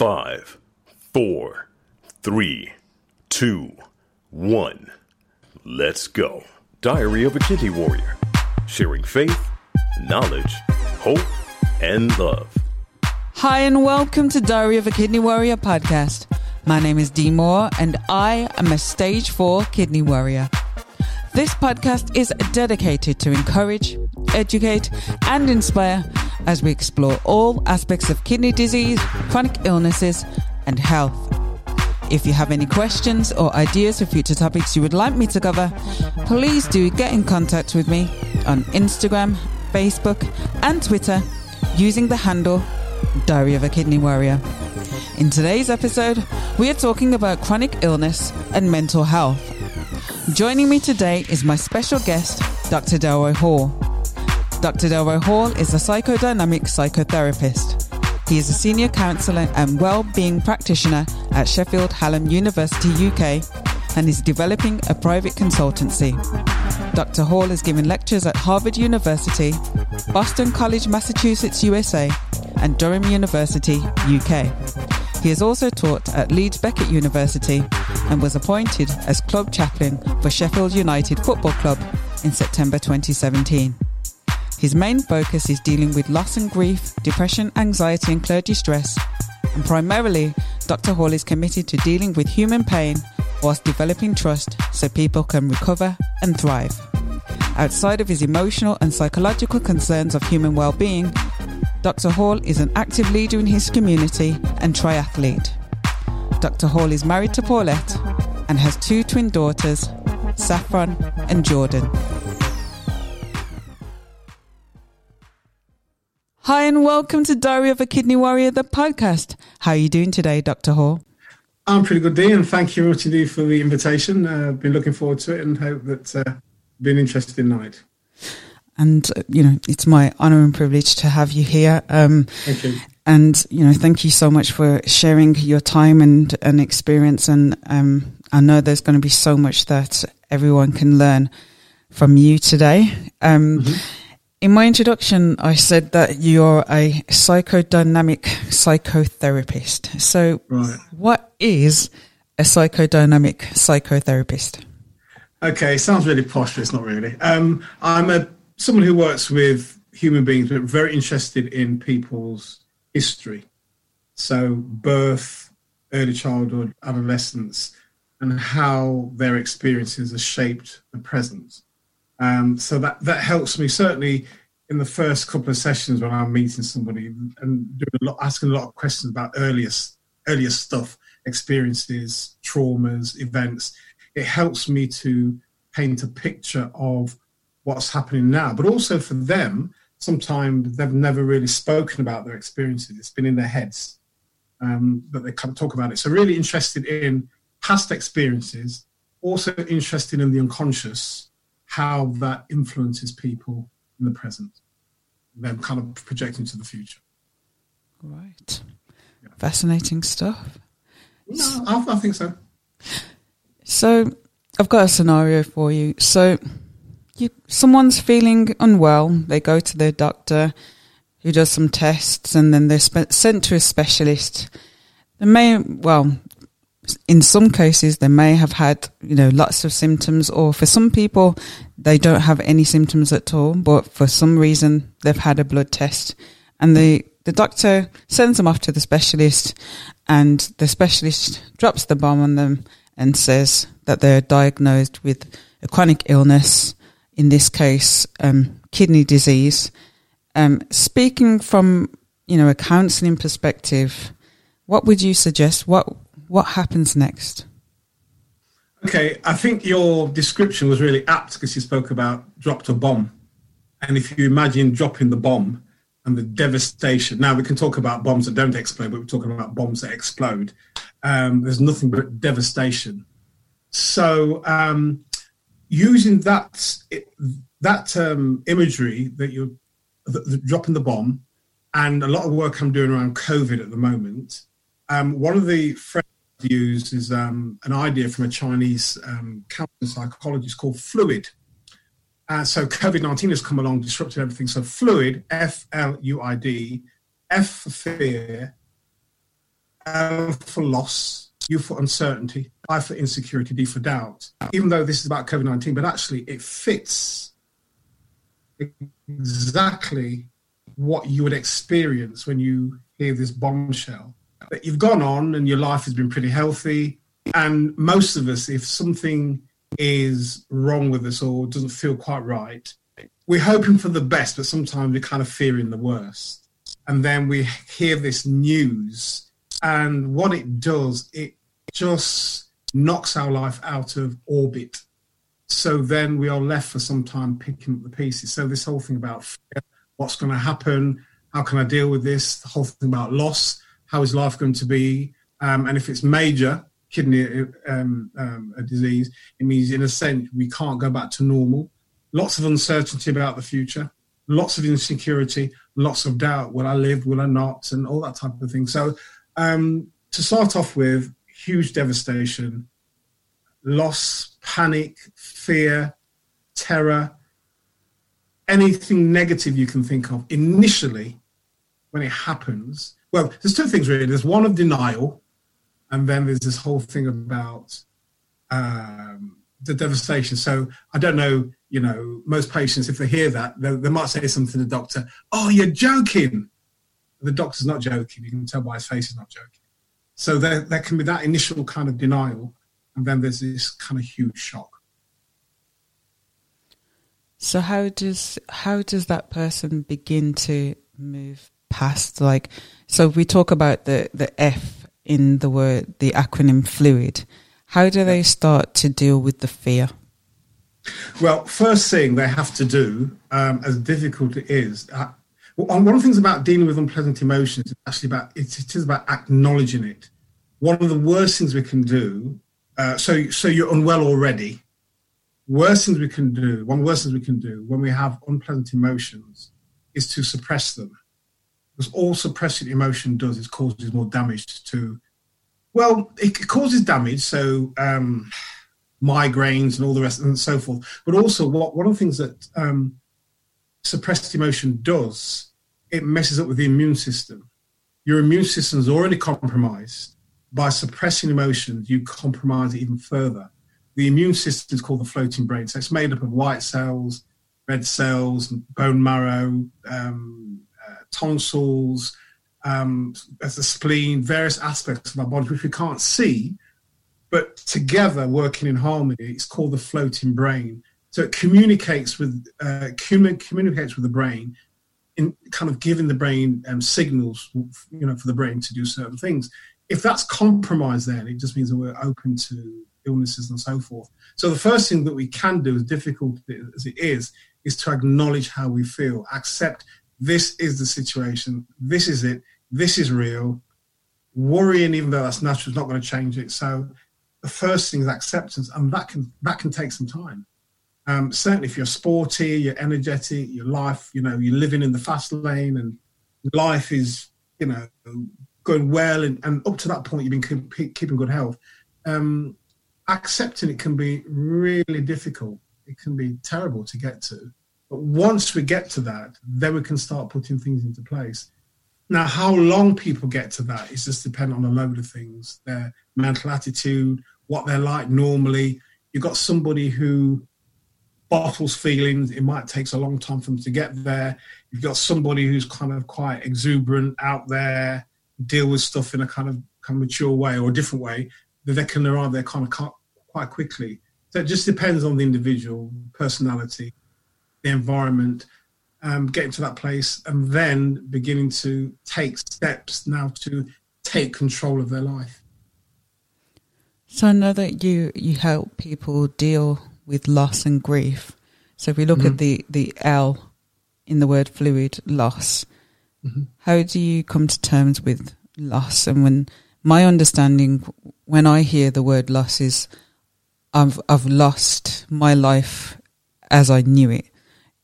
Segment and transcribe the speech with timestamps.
[0.00, 0.56] Five,
[1.12, 1.68] four,
[2.22, 2.72] three,
[3.28, 3.72] two,
[4.30, 4.90] one.
[5.62, 6.44] Let's go.
[6.80, 8.16] Diary of a Kidney Warrior.
[8.66, 9.38] Sharing faith,
[10.08, 10.54] knowledge,
[11.00, 11.20] hope,
[11.82, 12.56] and love.
[13.34, 16.26] Hi, and welcome to Diary of a Kidney Warrior podcast.
[16.64, 20.48] My name is Dee Moore, and I am a stage four kidney warrior.
[21.34, 23.98] This podcast is dedicated to encourage,
[24.32, 24.88] educate,
[25.26, 26.10] and inspire
[26.46, 29.00] as we explore all aspects of kidney disease,
[29.30, 30.24] chronic illnesses,
[30.66, 31.16] and health.
[32.10, 35.40] If you have any questions or ideas for future topics you would like me to
[35.40, 35.72] cover,
[36.26, 38.02] please do get in contact with me
[38.46, 39.36] on Instagram,
[39.72, 40.28] Facebook,
[40.62, 41.22] and Twitter
[41.76, 42.62] using the handle
[43.26, 44.40] Diary of a Kidney Warrior.
[45.18, 46.24] In today's episode,
[46.58, 49.40] we are talking about chronic illness and mental health.
[50.34, 52.98] Joining me today is my special guest, Dr.
[52.98, 53.89] Delroy Hall.
[54.60, 54.88] Dr.
[54.88, 57.88] Delroy Hall is a psychodynamic psychotherapist.
[58.28, 63.42] He is a senior counsellor and well-being practitioner at Sheffield Hallam University, UK,
[63.96, 66.12] and is developing a private consultancy.
[66.94, 67.22] Dr.
[67.22, 69.52] Hall has given lectures at Harvard University,
[70.12, 72.10] Boston College, Massachusetts, USA,
[72.58, 74.44] and Durham University, UK.
[75.22, 77.64] He has also taught at Leeds Beckett University
[78.10, 81.78] and was appointed as club chaplain for Sheffield United Football Club
[82.24, 83.74] in September 2017.
[84.60, 88.98] His main focus is dealing with loss and grief, depression, anxiety, and clergy stress.
[89.54, 90.34] And primarily,
[90.66, 90.92] Dr.
[90.92, 92.96] Hall is committed to dealing with human pain
[93.42, 96.78] whilst developing trust so people can recover and thrive.
[97.56, 101.10] Outside of his emotional and psychological concerns of human well-being,
[101.80, 102.10] Dr.
[102.10, 105.52] Hall is an active leader in his community and triathlete.
[106.40, 106.66] Dr.
[106.66, 107.96] Hall is married to Paulette
[108.50, 109.88] and has two twin daughters,
[110.36, 110.98] Saffron
[111.30, 111.88] and Jordan.
[116.50, 119.36] Hi, and welcome to Diary of a Kidney Warrior, the podcast.
[119.60, 120.72] How are you doing today, Dr.
[120.72, 121.00] Hall?
[121.68, 124.26] I'm pretty good, Dee, and thank you much indeed for the invitation.
[124.26, 126.24] Uh, I've been looking forward to it and hope that uh,
[126.82, 127.84] been an interesting night.
[128.76, 131.84] And, uh, you know, it's my honor and privilege to have you here.
[131.88, 132.80] Um, Thank you.
[133.06, 137.28] and, you know, thank you so much for sharing your time and, and experience.
[137.28, 141.30] And um, I know there's going to be so much that everyone can learn
[141.90, 142.92] from you today.
[143.22, 143.64] Um,
[144.40, 150.00] In my introduction, I said that you're a psychodynamic psychotherapist.
[150.00, 150.78] So, Right.
[150.92, 151.90] what is
[152.38, 154.64] a psychodynamic psychotherapist?
[155.42, 157.16] Okay, sounds really posh, but it's not really.
[157.20, 162.60] Um, I'm a someone who works with human beings, but very interested in people's
[162.94, 163.44] history.
[164.14, 165.50] So, birth,
[165.92, 167.72] early childhood, adolescence,
[168.22, 171.60] and how their experiences have shaped the present.
[172.20, 174.26] Um, so that that helps me certainly
[174.68, 178.50] in the first couple of sessions when I'm meeting somebody and doing a lot, asking
[178.50, 179.70] a lot of questions about earlier
[180.28, 183.76] earlier stuff, experiences, traumas, events.
[184.14, 185.38] It helps me to
[185.72, 187.16] paint a picture of
[187.64, 192.98] what's happening now, but also for them, sometimes they've never really spoken about their experiences.
[192.98, 193.98] It's been in their heads,
[194.60, 195.98] um, but they can't talk about it.
[195.98, 197.28] So really interested in
[197.62, 198.86] past experiences,
[199.20, 201.29] also interested in the unconscious,
[201.70, 203.70] how that influences people
[204.00, 204.50] in the present,
[205.36, 206.98] then kind of projecting to the future.
[208.02, 208.60] Right.
[209.38, 210.58] Fascinating stuff.
[211.28, 212.34] No, I, I think so.
[213.62, 214.10] So,
[214.58, 215.94] I've got a scenario for you.
[216.00, 216.38] So,
[217.16, 219.08] you, someone's feeling unwell.
[219.08, 220.52] They go to their doctor,
[221.20, 224.50] who does some tests, and then they're spe- sent to a specialist.
[225.20, 226.18] They may, well,
[227.08, 230.90] in some cases, they may have had, you know, lots of symptoms, or for some
[230.90, 231.36] people,
[231.78, 235.70] they don't have any symptoms at all, but for some reason, they've had a blood
[235.70, 236.14] test,
[236.58, 239.58] and the the doctor sends them off to the specialist,
[240.08, 242.64] and the specialist drops the bomb on them
[242.96, 245.24] and says that they're diagnosed with
[245.62, 246.74] a chronic illness,
[247.14, 249.70] in this case, um, kidney disease.
[250.34, 251.90] Um, speaking from
[252.26, 254.12] you know a counselling perspective,
[254.66, 255.66] what would you suggest?
[255.66, 255.88] What
[256.30, 257.44] what happens next?
[258.86, 263.12] Okay, I think your description was really apt because you spoke about dropped a bomb.
[263.82, 265.64] And if you imagine dropping the bomb
[266.06, 269.32] and the devastation, now we can talk about bombs that don't explode, but we're talking
[269.32, 270.52] about bombs that explode.
[271.02, 273.06] Um, there's nothing but devastation.
[273.70, 275.04] So um,
[275.68, 276.76] using that
[277.60, 279.50] that um, imagery that you're
[280.06, 281.22] the, the dropping the bomb,
[281.74, 284.42] and a lot of work I'm doing around COVID at the moment.
[284.88, 286.06] Um, one of the phrases
[286.44, 289.44] Used is um, an idea from a Chinese um,
[289.82, 291.28] psychologist called fluid.
[292.28, 294.46] Uh, so COVID 19 has come along, disrupted everything.
[294.46, 296.82] So fluid, F L U I D,
[297.30, 298.54] F for fear,
[299.86, 304.30] L for loss, U for uncertainty, I for insecurity, D for doubt.
[304.52, 307.32] Even though this is about COVID 19, but actually it fits
[309.08, 310.26] exactly
[310.76, 314.14] what you would experience when you hear this bombshell.
[314.50, 316.98] That you've gone on and your life has been pretty healthy.
[317.34, 319.42] And most of us, if something
[319.78, 322.72] is wrong with us or doesn't feel quite right,
[323.26, 326.48] we're hoping for the best, but sometimes we're kind of fearing the worst.
[326.88, 327.46] And then we
[327.76, 329.30] hear this news,
[329.62, 331.34] and what it does, it
[331.72, 334.80] just knocks our life out of orbit.
[335.48, 338.32] So then we are left for some time picking up the pieces.
[338.32, 339.62] So this whole thing about fear,
[339.96, 343.62] what's going to happen, how can I deal with this, the whole thing about loss,
[343.90, 349.10] how is life going to be, um, and if it's major kidney um, um, disease,
[349.38, 351.70] it means in a sense we can't go back to normal.
[352.12, 353.90] Lots of uncertainty about the future,
[354.26, 356.52] lots of insecurity, lots of doubt.
[356.52, 357.06] Will I live?
[357.06, 357.70] Will I not?
[357.72, 358.66] And all that type of thing.
[358.66, 358.96] So
[359.36, 361.14] um, to start off with,
[361.44, 362.68] huge devastation,
[363.64, 365.96] loss, panic, fear,
[366.54, 367.16] terror,
[368.48, 371.18] anything negative you can think of initially
[371.92, 372.96] when it happens.
[373.12, 374.06] Well, there's two things really.
[374.06, 375.22] There's one of denial,
[375.90, 377.78] and then there's this whole thing about
[378.50, 380.36] um, the devastation.
[380.36, 384.08] So I don't know, you know, most patients, if they hear that, they, they might
[384.08, 386.48] say something to the doctor, oh, you're joking.
[387.20, 388.24] The doctor's not joking.
[388.24, 389.60] You can tell by his face he's not joking.
[390.14, 392.54] So there, there can be that initial kind of denial,
[392.96, 394.70] and then there's this kind of huge shock.
[397.38, 402.50] So how does how does that person begin to move past like
[402.90, 407.24] so we talk about the the F in the word the acronym fluid.
[407.66, 409.90] How do they start to deal with the fear?
[411.20, 415.12] Well, first thing they have to do, um, as difficult it is, uh,
[415.56, 418.84] one of the things about dealing with unpleasant emotions is actually about it, it is
[418.84, 420.10] about acknowledging it.
[420.58, 422.38] One of the worst things we can do.
[422.76, 424.62] Uh, so, so you're unwell already.
[425.46, 426.64] Worst things we can do.
[426.64, 429.52] One of the worst things we can do when we have unpleasant emotions
[429.94, 430.98] is to suppress them,
[431.80, 435.00] because all suppressing emotion does is causes more damage to.
[435.72, 437.20] Well, it causes damage.
[437.20, 437.72] So.
[437.78, 438.30] Um,
[439.02, 441.02] migraines and all the rest and so forth.
[441.06, 443.00] But also, what one of the things that um,
[443.82, 445.52] suppressed emotion does,
[445.90, 447.48] it messes up with the immune system.
[448.04, 450.16] Your immune system is already compromised.
[450.52, 453.50] By suppressing emotions, you compromise it even further.
[453.94, 455.66] The immune system is called the floating brain.
[455.66, 457.24] So it's made up of white cells,
[457.68, 460.60] red cells, bone marrow, um,
[461.10, 462.16] tonsils,
[462.64, 466.54] um, as the spleen, various aspects of our body which we can't see,
[467.30, 469.16] but together working in harmony.
[469.18, 470.82] It's called the floating brain.
[471.10, 474.56] So it communicates with uh, communicates with the brain,
[475.16, 478.84] in kind of giving the brain um, signals, you know, for the brain to do
[478.84, 479.50] certain things.
[479.88, 484.08] If that's compromised, then it just means that we're open to illnesses and so forth.
[484.36, 486.38] So the first thing that we can do, as difficult
[486.76, 487.32] as it is,
[487.64, 489.84] is to acknowledge how we feel, accept
[490.20, 493.60] this is the situation, this is it, this is real.
[494.34, 496.52] Worrying, even though that's natural, is not going to change it.
[496.52, 496.88] So
[497.42, 500.46] the first thing is acceptance, and that can that can take some time.
[501.06, 504.98] Um, certainly, if you're sporty, you're energetic, your life, you know, you're living in the
[504.98, 505.98] fast lane, and
[506.54, 507.28] life is,
[507.58, 507.88] you know,
[508.62, 511.56] going well, and, and up to that point, you've been keep, keeping good health.
[512.06, 512.56] Um,
[513.08, 515.58] accepting it can be really difficult.
[515.86, 517.50] It can be terrible to get to.
[517.90, 521.50] But once we get to that, then we can start putting things into place.
[522.08, 525.60] Now, how long people get to that is just dependent on a load of things
[525.66, 528.80] their mental attitude, what they're like normally.
[529.12, 530.46] You've got somebody who
[531.28, 534.36] bottles feelings, it might take a long time for them to get there.
[534.70, 538.06] You've got somebody who's kind of quite exuberant out there,
[538.46, 541.30] deal with stuff in a kind of, kind of mature way or a different way,
[541.64, 542.92] that they can arrive there kind of
[543.28, 544.00] quite quickly.
[544.30, 546.92] So it just depends on the individual personality,
[547.62, 548.46] the environment
[549.02, 553.66] um, getting to that place and then beginning to take steps now to
[554.04, 555.42] take control of their life.
[557.06, 561.32] So I know that you, you help people deal with loss and grief.
[561.76, 562.28] So if we look mm-hmm.
[562.28, 563.52] at the, the L
[564.06, 565.64] in the word fluid, loss,
[566.24, 566.42] mm-hmm.
[566.58, 569.06] how do you come to terms with loss?
[569.06, 569.48] And when
[569.82, 570.84] my understanding,
[571.24, 572.86] when I hear the word loss is
[573.72, 576.00] I've, I've lost my life
[576.50, 577.26] as I knew it.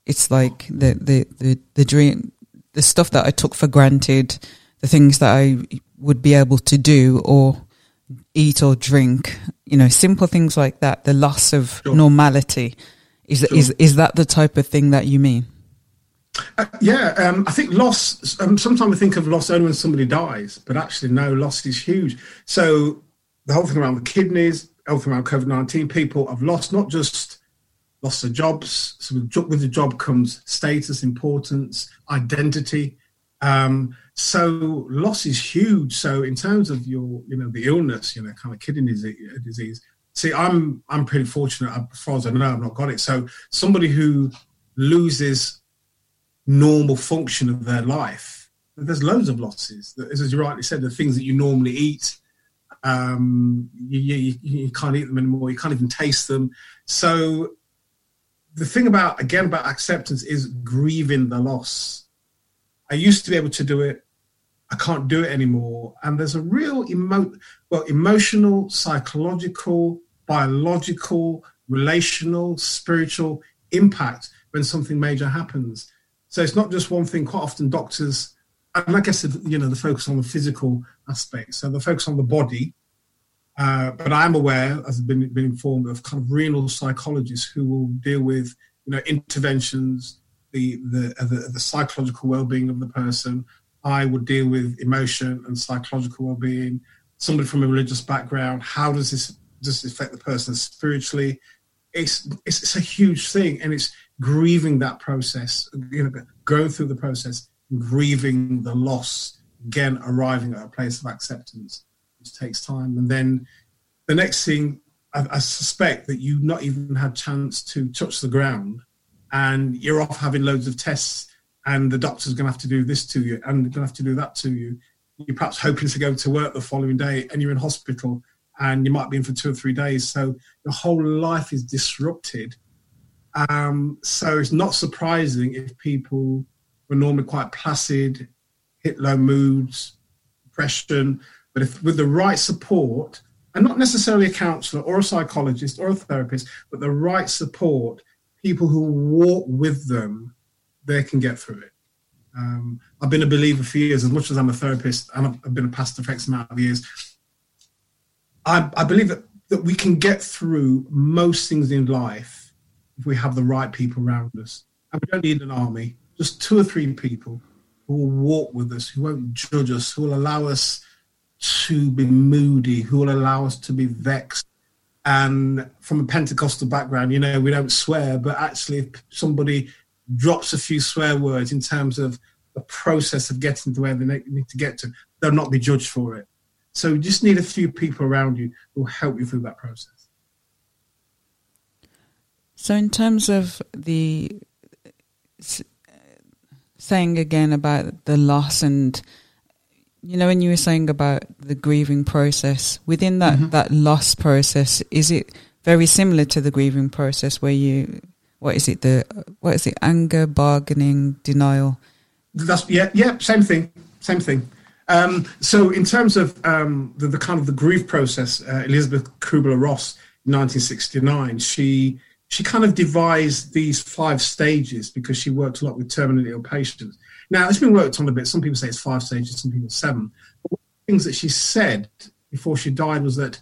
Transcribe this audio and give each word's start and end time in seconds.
It's 0.06 0.30
like 0.30 0.66
the, 0.68 0.94
the, 0.94 1.26
the, 1.38 1.58
the 1.75 1.84
dream, 1.84 2.32
the 2.72 2.82
stuff 2.82 3.10
that 3.10 3.26
I 3.26 3.30
took 3.30 3.54
for 3.54 3.66
granted, 3.66 4.38
the 4.80 4.86
things 4.86 5.18
that 5.18 5.32
I 5.36 5.58
would 5.98 6.22
be 6.22 6.34
able 6.34 6.58
to 6.58 6.78
do 6.78 7.20
or 7.25 7.60
eat 8.34 8.62
or 8.62 8.76
drink, 8.76 9.36
you 9.64 9.76
know, 9.76 9.88
simple 9.88 10.26
things 10.26 10.56
like 10.56 10.80
that, 10.80 11.04
the 11.04 11.12
loss 11.12 11.52
of 11.52 11.80
sure. 11.84 11.94
normality. 11.94 12.76
Is, 13.25 13.40
sure. 13.40 13.58
is, 13.58 13.70
is 13.78 13.96
that 13.96 14.14
the 14.14 14.25
type 14.25 14.56
of 14.56 14.66
thing 14.66 14.90
that 14.90 15.06
you 15.06 15.18
mean? 15.18 15.46
Uh, 16.58 16.66
yeah, 16.80 17.14
um, 17.14 17.44
I 17.48 17.50
think 17.50 17.72
loss. 17.72 18.38
Um, 18.40 18.58
sometimes 18.58 18.90
we 18.90 18.96
think 18.96 19.16
of 19.16 19.26
loss 19.26 19.50
only 19.50 19.64
when 19.64 19.75
somebody 19.75 20.04
dies, 20.04 20.58
but 20.58 20.76
actually, 20.76 21.10
no, 21.10 21.32
loss 21.32 21.64
is 21.66 21.82
huge. 21.82 22.18
So 22.44 23.02
the 23.46 23.54
whole 23.54 23.66
thing 23.66 23.78
around 23.78 23.94
the 23.94 24.02
kidneys, 24.02 24.68
whole 24.86 24.98
thing 24.98 25.14
around 25.14 25.25
COVID 25.25 25.46
nineteen, 25.46 25.88
people 25.88 26.28
have 26.28 26.42
lost 26.42 26.72
not 26.75 26.90
just 26.90 27.35
lost 28.06 28.22
their 28.22 28.30
jobs. 28.30 28.94
So 29.00 29.16
with, 29.16 29.60
the 29.60 29.68
job 29.68 29.98
comes 29.98 30.42
status, 30.46 31.02
importance, 31.02 31.90
identity. 32.08 32.96
Um, 33.40 33.96
so 34.14 34.86
loss 34.88 35.26
is 35.26 35.38
huge. 35.54 35.92
So 35.96 36.22
in 36.22 36.36
terms 36.36 36.70
of 36.70 36.86
your, 36.86 37.22
you 37.26 37.36
know, 37.36 37.50
the 37.50 37.64
illness, 37.64 38.14
you 38.14 38.22
know, 38.22 38.32
kind 38.40 38.54
of 38.54 38.60
kidney 38.60 38.94
disease. 39.44 39.82
See, 40.14 40.32
I'm 40.32 40.82
I'm 40.88 41.04
pretty 41.04 41.26
fortunate. 41.26 41.72
As 41.92 42.00
far 42.00 42.16
as 42.16 42.26
I 42.26 42.30
know, 42.30 42.52
I've 42.52 42.62
not 42.62 42.75
got 42.75 42.90
it. 42.90 43.00
So 43.00 43.26
somebody 43.50 43.88
who 43.88 44.30
loses 44.76 45.60
normal 46.46 46.96
function 46.96 47.50
of 47.50 47.64
their 47.64 47.82
life, 47.82 48.50
there's 48.76 49.02
loads 49.02 49.28
of 49.28 49.40
losses. 49.40 49.94
As 50.12 50.32
you 50.32 50.40
rightly 50.40 50.62
said, 50.62 50.80
the 50.80 50.90
things 50.98 51.16
that 51.16 51.25
you 51.25 51.34
normally 51.34 51.72
eat, 51.72 52.16
um, 52.84 53.68
you, 53.75 53.98
you, 53.98 54.34
you 54.42 54.70
can't 54.70 54.96
eat 54.96 55.08
them 55.08 55.18
anymore. 55.18 55.50
You 55.50 55.58
can't 55.58 55.75
even 55.75 55.88
taste 55.88 56.28
them. 56.28 56.50
So 56.86 57.56
the 58.56 58.64
thing 58.64 58.86
about 58.86 59.20
again 59.20 59.46
about 59.46 59.66
acceptance 59.66 60.22
is 60.22 60.46
grieving 60.46 61.28
the 61.28 61.38
loss. 61.38 62.06
I 62.90 62.94
used 62.94 63.25
to 63.25 63.30
be 63.30 63.36
able 63.36 63.50
to 63.50 63.64
do 63.64 63.82
it. 63.82 64.04
I 64.72 64.76
can't 64.76 65.06
do 65.06 65.22
it 65.22 65.30
anymore. 65.30 65.94
And 66.02 66.18
there's 66.18 66.34
a 66.34 66.40
real 66.40 66.90
emo- 66.90 67.32
well, 67.70 67.82
emotional, 67.82 68.68
psychological, 68.68 70.00
biological, 70.26 71.44
relational, 71.68 72.56
spiritual 72.56 73.42
impact 73.70 74.30
when 74.50 74.64
something 74.64 74.98
major 74.98 75.28
happens. 75.28 75.92
So 76.28 76.42
it's 76.42 76.56
not 76.56 76.70
just 76.70 76.90
one 76.90 77.04
thing. 77.04 77.26
Quite 77.26 77.42
often, 77.42 77.68
doctors, 77.68 78.34
and 78.75 78.96
I 78.96 79.00
guess 79.00 79.25
you 79.44 79.58
know, 79.58 79.68
the 79.68 79.76
focus 79.76 80.08
on 80.08 80.16
the 80.16 80.22
physical 80.22 80.82
aspect. 81.08 81.54
So 81.54 81.68
the 81.70 81.80
focus 81.80 82.08
on 82.08 82.16
the 82.16 82.22
body. 82.22 82.75
Uh, 83.58 83.90
but 83.92 84.12
I'm 84.12 84.34
aware, 84.34 84.82
as 84.86 85.00
I've 85.00 85.06
been, 85.06 85.28
been 85.32 85.46
informed, 85.46 85.88
of 85.88 86.02
kind 86.02 86.22
of 86.22 86.30
renal 86.30 86.68
psychologists 86.68 87.50
who 87.50 87.66
will 87.66 87.86
deal 87.86 88.20
with 88.20 88.54
you 88.84 88.92
know 88.92 89.00
interventions, 89.06 90.20
the 90.52 90.76
the 90.90 91.14
the, 91.25 91.50
the 91.52 91.60
psychological 91.60 92.28
well-being 92.28 92.68
of 92.68 92.80
the 92.80 92.88
person, 92.88 93.44
I 93.82 94.04
would 94.04 94.25
deal 94.25 94.48
with 94.48 94.78
emotion 94.80 95.44
and 95.46 95.58
psychological 95.58 96.26
well-being. 96.26 96.80
Somebody 97.18 97.48
from 97.48 97.62
a 97.62 97.66
religious 97.66 98.02
background, 98.02 98.62
how 98.62 98.92
does 98.92 99.10
this 99.10 99.38
does 99.62 99.82
this 99.82 99.92
affect 99.92 100.12
the 100.12 100.18
person 100.18 100.54
spiritually? 100.54 101.40
It's, 101.94 102.28
it's, 102.44 102.62
it's 102.62 102.76
a 102.76 102.80
huge 102.80 103.30
thing, 103.32 103.62
and 103.62 103.72
it's 103.72 103.90
grieving 104.20 104.80
that 104.80 104.98
process, 104.98 105.66
you 105.90 106.04
know, 106.04 106.10
going 106.44 106.68
through 106.68 106.88
the 106.88 106.96
process, 106.96 107.48
grieving 107.78 108.62
the 108.62 108.75
loss, 108.75 109.40
again 109.66 109.98
arriving 110.04 110.52
at 110.52 110.62
a 110.62 110.68
place 110.68 111.00
of 111.00 111.06
acceptance, 111.06 111.85
takes 112.33 112.64
time, 112.64 112.99
and 112.99 113.09
then 113.09 113.47
the 114.06 114.14
next 114.14 114.45
thing 114.45 114.80
I, 115.14 115.26
I 115.30 115.38
suspect 115.38 116.06
that 116.06 116.21
you 116.21 116.38
not 116.40 116.62
even 116.62 116.95
had 116.95 117.14
chance 117.14 117.62
to 117.64 117.88
touch 117.90 118.21
the 118.21 118.28
ground, 118.28 118.80
and 119.33 119.76
you're 119.76 120.00
off 120.00 120.18
having 120.18 120.42
loads 120.42 120.66
of 120.66 120.76
tests 120.76 121.28
and 121.66 121.90
the 121.90 121.99
doctor's 121.99 122.33
going 122.33 122.47
to 122.47 122.52
have 122.52 122.61
to 122.61 122.68
do 122.68 122.85
this 122.85 123.04
to 123.06 123.21
you 123.21 123.40
and 123.45 123.64
going 123.64 123.73
to 123.73 123.80
have 123.80 123.92
to 123.95 124.02
do 124.02 124.14
that 124.14 124.35
to 124.37 124.52
you. 124.52 124.78
You're 125.18 125.37
perhaps 125.37 125.59
hoping 125.59 125.88
to 125.88 125.99
go 125.99 126.14
to 126.14 126.30
work 126.30 126.54
the 126.54 126.61
following 126.61 126.97
day 126.97 127.26
and 127.30 127.42
you're 127.42 127.50
in 127.50 127.56
hospital 127.56 128.23
and 128.61 128.87
you 128.87 128.92
might 128.92 129.11
be 129.11 129.16
in 129.16 129.23
for 129.23 129.33
two 129.33 129.50
or 129.50 129.54
three 129.54 129.73
days. 129.73 130.09
So 130.09 130.37
your 130.64 130.73
whole 130.73 131.04
life 131.04 131.52
is 131.52 131.64
disrupted. 131.64 132.54
Um, 133.49 133.99
so 134.02 134.38
it's 134.38 134.52
not 134.52 134.75
surprising 134.75 135.54
if 135.54 135.76
people 135.78 136.47
were 136.88 136.97
normally 136.97 137.25
quite 137.25 137.50
placid, 137.50 138.28
hit 138.78 139.00
low 139.00 139.16
moods, 139.16 139.99
depression, 140.45 141.21
but 141.56 141.62
if 141.62 141.82
with 141.82 141.96
the 141.96 142.04
right 142.04 142.38
support, 142.38 143.22
and 143.54 143.66
not 143.66 143.78
necessarily 143.78 144.26
a 144.26 144.30
counselor 144.30 144.82
or 144.82 144.98
a 144.98 145.02
psychologist 145.02 145.78
or 145.78 145.88
a 145.88 145.94
therapist, 145.94 146.48
but 146.70 146.80
the 146.80 146.90
right 146.90 147.30
support, 147.30 148.02
people 148.44 148.68
who 148.68 148.82
walk 148.82 149.46
with 149.48 149.88
them 149.88 150.34
they 150.84 151.02
can 151.02 151.18
get 151.18 151.38
through 151.38 151.62
it. 151.62 151.72
Um, 152.36 152.78
I've 153.00 153.08
been 153.08 153.22
a 153.22 153.26
believer 153.26 153.62
for 153.62 153.78
years, 153.78 154.04
as 154.04 154.10
much 154.10 154.30
as 154.30 154.36
I'm 154.36 154.50
a 154.50 154.52
therapist 154.52 155.10
and 155.14 155.26
I've 155.28 155.54
been 155.54 155.64
a 155.64 155.68
pastor 155.68 156.02
for 156.02 156.12
X 156.12 156.28
amount 156.28 156.50
of 156.50 156.60
years. 156.60 156.86
I, 158.44 158.70
I 158.76 158.84
believe 158.84 159.08
that, 159.08 159.25
that 159.48 159.64
we 159.64 159.75
can 159.75 159.98
get 159.98 160.22
through 160.22 160.86
most 160.90 161.48
things 161.48 161.72
in 161.72 161.86
life 161.86 162.52
if 162.98 163.06
we 163.06 163.16
have 163.16 163.34
the 163.34 163.42
right 163.42 163.72
people 163.72 164.06
around 164.06 164.30
us. 164.38 164.64
And 164.92 165.00
we 165.00 165.10
don't 165.10 165.25
need 165.25 165.40
an 165.40 165.50
army, 165.50 165.96
just 166.18 166.42
two 166.42 166.58
or 166.58 166.64
three 166.64 166.92
people 166.92 167.40
who 167.86 167.96
will 167.96 168.10
walk 168.10 168.52
with 168.52 168.72
us, 168.72 168.90
who 168.90 169.04
won't 169.04 169.32
judge 169.32 169.70
us, 169.70 169.94
who 169.94 170.02
will 170.02 170.14
allow 170.14 170.46
us 170.46 170.84
to 171.38 171.90
be 171.90 172.06
moody, 172.06 172.80
who 172.80 172.98
will 172.98 173.10
allow 173.10 173.44
us 173.44 173.58
to 173.60 173.72
be 173.72 173.86
vexed. 173.86 174.46
And 175.04 175.70
from 175.80 176.00
a 176.00 176.04
Pentecostal 176.04 176.66
background, 176.66 177.12
you 177.12 177.20
know, 177.20 177.40
we 177.40 177.50
don't 177.50 177.70
swear, 177.70 178.18
but 178.18 178.38
actually, 178.38 178.78
if 178.78 179.04
somebody 179.10 179.70
drops 180.16 180.52
a 180.52 180.58
few 180.58 180.80
swear 180.80 181.16
words 181.16 181.52
in 181.52 181.60
terms 181.60 181.98
of 181.98 182.18
the 182.54 182.60
process 182.62 183.30
of 183.30 183.38
getting 183.38 183.74
to 183.74 183.80
where 183.80 183.94
they 183.94 184.22
need 184.26 184.48
to 184.48 184.56
get 184.56 184.78
to, 184.78 184.88
they'll 185.20 185.30
not 185.30 185.50
be 185.50 185.58
judged 185.58 185.90
for 185.90 186.16
it. 186.16 186.26
So 186.72 186.88
you 186.88 186.98
just 186.98 187.22
need 187.22 187.38
a 187.38 187.42
few 187.42 187.70
people 187.70 188.06
around 188.06 188.38
you 188.38 188.50
who 188.74 188.82
will 188.82 188.88
help 188.88 189.18
you 189.18 189.26
through 189.26 189.40
that 189.40 189.58
process. 189.58 190.08
So, 192.54 192.74
in 192.74 192.90
terms 192.90 193.28
of 193.28 193.62
the 193.76 194.40
saying 196.78 197.18
again 197.18 197.52
about 197.52 198.04
the 198.04 198.16
loss 198.16 198.62
and 198.62 199.00
you 200.06 200.16
know 200.16 200.26
when 200.26 200.40
you 200.40 200.50
were 200.50 200.56
saying 200.56 200.88
about 200.88 201.25
the 201.40 201.54
grieving 201.54 202.04
process 202.04 202.78
within 202.86 203.18
that 203.18 203.34
mm-hmm. 203.34 203.50
that 203.50 203.70
loss 203.70 204.14
process 204.14 204.82
is 204.90 205.10
it 205.10 205.32
very 205.64 205.86
similar 205.86 206.25
to 206.25 206.40
the 206.40 206.50
grieving 206.50 206.88
process 206.88 207.42
where 207.42 207.52
you 207.52 208.00
what 208.38 208.54
is 208.54 208.68
it? 208.68 208.82
The 208.82 209.04
what 209.40 209.54
is 209.54 209.66
it? 209.66 209.75
Anger, 209.82 210.26
bargaining, 210.26 211.12
denial. 211.22 211.78
That's 212.34 212.68
yeah, 212.68 212.90
yeah, 212.94 213.18
same 213.18 213.42
thing, 213.42 213.72
same 214.00 214.20
thing. 214.20 214.48
Um, 214.88 215.26
so 215.40 215.70
in 215.70 215.84
terms 215.84 216.16
of 216.16 216.38
um, 216.46 216.94
the, 216.96 217.08
the, 217.08 217.18
kind 217.18 217.40
of 217.40 217.46
the 217.46 217.52
grief 217.52 217.88
process, 217.88 218.40
uh, 218.46 218.62
Elizabeth 218.66 219.10
Kubler 219.18 219.60
Ross, 219.60 219.98
1969, 220.25 221.40
she 221.40 221.98
she 222.28 222.44
kind 222.44 222.64
of 222.64 222.75
devised 222.75 223.52
these 223.52 223.80
five 223.80 224.20
stages 224.20 224.90
because 224.90 225.16
she 225.16 225.30
worked 225.30 225.62
a 225.62 225.64
lot 225.64 225.76
with 225.76 225.88
terminally 225.88 226.30
ill 226.30 226.42
patients. 226.42 226.98
Now 227.30 227.49
it's 227.49 227.59
been 227.59 227.73
worked 227.73 228.00
on 228.00 228.09
a 228.09 228.12
bit. 228.12 228.26
Some 228.26 228.40
people 228.40 228.56
say 228.56 228.68
it's 228.68 228.80
five 228.80 229.02
stages, 229.02 229.40
some 229.40 229.52
people 229.52 229.68
seven. 229.68 230.12
But 230.42 230.52
one 230.52 230.61
of 230.61 230.87
the 230.87 230.92
things 230.92 231.04
that 231.04 231.14
she 231.14 231.28
said 231.28 231.88
before 232.30 232.56
she 232.56 232.71
died 232.71 233.02
was 233.02 233.16
that 233.16 233.40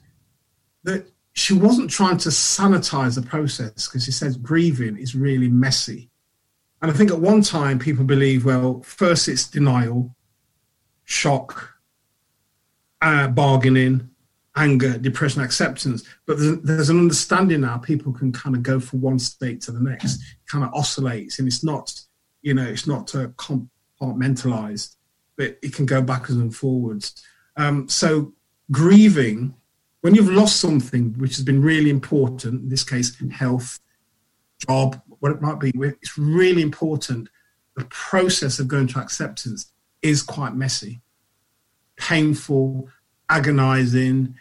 that 0.85 1.07
she 1.33 1.53
wasn't 1.53 1.91
trying 1.91 2.19
to 2.19 2.29
sanitize 2.29 3.17
the 3.17 3.27
process 3.27 3.89
because 3.89 4.05
she 4.05 4.13
says 4.13 4.37
grieving 4.37 4.97
is 4.97 5.15
really 5.15 5.49
messy. 5.49 6.11
And 6.81 6.91
I 6.91 6.95
think 6.95 7.11
at 7.11 7.19
one 7.19 7.43
time 7.43 7.79
people 7.79 8.05
believe, 8.05 8.45
well, 8.45 8.81
first 8.83 9.27
it's 9.27 9.49
denial, 9.49 10.15
shock, 11.05 11.75
uh, 13.03 13.29
bargaining, 13.29 14.11
anger, 14.57 14.97
depression, 14.99 15.43
acceptance. 15.43 16.05
But 16.27 16.39
there's, 16.39 16.61
there's, 16.61 16.89
an 16.91 16.99
understanding 16.99 17.63
now 17.63 17.79
people 17.79 18.13
can 18.13 18.33
kind 18.33 18.55
of 18.55 18.63
go 18.63 18.79
from 18.79 19.01
one 19.01 19.19
state 19.19 19.61
to 19.63 19.73
the 19.73 19.81
next, 19.81 20.21
kind 20.47 20.65
of 20.65 20.73
oscillates, 20.75 21.39
and 21.39 21.49
it's 21.49 21.65
not, 21.65 21.93
you 22.43 22.55
know, 22.55 22.67
it's 22.67 22.87
not 22.87 23.15
uh, 23.15 23.29
compartmentalized, 24.01 24.97
but 25.37 25.59
it 25.63 25.75
can 25.75 25.87
go 25.87 26.03
backwards 26.03 26.37
and 26.37 26.55
forwards. 26.55 27.23
Um, 27.57 27.89
so 27.89 28.33
grieving 28.71 29.55
when 30.05 30.15
you've 30.15 30.31
lost 30.31 30.61
something 30.61 31.15
which 31.17 31.37
has 31.37 31.45
been 31.47 31.63
really 31.63 31.89
important, 31.89 32.65
in 32.65 32.69
this 32.69 32.85
case, 32.85 33.19
health, 33.31 33.81
job, 34.59 35.01
what 35.21 35.33
it 35.33 35.41
might 35.41 35.59
be, 35.59 35.73
it's 35.75 36.19
really 36.19 36.61
important. 36.61 37.31
The 37.75 37.87
process 37.87 38.59
of 38.59 38.69
going 38.69 38.87
to 38.89 38.99
acceptance 38.99 39.73
is 40.03 40.23
quite 40.23 40.55
messy, 40.55 41.01
painful, 41.97 42.91
agonizing, 43.31 44.35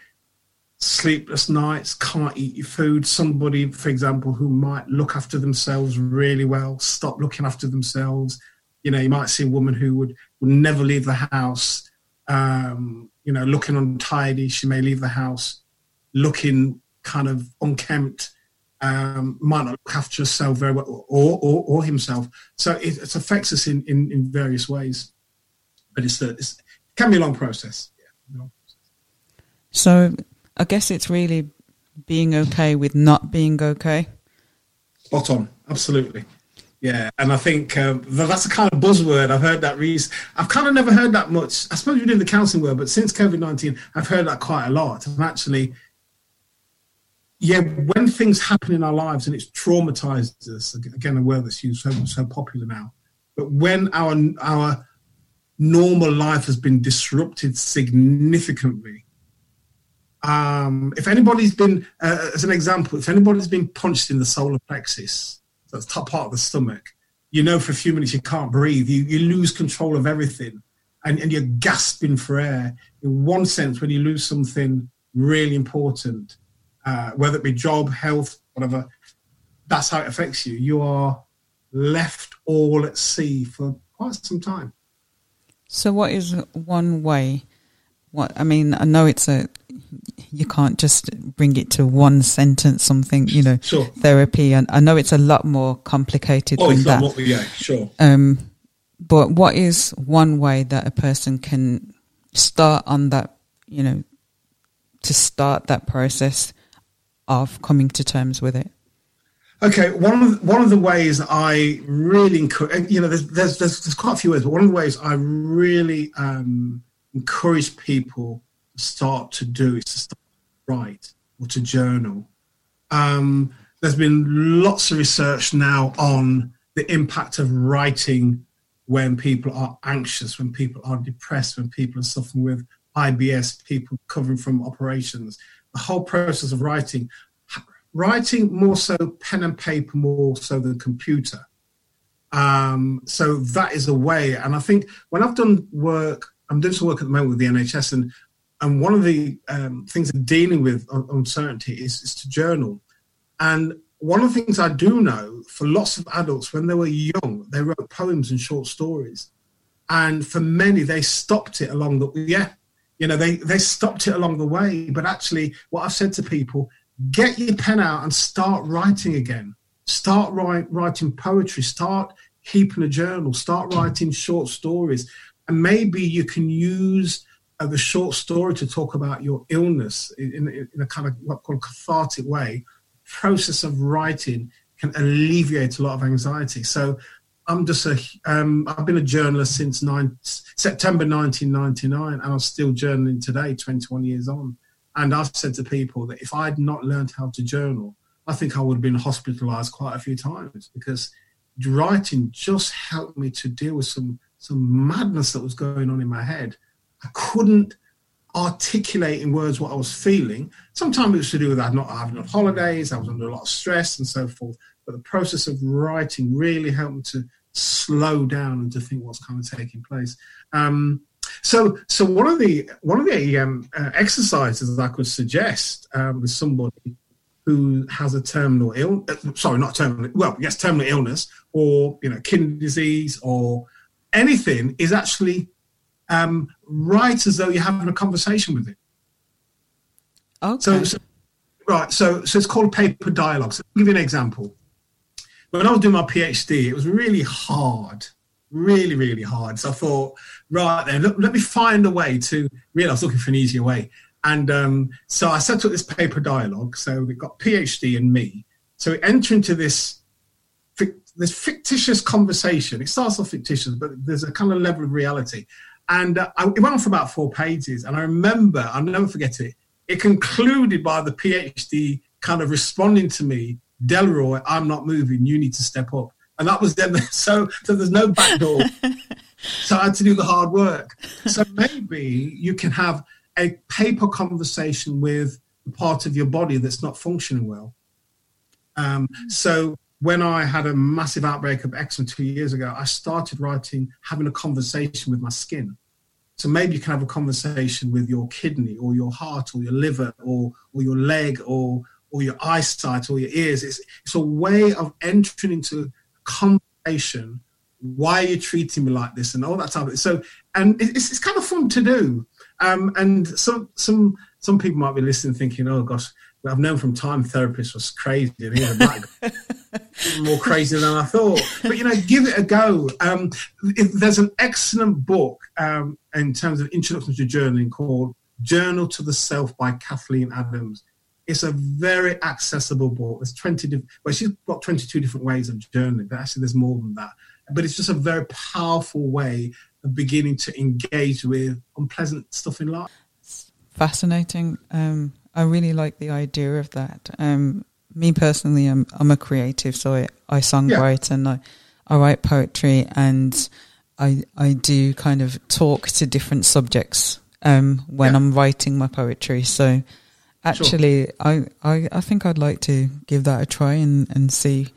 sleepless 0.80 1.48
nights, 1.48 1.96
can't 1.96 2.36
eat 2.36 2.56
your 2.56 2.66
food. 2.66 3.08
Somebody, 3.08 3.72
for 3.72 3.88
example, 3.88 4.34
who 4.34 4.50
might 4.50 4.90
look 4.90 5.16
after 5.16 5.40
themselves 5.40 5.98
really 5.98 6.44
well, 6.44 6.78
stop 6.80 7.22
looking 7.22 7.46
after 7.46 7.68
themselves. 7.68 8.38
You 8.84 8.92
know, 8.92 9.00
you 9.00 9.10
might 9.10 9.30
see 9.30 9.44
a 9.44 9.48
woman 9.48 9.74
who 9.74 9.96
would, 9.96 10.16
would 10.40 10.50
never 10.50 10.84
leave 10.84 11.06
the 11.06 11.14
house, 11.14 11.90
um, 12.28 13.10
you 13.24 13.34
know, 13.34 13.44
looking 13.44 13.78
untidy. 13.78 14.50
She 14.50 14.68
may 14.68 14.82
leave 14.82 15.00
the 15.00 15.08
house 15.08 15.62
looking 16.14 16.82
kind 17.04 17.28
of 17.28 17.50
unkempt, 17.62 18.32
um, 18.82 19.38
might 19.42 19.64
not 19.64 19.72
look 19.72 19.96
after 19.96 20.22
herself 20.22 20.58
very 20.58 20.72
well, 20.72 21.06
or, 21.08 21.40
or, 21.42 21.64
or 21.68 21.84
himself. 21.84 22.28
So 22.58 22.74
it, 22.74 22.98
it, 22.98 23.16
affects 23.16 23.52
us 23.54 23.68
in, 23.68 23.84
in, 23.88 24.12
in 24.12 24.32
various 24.32 24.68
ways. 24.70 25.12
But 25.96 26.06
it's, 26.06 26.22
a, 26.22 26.32
it's, 26.32 26.54
it 26.60 26.66
can 26.96 27.12
be 27.12 27.18
a 27.18 27.20
long 27.20 27.36
process. 27.36 27.90
Yeah, 28.36 28.46
So 29.72 30.16
I 30.58 30.64
guess 30.66 30.92
it's 30.92 31.10
really 31.10 31.50
being 32.06 32.36
okay 32.36 32.76
with 32.76 32.96
not 32.96 33.32
being 33.32 33.62
okay. 33.62 34.08
Spot 35.04 35.30
on, 35.30 35.50
absolutely. 35.70 36.26
Yeah, 36.84 37.10
and 37.18 37.32
I 37.32 37.38
think 37.38 37.78
um, 37.78 38.04
that's 38.10 38.46
a 38.46 38.50
kind 38.50 38.70
of 38.74 38.82
buzzword. 38.82 39.32
I've 39.32 39.40
heard 39.40 39.62
that. 39.62 39.78
Re- 39.78 39.98
I've 40.36 40.50
kind 40.50 40.68
of 40.68 40.74
never 40.74 40.92
heard 40.92 41.14
that 41.14 41.32
much. 41.32 41.66
I 41.72 41.76
suppose 41.76 41.98
we 42.02 42.06
do 42.06 42.18
the 42.18 42.26
counselling 42.26 42.62
word, 42.62 42.78
but 42.78 42.90
since 42.90 43.14
COVID 43.14 43.40
nineteen, 43.40 43.80
I've 43.96 44.10
heard 44.10 44.28
that 44.28 44.42
quite 44.42 44.68
a 44.68 44.70
lot. 44.70 45.08
And 45.08 45.18
actually, 45.22 45.74
yeah, 47.40 47.62
when 47.62 48.10
things 48.10 48.42
happen 48.42 48.76
in 48.76 48.84
our 48.84 48.92
lives 48.92 49.28
and 49.28 49.34
it's 49.34 49.50
traumatized 49.50 50.50
us, 50.54 50.76
again, 50.76 51.16
a 51.16 51.22
word 51.22 51.46
that's 51.46 51.64
used 51.64 51.84
so, 51.84 51.92
so 52.04 52.26
popular 52.26 52.66
now, 52.66 52.92
but 53.38 53.50
when 53.50 53.88
our 53.94 54.14
our 54.42 54.86
normal 55.58 56.12
life 56.12 56.48
has 56.48 56.58
been 56.58 56.82
disrupted 56.82 57.58
significantly, 57.58 59.06
um, 60.24 60.94
if 60.98 61.08
anybody's 61.08 61.56
been, 61.56 61.88
uh, 62.02 62.32
as 62.36 62.44
an 62.44 62.52
example, 62.52 63.00
if 63.00 63.08
anybody's 63.08 63.48
been 63.48 63.70
punched 63.70 64.10
in 64.10 64.20
the 64.20 64.26
solar 64.26 64.60
plexus, 64.68 65.40
that's 65.74 65.86
top 65.86 66.10
part 66.10 66.28
of 66.28 66.32
the 66.32 66.38
stomach, 66.38 66.92
you 67.32 67.44
know 67.44 67.60
for 67.60 67.72
a 67.72 67.76
few 67.76 67.92
minutes 67.92 68.14
you 68.14 68.22
can't 68.22 68.52
breathe, 68.52 68.88
you, 68.88 69.04
you 69.04 69.20
lose 69.20 69.52
control 69.52 69.98
of 69.98 70.08
everything, 70.08 70.62
and, 71.04 71.20
and 71.20 71.34
you're 71.34 71.42
gasping 71.42 72.16
for 72.16 72.40
air. 72.40 72.76
In 73.02 73.26
one 73.26 73.46
sense, 73.46 73.82
when 73.82 73.90
you 73.90 74.00
lose 74.00 74.26
something 74.26 74.90
really 75.14 75.56
important, 75.56 76.38
uh, 76.86 77.12
whether 77.12 77.38
it 77.38 77.44
be 77.44 77.52
job, 77.52 77.92
health, 77.92 78.38
whatever, 78.54 78.88
that's 79.68 79.90
how 79.90 80.02
it 80.02 80.08
affects 80.08 80.46
you. 80.46 80.54
You 80.54 80.82
are 80.82 81.24
left 81.72 82.36
all 82.46 82.86
at 82.86 82.98
sea 82.98 83.44
for 83.44 83.76
quite 83.94 84.14
some 84.14 84.40
time. 84.40 84.74
So, 85.68 85.92
what 85.92 86.12
is 86.12 86.34
one 86.54 87.02
way? 87.02 87.44
What 88.12 88.32
I 88.40 88.44
mean, 88.44 88.76
I 88.76 88.86
know 88.86 89.08
it's 89.08 89.28
a 89.28 89.50
you 90.32 90.46
can't 90.46 90.80
just 90.80 91.12
bring 91.36 91.58
it 91.58 91.70
to 91.72 91.86
one 91.86 92.22
sentence. 92.22 92.84
Something 92.84 93.28
you 93.28 93.44
know, 93.44 93.58
sure. 93.62 93.86
therapy, 94.00 94.54
and 94.54 94.68
I 94.70 94.80
know 94.80 94.98
it's 94.98 95.12
a 95.12 95.18
lot 95.18 95.46
more 95.46 95.76
complicated 95.76 96.60
oh, 96.62 96.70
than 96.70 96.84
that. 96.84 97.00
More, 97.02 97.14
yeah, 97.18 97.44
sure. 97.44 97.90
Um, 98.00 98.38
but 99.00 99.32
what 99.32 99.56
is 99.56 99.92
one 99.92 100.40
way 100.40 100.64
that 100.64 100.88
a 100.88 100.92
person 100.92 101.40
can 101.40 101.94
start 102.34 102.84
on 102.88 103.10
that? 103.10 103.38
You 103.68 103.84
know, 103.84 104.04
to 105.04 105.14
start 105.14 105.68
that 105.68 105.88
process 105.88 106.54
of 107.28 107.62
coming 107.62 107.90
to 107.90 108.04
terms 108.04 108.42
with 108.42 108.56
it. 108.56 108.70
Okay, 109.62 109.92
one 109.92 110.22
of 110.22 110.32
the, 110.32 110.46
one 110.46 110.62
of 110.62 110.70
the 110.70 110.78
ways 110.78 111.22
I 111.22 111.80
really 111.86 112.38
encourage, 112.38 112.92
you 112.92 113.00
know, 113.00 113.08
there's, 113.08 113.28
there's, 113.28 113.58
there's 113.60 113.86
there's 113.86 113.94
quite 113.94 114.14
a 114.14 114.18
few 114.18 114.32
ways, 114.32 114.44
but 114.44 114.50
one 114.50 114.62
of 114.62 114.68
the 114.68 114.76
ways 114.76 114.98
I 114.98 115.14
really 115.14 116.12
um, 116.18 116.84
encourage 117.14 117.78
people 117.78 118.44
start 118.78 119.32
to 119.34 119.46
do 119.46 119.78
is 119.78 119.86
to 119.86 120.00
start 120.00 120.20
to 120.20 120.74
write 120.74 121.14
or 121.40 121.48
to 121.48 121.62
journal. 121.62 122.28
Um, 122.92 123.54
there's 123.82 123.96
been 123.96 124.64
lots 124.64 124.92
of 124.92 124.98
research 124.98 125.54
now 125.54 125.94
on 125.98 126.54
the 126.76 126.90
impact 126.92 127.40
of 127.40 127.52
writing 127.52 128.46
when 128.86 129.16
people 129.16 129.54
are 129.54 129.78
anxious, 129.84 130.38
when 130.38 130.52
people 130.52 130.82
are 130.86 130.98
depressed, 130.98 131.58
when 131.58 131.70
people 131.70 132.00
are 132.00 132.04
suffering 132.04 132.44
with 132.44 132.68
IBS, 132.96 133.64
people 133.66 133.98
recovering 134.08 134.38
from 134.38 134.66
operations. 134.66 135.40
The 135.74 135.80
whole 135.80 136.04
process 136.04 136.52
of 136.52 136.62
writing 136.62 137.10
writing 137.94 138.52
more 138.52 138.76
so 138.76 138.98
pen 139.20 139.44
and 139.44 139.58
paper 139.58 139.98
more 139.98 140.36
so 140.36 140.60
than 140.60 140.80
computer. 140.80 141.40
Um, 142.32 143.02
so 143.06 143.38
that 143.38 143.74
is 143.74 143.88
a 143.88 143.94
way. 143.94 144.36
And 144.36 144.56
I 144.56 144.60
think 144.60 144.90
when 145.10 145.22
I've 145.22 145.36
done 145.36 145.68
work, 145.72 146.28
I'm 146.50 146.60
doing 146.60 146.74
some 146.74 146.88
work 146.88 147.02
at 147.02 147.06
the 147.06 147.12
moment 147.12 147.30
with 147.30 147.40
the 147.40 147.46
NHS, 147.46 147.94
and 147.94 148.12
and 148.64 148.80
one 148.80 148.94
of 148.94 149.04
the 149.04 149.38
um, 149.50 149.86
things 149.88 150.10
I'm 150.10 150.24
dealing 150.24 150.64
with 150.64 150.88
uncertainty 150.90 151.74
is, 151.74 152.02
is 152.02 152.16
to 152.16 152.30
journal. 152.30 152.80
And 153.42 153.74
one 153.98 154.22
of 154.22 154.34
the 154.34 154.40
things 154.40 154.58
I 154.58 154.70
do 154.70 155.02
know 155.02 155.44
for 155.50 155.68
lots 155.68 155.98
of 155.98 156.08
adults, 156.14 156.54
when 156.54 156.68
they 156.68 156.74
were 156.74 156.88
young, 156.88 157.46
they 157.50 157.62
wrote 157.62 157.90
poems 157.90 158.32
and 158.32 158.40
short 158.40 158.68
stories. 158.68 159.32
And 159.90 160.26
for 160.26 160.40
many, 160.40 160.84
they 160.84 161.02
stopped 161.02 161.60
it 161.60 161.72
along 161.72 162.00
the 162.00 162.10
yeah, 162.16 162.54
you 163.00 163.08
know, 163.08 163.18
they 163.18 163.36
they 163.36 163.58
stopped 163.58 164.08
it 164.08 164.16
along 164.16 164.38
the 164.38 164.48
way. 164.48 164.90
But 164.90 165.06
actually, 165.06 165.56
what 165.70 165.82
I've 165.82 165.92
said 165.92 166.14
to 166.14 166.24
people 166.24 166.70
get 167.12 167.38
your 167.38 167.58
pen 167.58 167.82
out 167.82 168.04
and 168.04 168.14
start 168.14 168.66
writing 168.66 169.16
again. 169.16 169.56
Start 169.88 170.32
write, 170.32 170.72
writing 170.72 171.12
poetry. 171.12 171.64
Start 171.64 172.14
keeping 172.46 172.84
a 172.84 172.88
journal. 172.88 173.34
Start 173.34 173.74
writing 173.74 174.12
short 174.12 174.48
stories. 174.48 175.12
And 175.50 175.62
maybe 175.62 176.02
you 176.02 176.24
can 176.24 176.50
use 176.50 177.26
the 177.68 177.78
short 177.78 178.16
story 178.16 178.54
to 178.56 178.68
talk 178.68 178.96
about 178.96 179.24
your 179.24 179.46
illness 179.50 180.12
in, 180.18 180.34
in, 180.34 180.70
in 180.74 180.82
a 180.82 180.86
kind 180.86 181.08
of 181.08 181.16
what 181.24 181.44
called 181.44 181.62
cathartic 181.62 182.26
way. 182.28 182.64
Process 183.06 183.64
of 183.64 183.82
writing 183.82 184.52
can 184.80 184.92
alleviate 184.96 185.80
a 185.80 185.84
lot 185.84 185.94
of 185.94 186.04
anxiety. 186.04 186.64
So 186.64 186.98
I'm 187.48 187.66
just 187.66 187.86
a, 187.86 188.00
um, 188.26 188.66
I've 188.68 188.86
been 188.86 188.98
a 188.98 189.02
journalist 189.02 189.58
since 189.58 189.84
nine, 189.84 190.18
September 190.22 191.06
1999, 191.06 192.14
and 192.14 192.22
I'm 192.22 192.40
still 192.40 192.72
journaling 192.72 193.24
today, 193.24 193.56
21 193.56 194.04
years 194.06 194.28
on. 194.28 194.58
And 194.96 195.14
I've 195.14 195.36
said 195.36 195.54
to 195.56 195.64
people 195.64 196.08
that 196.08 196.22
if 196.22 196.34
I'd 196.34 196.58
not 196.58 196.84
learned 196.84 197.12
how 197.18 197.32
to 197.32 197.44
journal, 197.44 197.96
I 198.28 198.34
think 198.34 198.58
I 198.58 198.62
would 198.62 198.76
have 198.76 198.82
been 198.82 198.96
hospitalized 198.96 199.74
quite 199.74 199.96
a 199.96 200.00
few 200.00 200.16
times 200.16 200.70
because 200.74 201.12
writing 201.68 202.30
just 202.32 202.72
helped 202.72 203.18
me 203.18 203.30
to 203.32 203.50
deal 203.50 203.76
with 203.76 203.86
some 203.86 204.20
some 204.38 204.88
madness 204.88 205.32
that 205.32 205.42
was 205.42 205.54
going 205.54 205.90
on 205.90 206.02
in 206.02 206.08
my 206.08 206.22
head. 206.22 206.58
I 207.04 207.10
couldn't 207.14 207.76
articulate 208.36 209.22
in 209.22 209.32
words 209.32 209.60
what 209.60 209.72
I 209.72 209.76
was 209.76 209.94
feeling. 209.94 210.52
Sometimes 210.74 211.14
it 211.14 211.18
was 211.18 211.32
to 211.32 211.40
do 211.40 211.50
with 211.50 211.58
that 211.58 211.74
not 211.74 211.90
having 211.90 212.16
enough 212.16 212.32
holidays, 212.32 212.92
I 212.92 212.98
was 212.98 213.10
under 213.10 213.28
a 213.28 213.32
lot 213.32 213.44
of 213.44 213.50
stress 213.50 214.00
and 214.00 214.08
so 214.08 214.28
forth. 214.28 214.58
But 214.86 214.94
the 214.94 215.00
process 215.00 215.48
of 215.48 215.62
writing 215.62 216.36
really 216.36 216.72
helped 216.72 216.96
me 216.96 217.02
to 217.04 217.24
slow 217.54 218.26
down 218.26 218.54
and 218.54 218.72
to 218.72 218.82
think 218.82 219.04
what's 219.04 219.24
kind 219.24 219.40
of 219.40 219.50
taking 219.50 219.84
place. 219.84 220.18
Um, 220.52 221.02
so, 221.42 221.78
so 221.88 222.06
one 222.06 222.28
of 222.28 222.40
the 222.40 222.70
one 222.82 223.00
of 223.00 223.06
the 223.06 223.38
um, 223.38 223.70
uh, 223.78 223.92
exercises 223.94 224.78
I 224.78 224.88
could 224.88 225.08
suggest 225.08 225.88
um, 225.94 226.22
with 226.22 226.32
somebody 226.32 226.96
who 227.46 227.86
has 227.90 228.14
a 228.14 228.22
terminal 228.22 228.74
ill, 228.76 229.06
uh, 229.10 229.16
sorry, 229.36 229.60
not 229.60 229.76
terminal, 229.76 230.10
well, 230.16 230.36
yes, 230.40 230.58
terminal 230.58 230.88
illness, 230.88 231.28
or 231.52 232.00
you 232.02 232.10
know, 232.10 232.20
kidney 232.22 232.58
disease, 232.58 233.20
or 233.22 233.66
anything, 234.14 234.76
is 234.80 234.94
actually 234.94 235.50
um, 236.14 236.48
write 236.66 237.28
as 237.28 237.38
though 237.38 237.50
you're 237.50 237.64
having 237.64 237.88
a 237.88 237.94
conversation 237.94 238.54
with 238.54 238.68
it. 238.68 238.78
Okay. 240.42 240.62
So, 240.62 240.84
so, 240.84 240.98
right, 241.68 241.92
so 241.92 242.26
so 242.26 242.38
it's 242.38 242.48
called 242.48 242.72
paper 242.72 243.10
dialogue. 243.10 243.54
So 243.54 243.64
I'll 243.66 243.80
give 243.80 243.88
you 243.88 243.96
an 243.96 244.02
example. 244.02 244.56
When 245.52 245.68
I 245.68 245.72
was 245.72 245.80
doing 245.82 245.94
my 245.94 246.04
PhD, 246.04 246.66
it 246.66 246.74
was 246.74 246.88
really 246.88 247.22
hard 247.22 248.08
really, 248.54 248.96
really 248.96 249.24
hard. 249.24 249.60
So 249.60 249.70
I 249.70 249.74
thought, 249.74 250.18
right 250.50 250.86
then, 250.86 251.02
look, 251.02 251.16
let 251.18 251.34
me 251.34 251.40
find 251.40 251.86
a 251.86 251.90
way 251.90 252.20
to 252.20 252.48
really, 252.74 252.88
I 252.88 252.94
was 252.94 253.04
looking 253.04 253.18
for 253.18 253.32
an 253.32 253.36
easier 253.36 253.64
way. 253.64 253.90
And 254.24 254.50
um, 254.50 254.90
so 255.08 255.30
I 255.30 255.40
set 255.40 255.66
up 255.66 255.72
this 255.72 255.84
paper 255.84 256.22
dialogue. 256.22 256.78
So 256.78 257.04
we've 257.04 257.18
got 257.18 257.40
PhD 257.40 257.98
and 257.98 258.14
me. 258.14 258.46
So 258.78 258.92
we 258.92 259.02
enter 259.02 259.34
into 259.34 259.56
this 259.56 260.00
this 261.16 261.32
fictitious 261.32 262.02
conversation. 262.02 262.82
It 262.82 262.90
starts 262.90 263.20
off 263.20 263.30
fictitious, 263.30 263.76
but 263.76 263.92
there's 264.04 264.24
a 264.24 264.32
kind 264.32 264.52
of 264.52 264.60
level 264.60 264.84
of 264.84 264.92
reality. 264.92 265.46
And 265.90 266.18
uh, 266.18 266.32
I, 266.38 266.48
it 266.48 266.60
went 266.60 266.74
on 266.74 266.80
for 266.80 266.90
about 266.90 267.12
four 267.12 267.30
pages. 267.32 267.84
And 267.84 267.96
I 267.96 268.02
remember, 268.02 268.70
I'll 268.72 268.84
never 268.84 269.08
forget 269.08 269.40
it. 269.40 269.56
It 269.88 270.00
concluded 270.00 270.84
by 270.84 271.02
the 271.02 271.12
PhD 271.12 272.02
kind 272.22 272.42
of 272.42 272.50
responding 272.50 273.10
to 273.10 273.24
me, 273.24 273.60
Delroy, 273.86 274.42
I'm 274.46 274.68
not 274.68 274.86
moving. 274.88 275.26
You 275.26 275.38
need 275.38 275.54
to 275.56 275.64
step 275.64 275.94
up 275.94 276.14
and 276.40 276.48
that 276.48 276.62
was 276.62 276.76
then. 276.76 276.96
So, 277.12 277.48
so 277.64 277.76
there's 277.76 277.92
no 277.92 278.08
back 278.08 278.40
door. 278.40 278.62
so 279.38 279.78
I 279.78 279.86
had 279.86 279.96
to 279.96 280.04
do 280.04 280.14
the 280.14 280.24
hard 280.24 280.52
work. 280.52 280.98
So 281.26 281.44
maybe 281.54 282.34
you 282.36 282.54
can 282.54 282.72
have 282.72 283.04
a 283.38 283.52
paper 283.70 284.08
conversation 284.08 285.00
with 285.00 285.40
the 285.66 285.72
part 285.72 286.06
of 286.06 286.16
your 286.16 286.26
body 286.26 286.58
that's 286.58 286.84
not 286.84 286.98
functioning 286.98 287.48
well. 287.48 287.74
Um, 288.76 289.08
so 289.28 289.78
when 290.04 290.22
I 290.22 290.44
had 290.44 290.66
a 290.66 290.76
massive 290.76 291.24
outbreak 291.24 291.64
of 291.64 291.74
eczema 291.74 292.06
two 292.06 292.26
years 292.26 292.52
ago, 292.52 292.74
I 292.78 292.84
started 292.84 293.40
writing, 293.40 293.90
having 294.02 294.28
a 294.28 294.32
conversation 294.32 295.12
with 295.12 295.22
my 295.22 295.30
skin. 295.30 295.78
So 296.36 296.50
maybe 296.50 296.74
you 296.74 296.82
can 296.82 296.92
have 296.92 297.04
a 297.04 297.06
conversation 297.06 297.90
with 297.90 298.10
your 298.10 298.28
kidney 298.28 298.76
or 298.76 298.96
your 298.96 299.12
heart 299.14 299.52
or 299.56 299.64
your 299.64 299.72
liver 299.72 300.14
or, 300.22 300.52
or 300.74 300.84
your 300.84 300.98
leg 300.98 301.40
or, 301.46 301.84
or 302.12 302.22
your 302.22 302.36
eyesight 302.42 303.10
or 303.10 303.18
your 303.18 303.30
ears. 303.30 303.64
It's, 303.64 303.80
it's 304.04 304.14
a 304.14 304.20
way 304.20 304.74
of 304.74 304.92
entering 305.02 305.54
into 305.54 305.90
conversation. 306.26 307.40
Why 307.80 308.26
are 308.26 308.28
you 308.28 308.40
treating 308.42 308.84
me 308.84 308.92
like 308.92 309.16
this, 309.16 309.36
and 309.36 309.46
all 309.46 309.58
that 309.58 309.72
type 309.72 309.88
of 309.88 310.00
so. 310.00 310.22
And 310.56 310.82
it's, 310.82 311.12
it's 311.12 311.20
kind 311.20 311.38
of 311.38 311.44
fun 311.44 311.68
to 311.70 311.82
do. 311.82 312.26
Um, 312.62 312.94
and 312.96 313.28
some 313.38 313.70
some 313.76 314.16
some 314.40 314.58
people 314.58 314.80
might 314.80 314.96
be 314.96 315.02
listening, 315.02 315.34
thinking, 315.34 315.68
"Oh 315.68 315.84
gosh, 315.84 316.06
I've 316.46 316.60
known 316.60 316.78
from 316.78 316.94
time 316.94 317.24
therapist 317.24 317.74
was 317.74 317.90
crazy, 317.92 318.34
and 318.40 318.80
more 320.22 320.38
crazy 320.40 320.78
than 320.78 320.94
I 320.94 321.04
thought." 321.04 321.42
But 321.62 321.78
you 321.78 321.84
know, 321.84 321.96
give 322.08 322.28
it 322.28 322.38
a 322.38 322.44
go. 322.44 322.90
Um, 323.00 323.32
there's 323.62 324.20
an 324.20 324.32
excellent 324.40 325.06
book 325.06 325.42
um, 325.58 325.98
in 326.14 326.34
terms 326.34 326.60
of 326.60 326.68
introduction 326.70 327.16
to 327.16 327.26
journaling 327.26 327.72
called 327.72 328.16
"Journal 328.42 328.88
to 328.90 329.04
the 329.04 329.14
Self" 329.14 329.56
by 329.58 329.72
Kathleen 329.74 330.32
Adams. 330.34 330.84
it's 331.28 331.44
a 331.44 331.52
very 331.52 332.22
accessible 332.24 332.90
book. 332.90 333.20
There's 333.20 333.34
20 333.34 333.68
different, 333.68 333.90
well, 334.04 334.14
she's 334.14 334.30
got 334.46 334.62
22 334.62 335.00
different 335.00 335.26
ways 335.26 335.48
of 335.48 335.56
journaling, 335.56 336.10
but 336.10 336.20
actually 336.20 336.42
there's 336.42 336.56
more 336.56 336.78
than 336.78 336.94
that. 336.96 337.12
But 337.52 337.64
it's 337.64 337.76
just 337.76 337.90
a 337.90 337.94
very 337.94 338.26
powerful 338.26 339.10
way 339.10 339.54
of 339.84 339.96
beginning 339.96 340.38
to 340.38 340.60
engage 340.60 341.24
with 341.24 341.62
unpleasant 341.78 342.34
stuff 342.34 342.60
in 342.62 342.68
life. 342.68 342.92
Fascinating. 343.72 344.58
Um, 344.72 345.14
I 345.36 345.44
really 345.44 345.74
like 345.74 345.98
the 345.98 346.10
idea 346.12 346.60
of 346.60 346.70
that. 346.72 347.10
Um, 347.18 347.66
me 347.96 348.12
personally, 348.12 348.68
I'm, 348.68 348.86
I'm 348.94 349.12
a 349.12 349.18
creative, 349.18 349.76
so 349.76 349.94
I, 349.94 350.08
I 350.30 350.40
songwrite 350.40 351.10
yeah. 351.10 351.16
and 351.16 351.28
I, 351.28 351.40
I 351.88 351.98
write 351.98 352.22
poetry 352.22 352.86
and 352.96 353.50
I, 353.98 354.24
I 354.38 354.54
do 354.54 354.94
kind 354.94 355.22
of 355.22 355.46
talk 355.48 355.88
to 355.88 356.08
different 356.08 356.46
subjects 356.46 357.20
um, 357.42 357.80
when 357.88 358.12
yeah. 358.12 358.18
I'm 358.18 358.32
writing 358.32 358.78
my 358.78 358.88
poetry. 358.88 359.44
So 359.44 359.84
actually, 360.44 361.06
sure. 361.06 361.14
I, 361.20 361.46
I, 361.64 361.88
I 361.92 362.02
think 362.02 362.26
I'd 362.26 362.38
like 362.38 362.62
to 362.62 362.90
give 363.08 363.26
that 363.26 363.42
a 363.42 363.46
try 363.46 363.74
and, 363.74 364.08
and 364.16 364.32
see, 364.32 364.70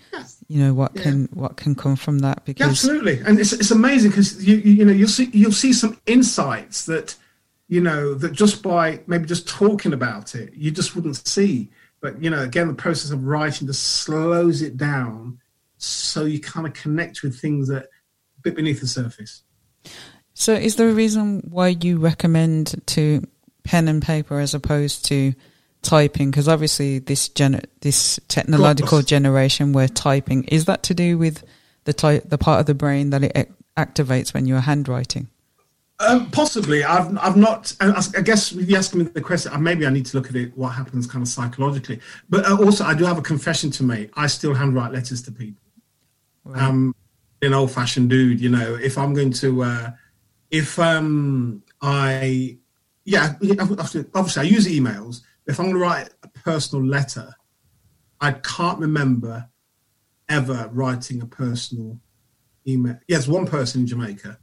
you 0.49 0.63
know, 0.63 0.75
what 0.75 0.95
can 0.95 1.29
what 1.33 1.57
can 1.57 1.75
come 1.75 1.97
from 1.97 2.21
that. 2.21 2.45
Because 2.45 2.69
absolutely, 2.69 3.21
and 3.21 3.41
it's 3.41 3.53
it's 3.53 3.71
amazing 3.71 4.11
because 4.11 4.47
you 4.47 4.57
you 4.57 4.85
know 4.85 4.93
you'll 4.93 5.09
see 5.09 5.29
you'll 5.33 5.53
see 5.53 5.73
some 5.73 6.01
insights 6.07 6.87
that 6.87 7.17
you 7.69 7.81
know 7.81 8.15
that 8.15 8.33
just 8.33 8.63
by 8.63 9.01
maybe 9.07 9.27
just 9.27 9.49
talking 9.49 9.93
about 9.93 10.35
it 10.35 10.55
you 10.55 10.71
just 10.71 10.95
wouldn't 10.95 11.27
see. 11.27 11.71
But 12.01 12.23
you 12.23 12.31
know, 12.31 12.43
again, 12.43 12.69
the 12.69 12.75
process 12.75 13.11
of 13.11 13.25
writing 13.25 13.67
just 13.67 13.83
slows 13.83 14.63
it 14.63 14.77
down, 14.77 15.41
so 15.79 16.25
you 16.25 16.41
kind 16.41 16.67
of 16.67 16.75
connect 16.75 17.23
with 17.23 17.39
things 17.39 17.69
that 17.69 17.85
a 17.85 18.41
bit 18.43 18.55
beneath 18.55 18.81
the 18.81 18.87
surface. 18.87 19.43
So, 20.35 20.53
is 20.53 20.77
there 20.77 20.89
a 20.89 20.93
reason 20.93 21.43
why 21.49 21.69
you 21.69 21.99
recommend 21.99 22.83
to 22.89 23.27
pen 23.65 23.89
and 23.89 24.03
paper 24.03 24.39
as 24.39 24.55
opposed 24.55 25.07
to 25.07 25.35
typing? 25.83 26.31
Because 26.31 26.49
obviously, 26.49 26.99
this 26.99 27.29
gener- 27.29 27.65
this 27.81 28.21
technological 28.29 29.03
generation, 29.03 29.73
where 29.73 29.89
typing 29.89 30.45
is 30.45 30.67
that 30.67 30.83
to 30.85 30.95
do 30.95 31.17
with 31.17 31.43
the 31.85 31.95
ty- 31.95 32.21
the 32.21 32.39
part 32.39 32.61
of 32.61 32.67
the 32.67 32.75
brain 32.75 33.11
that 33.11 33.25
it 33.25 33.51
activates 33.77 34.35
when 34.35 34.47
you're 34.47 34.61
handwriting? 34.61 35.29
Um, 35.99 36.31
possibly. 36.31 36.85
I've 36.85 37.17
I've 37.19 37.37
not. 37.37 37.75
I 37.81 38.21
guess 38.21 38.53
if 38.53 38.69
you 38.69 38.77
ask 38.77 38.95
me 38.95 39.05
the 39.05 39.21
question, 39.21 39.53
uh, 39.53 39.59
maybe 39.59 39.87
I 39.87 39.91
need 39.91 40.07
to 40.07 40.17
look 40.17 40.29
at 40.29 40.37
it. 40.37 40.57
What 40.57 40.71
happens, 40.71 41.07
kind 41.07 41.23
of 41.23 41.29
psychologically. 41.29 42.01
But 42.29 42.45
uh, 42.45 42.57
also, 42.59 42.85
I 42.85 42.95
do 42.95 43.05
have 43.05 43.19
a 43.19 43.23
confession 43.23 43.71
to 43.73 43.83
make. 43.83 44.11
I 44.15 44.27
still 44.27 44.53
handwrite 44.53 44.93
letters 44.93 45.23
to 45.23 45.33
people. 45.33 45.63
Um, 46.55 46.95
an 47.43 47.53
old-fashioned 47.53 48.09
dude, 48.09 48.41
you 48.41 48.51
know. 48.51 48.75
If 48.75 48.99
I'm 48.99 49.15
going 49.15 49.33
to 49.33 49.63
uh, 49.63 49.91
if 50.51 50.79
um, 50.79 51.63
I, 51.83 52.59
yeah, 53.05 53.35
obviously 53.41 54.41
I 54.41 54.43
use 54.43 54.67
emails. 54.67 55.23
If 55.47 55.59
I'm 55.59 55.67
going 55.67 55.77
to 55.77 55.81
write 55.81 56.11
a 56.23 56.29
personal 56.29 56.85
letter, 56.85 57.35
I 58.21 58.33
can't 58.33 58.79
remember 58.79 59.49
ever 60.29 60.69
writing 60.73 61.23
a 61.23 61.27
personal 61.27 62.01
email. 62.67 62.99
Yes, 63.07 63.29
one 63.29 63.47
person 63.47 63.83
in 63.83 63.87
Jamaica 63.87 64.39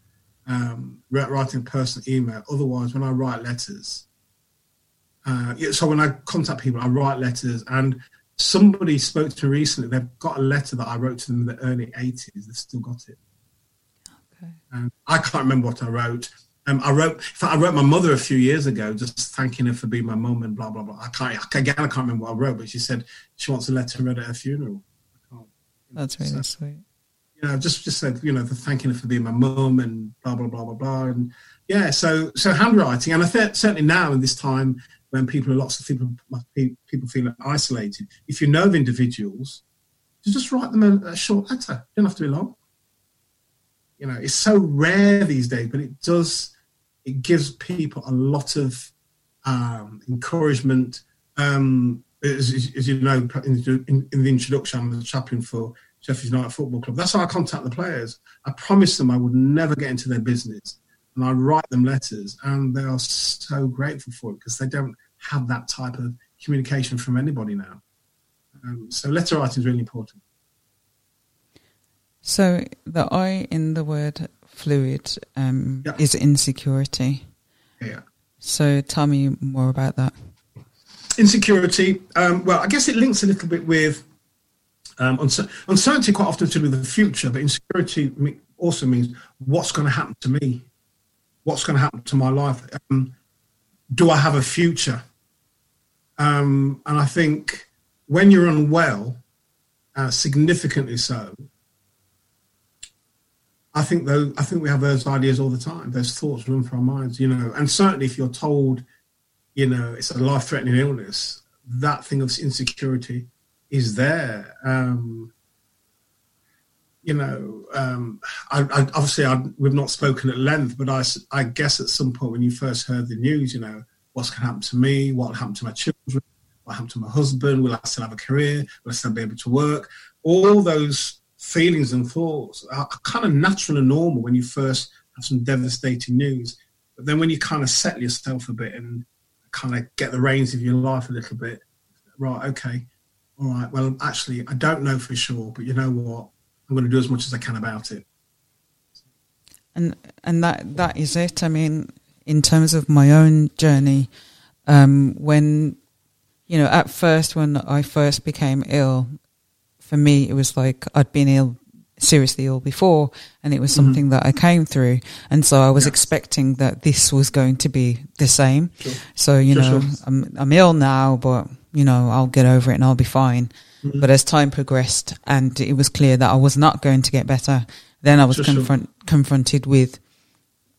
um, 0.48 1.00
writing 1.10 1.64
personal 1.64 2.08
email. 2.08 2.44
Otherwise, 2.52 2.94
when 2.94 3.04
I 3.04 3.12
write 3.12 3.44
letters, 3.44 4.08
uh, 5.26 5.54
yeah, 5.58 5.72
so 5.72 5.88
when 5.88 6.00
I 6.00 6.10
contact 6.26 6.62
people, 6.62 6.82
I 6.82 6.88
write 6.88 7.20
letters. 7.20 7.64
And 7.68 8.00
somebody 8.38 8.98
spoke 8.98 9.34
to 9.36 9.46
me 9.46 9.52
recently. 9.52 9.90
They've 9.90 10.20
got 10.20 10.38
a 10.38 10.42
letter 10.42 10.76
that 10.76 10.88
I 10.88 10.98
wrote 10.98 11.20
to 11.20 11.32
them 11.32 11.50
in 11.50 11.56
the 11.56 11.64
early 11.64 11.88
80s. 11.88 12.34
They've 12.34 12.56
still 12.56 12.82
got 12.82 13.08
it. 13.08 13.18
Okay. 14.36 14.52
Um, 14.74 14.92
I 15.08 15.18
can't 15.18 15.44
remember 15.44 15.68
what 15.68 15.84
I 15.84 15.88
wrote. 15.88 16.30
Um, 16.66 16.82
I 16.84 16.92
wrote, 16.92 17.16
in 17.16 17.20
fact, 17.20 17.54
I 17.54 17.58
wrote 17.58 17.74
my 17.74 17.82
mother 17.82 18.14
a 18.14 18.18
few 18.18 18.38
years 18.38 18.68
ago, 18.68 18.94
just 18.94 19.36
thanking 19.36 19.66
her 19.66 19.74
for 19.74 19.88
being 19.88 20.06
my 20.06 20.16
mum 20.16 20.44
and 20.44 20.56
blah 20.56 20.70
blah 20.70 20.84
blah. 20.84 20.98
I 20.98 21.10
can't 21.10 21.38
again, 21.56 21.76
I 21.78 21.88
can't 21.88 22.08
remember 22.08 22.24
what 22.24 22.32
I 22.32 22.36
wrote, 22.36 22.58
but 22.58 22.70
she 22.70 22.80
said 22.80 23.04
she 23.36 23.52
wants 23.52 23.68
a 23.68 23.74
letter 23.74 24.02
read 24.02 24.18
at 24.18 24.26
her 24.26 24.34
funeral. 24.34 24.82
That's 25.94 26.20
really 26.20 26.32
so, 26.32 26.42
sweet. 26.42 26.78
You 27.44 27.50
know, 27.50 27.58
just 27.58 27.84
just 27.84 28.00
said, 28.00 28.20
you 28.24 28.32
know, 28.32 28.44
thanking 28.46 28.90
her 28.90 28.98
for 28.98 29.08
being 29.08 29.24
my 29.24 29.32
mum 29.32 29.80
and 29.80 30.14
blah 30.24 30.34
blah 30.34 30.48
blah 30.48 30.64
blah 30.64 30.74
blah, 30.74 31.04
and 31.04 31.32
yeah. 31.68 31.92
So 31.92 32.32
so 32.36 32.54
handwriting, 32.54 33.14
and 33.14 33.22
I 33.22 33.28
think 33.28 33.56
certainly 33.56 33.84
now 33.84 34.12
in 34.14 34.22
this 34.22 34.36
time 34.36 34.82
when 35.12 35.28
people 35.28 35.54
lots 35.54 35.80
of 35.80 35.86
people 35.86 36.10
people 36.88 37.08
feel 37.08 37.36
isolated, 37.46 38.08
if 38.28 38.42
you 38.42 38.48
know 38.48 38.64
of 38.64 38.74
individuals, 38.74 39.64
you 40.24 40.34
just 40.34 40.52
write 40.52 40.72
them 40.72 40.84
a, 40.84 41.08
a 41.10 41.16
short 41.16 41.52
letter. 41.52 41.86
You 41.96 42.02
don't 42.02 42.06
have 42.06 42.16
to 42.16 42.24
be 42.24 42.30
long 42.30 42.56
you 44.04 44.10
know, 44.10 44.20
it's 44.20 44.34
so 44.34 44.58
rare 44.58 45.24
these 45.24 45.48
days, 45.48 45.70
but 45.70 45.80
it 45.80 46.02
does, 46.02 46.54
it 47.06 47.22
gives 47.22 47.52
people 47.52 48.04
a 48.06 48.12
lot 48.12 48.58
of 48.58 48.92
um, 49.46 50.02
encouragement. 50.10 51.04
Um, 51.38 52.04
as, 52.22 52.54
as, 52.76 52.86
you 52.86 53.00
know, 53.00 53.30
in, 53.46 53.64
in, 53.88 54.10
in, 54.12 54.24
the 54.24 54.30
introduction, 54.30 54.82
I'm 54.82 54.92
the 54.92 55.04
chaplain 55.04 55.42
for 55.42 55.72
Sheffield 56.04 56.34
United 56.34 56.52
Football 56.52 56.82
Club. 56.82 56.98
That's 56.98 57.14
how 57.14 57.22
I 57.22 57.26
contact 57.26 57.64
the 57.64 57.70
players. 57.70 58.20
I 58.46 58.52
promised 58.52 58.98
them 58.98 59.10
I 59.10 59.18
would 59.18 59.34
never 59.34 59.76
get 59.76 59.90
into 59.90 60.10
their 60.10 60.20
business, 60.20 60.78
and 61.16 61.24
I 61.24 61.32
write 61.32 61.70
them 61.70 61.86
letters, 61.86 62.38
and 62.44 62.76
they 62.76 62.84
are 62.84 63.00
so 63.00 63.68
grateful 63.68 64.12
for 64.14 64.32
it 64.32 64.36
because 64.36 64.58
they 64.58 64.68
don't 64.68 64.96
have 65.18 65.48
that 65.48 65.68
type 65.70 65.98
of 65.98 66.14
communication 66.44 66.98
from 66.98 67.18
anybody 67.18 67.56
now. 67.56 67.82
Um, 68.66 68.92
so 68.92 69.10
letter 69.10 69.38
writing 69.38 69.62
is 69.62 69.66
really 69.66 69.80
important. 69.80 70.22
So 72.22 72.64
the 72.86 73.08
I 73.12 73.48
in 73.50 73.74
the 73.74 73.84
word 73.84 74.28
fluid 74.46 75.18
um, 75.36 75.84
yeah. 75.86 75.94
is 76.00 76.16
insecurity. 76.16 77.26
Yeah. 77.82 78.02
So 78.40 78.82
tell 78.82 79.08
me 79.08 79.36
more 79.40 79.70
about 79.70 79.96
that. 79.96 80.14
Insecurity. 81.18 82.02
Um, 82.16 82.44
well, 82.44 82.60
I 82.60 82.68
guess 82.68 82.90
it 82.90 82.96
links 82.98 83.24
a 83.24 83.28
little 83.28 83.48
bit 83.48 83.66
with 83.66 84.04
um, 85.00 85.20
uncertainty. 85.20 86.12
Quite 86.12 86.28
often 86.28 86.48
to 86.48 86.60
do 86.60 86.70
with 86.70 86.80
the 86.80 86.88
future, 86.88 87.30
but 87.30 87.42
insecurity 87.42 88.12
also 88.58 88.86
means 88.86 89.16
what's 89.40 89.72
going 89.72 89.88
to 89.88 89.92
happen 89.92 90.16
to 90.22 90.30
me. 90.30 90.62
What's 91.44 91.64
going 91.64 91.76
to 91.76 91.82
happen 91.82 92.04
to 92.04 92.16
my 92.16 92.30
life? 92.30 92.62
Um, 92.90 93.16
do 93.94 94.10
I 94.10 94.18
have 94.18 94.36
a 94.36 94.42
future? 94.42 95.04
Um, 96.18 96.82
and 96.86 96.98
I 96.98 97.06
think 97.06 97.68
when 98.08 98.32
you're 98.32 98.48
unwell, 98.48 99.18
uh, 99.96 100.10
significantly 100.10 100.98
so, 100.98 101.36
I 103.76 103.82
think 103.82 104.06
though 104.06 104.32
I 104.38 104.44
think 104.44 104.62
we 104.62 104.70
have 104.70 104.82
those 104.82 105.08
ideas 105.08 105.40
all 105.40 105.50
the 105.50 105.58
time. 105.58 105.92
Those 105.92 106.18
thoughts 106.18 106.48
run 106.48 106.64
through 106.64 106.78
our 106.78 106.84
minds, 106.84 107.20
you 107.20 107.28
know. 107.28 107.52
And 107.54 107.70
certainly, 107.70 108.06
if 108.06 108.18
you're 108.18 108.30
told, 108.30 108.84
you 109.56 109.68
know, 109.68 109.94
it's 109.94 110.12
a 110.12 110.18
life-threatening 110.18 110.76
illness, 110.76 111.42
that 111.68 112.06
thing 112.06 112.22
of 112.22 112.38
insecurity 112.38 113.28
is 113.74 113.96
there. 113.96 114.56
Um, 114.64 115.34
you 117.02 117.16
know, 117.16 117.66
um, 117.74 118.22
I, 118.52 118.62
I, 118.62 118.82
obviously 118.94 119.26
I, 119.26 119.44
we've 119.58 119.74
not 119.74 119.90
spoken 119.90 120.30
at 120.30 120.38
length, 120.38 120.78
but 120.78 120.90
I, 120.90 121.04
I 121.32 121.44
guess 121.44 121.80
at 121.80 121.90
some 121.90 122.14
point 122.14 122.32
when 122.32 122.44
you 122.44 122.52
first 122.52 122.88
heard 122.88 123.10
the 123.10 123.16
news, 123.16 123.54
you 123.54 123.60
know, 123.60 123.84
what's 124.14 124.30
going 124.30 124.42
to 124.42 124.46
happen 124.46 124.62
to 124.62 124.78
me? 124.78 125.12
What 125.12 125.30
will 125.30 125.36
happen 125.36 125.56
to 125.56 125.66
my 125.66 125.72
children? 125.72 126.24
What 126.64 126.74
happened 126.74 126.92
to 126.92 127.00
my 127.00 127.10
husband? 127.10 127.64
Will 127.64 127.74
I 127.74 127.80
still 127.84 128.04
have 128.04 128.14
a 128.14 128.16
career? 128.16 128.64
Will 128.86 128.92
I 128.92 128.94
still 128.94 129.12
be 129.12 129.24
able 129.24 129.36
to 129.36 129.50
work? 129.50 129.90
All 130.22 130.62
those 130.62 131.20
feelings 131.40 131.94
and 131.94 132.10
thoughts 132.10 132.66
are 132.72 132.88
kind 133.02 133.26
of 133.26 133.34
natural 133.34 133.80
and 133.80 133.90
normal 133.90 134.22
when 134.22 134.36
you 134.36 134.44
first 134.44 134.92
have 135.16 135.26
some 135.26 135.44
devastating 135.44 136.16
news. 136.16 136.58
But 136.96 137.08
then 137.08 137.20
when 137.20 137.32
you 137.32 137.40
kind 137.40 137.64
of 137.64 137.72
settle 137.72 138.04
yourself 138.04 138.50
a 138.50 138.54
bit 138.54 138.76
and 138.76 139.04
kind 139.52 139.76
of 139.76 139.94
get 139.96 140.12
the 140.12 140.22
reins 140.22 140.54
of 140.54 140.62
your 140.62 140.76
life 140.76 141.10
a 141.10 141.14
little 141.14 141.38
bit, 141.38 141.60
right, 142.20 142.46
okay, 142.52 142.86
all 143.40 143.54
right, 143.54 143.72
well, 143.72 143.96
actually, 144.02 144.46
I 144.48 144.54
don't 144.54 144.84
know 144.84 145.00
for 145.00 145.16
sure, 145.16 145.52
but 145.52 145.66
you 145.66 145.74
know 145.74 145.90
what? 145.90 146.30
I'm 146.70 146.76
going 146.76 146.86
to 146.86 146.90
do 146.90 146.98
as 146.98 147.10
much 147.10 147.26
as 147.26 147.34
I 147.34 147.38
can 147.38 147.56
about 147.56 147.92
it. 147.92 148.06
And 149.76 149.96
and 150.24 150.44
that 150.44 150.78
that 150.78 150.98
is 150.98 151.16
it. 151.16 151.42
I 151.42 151.48
mean, 151.48 151.90
in 152.26 152.42
terms 152.42 152.74
of 152.74 152.90
my 152.90 153.12
own 153.12 153.50
journey, 153.58 154.10
um, 154.68 155.16
when 155.18 155.78
you 156.48 156.60
know, 156.60 156.68
at 156.68 156.90
first 156.90 157.36
when 157.36 157.58
I 157.58 157.82
first 157.82 158.24
became 158.24 158.64
ill, 158.68 159.08
for 159.80 159.98
me, 159.98 160.30
it 160.30 160.34
was 160.34 160.56
like 160.56 160.86
I'd 160.94 161.12
been 161.12 161.28
ill, 161.28 161.58
seriously 161.98 162.46
ill 162.46 162.60
before, 162.60 163.12
and 163.44 163.54
it 163.54 163.60
was 163.60 163.72
mm-hmm. 163.72 163.86
something 163.86 164.04
mm-hmm. 164.06 164.12
that 164.12 164.26
I 164.26 164.32
came 164.32 164.66
through. 164.66 165.00
And 165.30 165.46
so 165.46 165.62
I 165.62 165.72
was 165.72 165.88
expecting 165.88 166.56
that 166.56 166.84
this 166.84 167.12
was 167.12 167.30
going 167.30 167.58
to 167.58 167.70
be 167.70 168.00
the 168.20 168.28
same. 168.28 168.72
Sure. 168.80 168.94
So, 169.16 169.40
you 169.40 169.54
sure, 169.56 169.64
know, 169.64 169.80
sure. 169.82 169.90
I'm, 170.06 170.34
I'm 170.38 170.52
ill 170.52 170.74
now, 170.74 171.18
but, 171.18 171.48
you 171.74 171.84
know, 171.84 172.10
I'll 172.10 172.28
get 172.28 172.46
over 172.46 172.72
it 172.72 172.76
and 172.76 172.84
I'll 172.84 172.96
be 172.96 173.04
fine. 173.04 173.52
Mm-hmm. 173.84 174.00
But 174.00 174.10
as 174.10 174.24
time 174.24 174.52
progressed 174.52 175.18
and 175.26 175.60
it 175.60 175.74
was 175.74 175.90
clear 175.90 176.16
that 176.16 176.30
I 176.30 176.36
was 176.36 176.56
not 176.56 176.82
going 176.82 177.02
to 177.02 177.12
get 177.12 177.28
better, 177.28 177.66
then 178.02 178.20
I 178.20 178.26
was 178.26 178.40
confront, 178.40 178.90
confronted 179.06 179.66
with, 179.66 180.00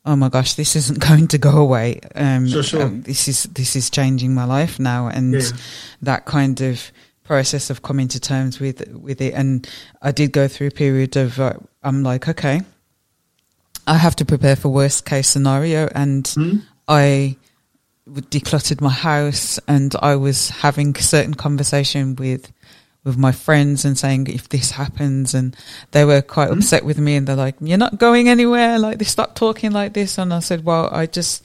oh 0.04 0.16
my 0.16 0.28
gosh, 0.28 0.54
this 0.54 0.76
isn't 0.76 1.00
going 1.09 1.28
to 1.28 1.38
go 1.38 1.59
away. 1.59 2.00
Um, 2.14 2.46
um, 2.74 3.02
this 3.02 3.28
is 3.28 3.44
this 3.44 3.76
is 3.76 3.90
changing 3.90 4.35
my 4.35 4.44
life 4.44 4.78
now, 4.78 5.09
and 5.09 5.35
yeah. 5.35 5.42
that 6.02 6.24
kind 6.24 6.61
of 6.61 6.92
process 7.24 7.70
of 7.70 7.83
coming 7.83 8.09
to 8.09 8.20
terms 8.20 8.61
with 8.61 8.87
with 8.88 9.20
it. 9.20 9.35
And 9.35 9.68
I 10.00 10.12
did 10.12 10.33
go 10.33 10.48
through 10.48 10.68
a 10.68 10.70
period 10.70 11.16
of 11.16 11.40
uh, 11.40 11.54
I'm 11.83 12.02
like, 12.02 12.28
okay, 12.28 12.61
I 13.87 13.96
have 13.96 14.16
to 14.16 14.24
prepare 14.24 14.57
for 14.57 14.68
worst 14.68 15.04
case 15.04 15.28
scenario, 15.28 15.88
and 15.94 16.24
mm. 16.24 16.62
I 16.88 17.37
decluttered 18.08 18.80
my 18.80 18.90
house 18.90 19.58
and 19.66 19.94
I 20.00 20.16
was 20.16 20.50
having 20.50 20.94
certain 20.94 21.34
conversation 21.34 22.16
with 22.16 22.52
with 23.02 23.18
my 23.18 23.32
friends 23.32 23.84
and 23.84 23.98
saying 23.98 24.26
if 24.28 24.48
this 24.48 24.70
happens 24.70 25.34
and 25.34 25.54
they 25.90 26.04
were 26.04 26.22
quite 26.22 26.48
mm-hmm. 26.48 26.58
upset 26.58 26.84
with 26.84 26.98
me 26.98 27.16
and 27.16 27.26
they're 27.26 27.36
like 27.36 27.56
you're 27.60 27.78
not 27.78 27.98
going 27.98 28.28
anywhere 28.28 28.78
like 28.78 28.98
they 28.98 29.04
stopped 29.04 29.36
talking 29.36 29.72
like 29.72 29.92
this 29.92 30.18
and 30.18 30.32
I 30.32 30.40
said 30.40 30.64
well 30.64 30.88
I 30.92 31.06
just 31.06 31.44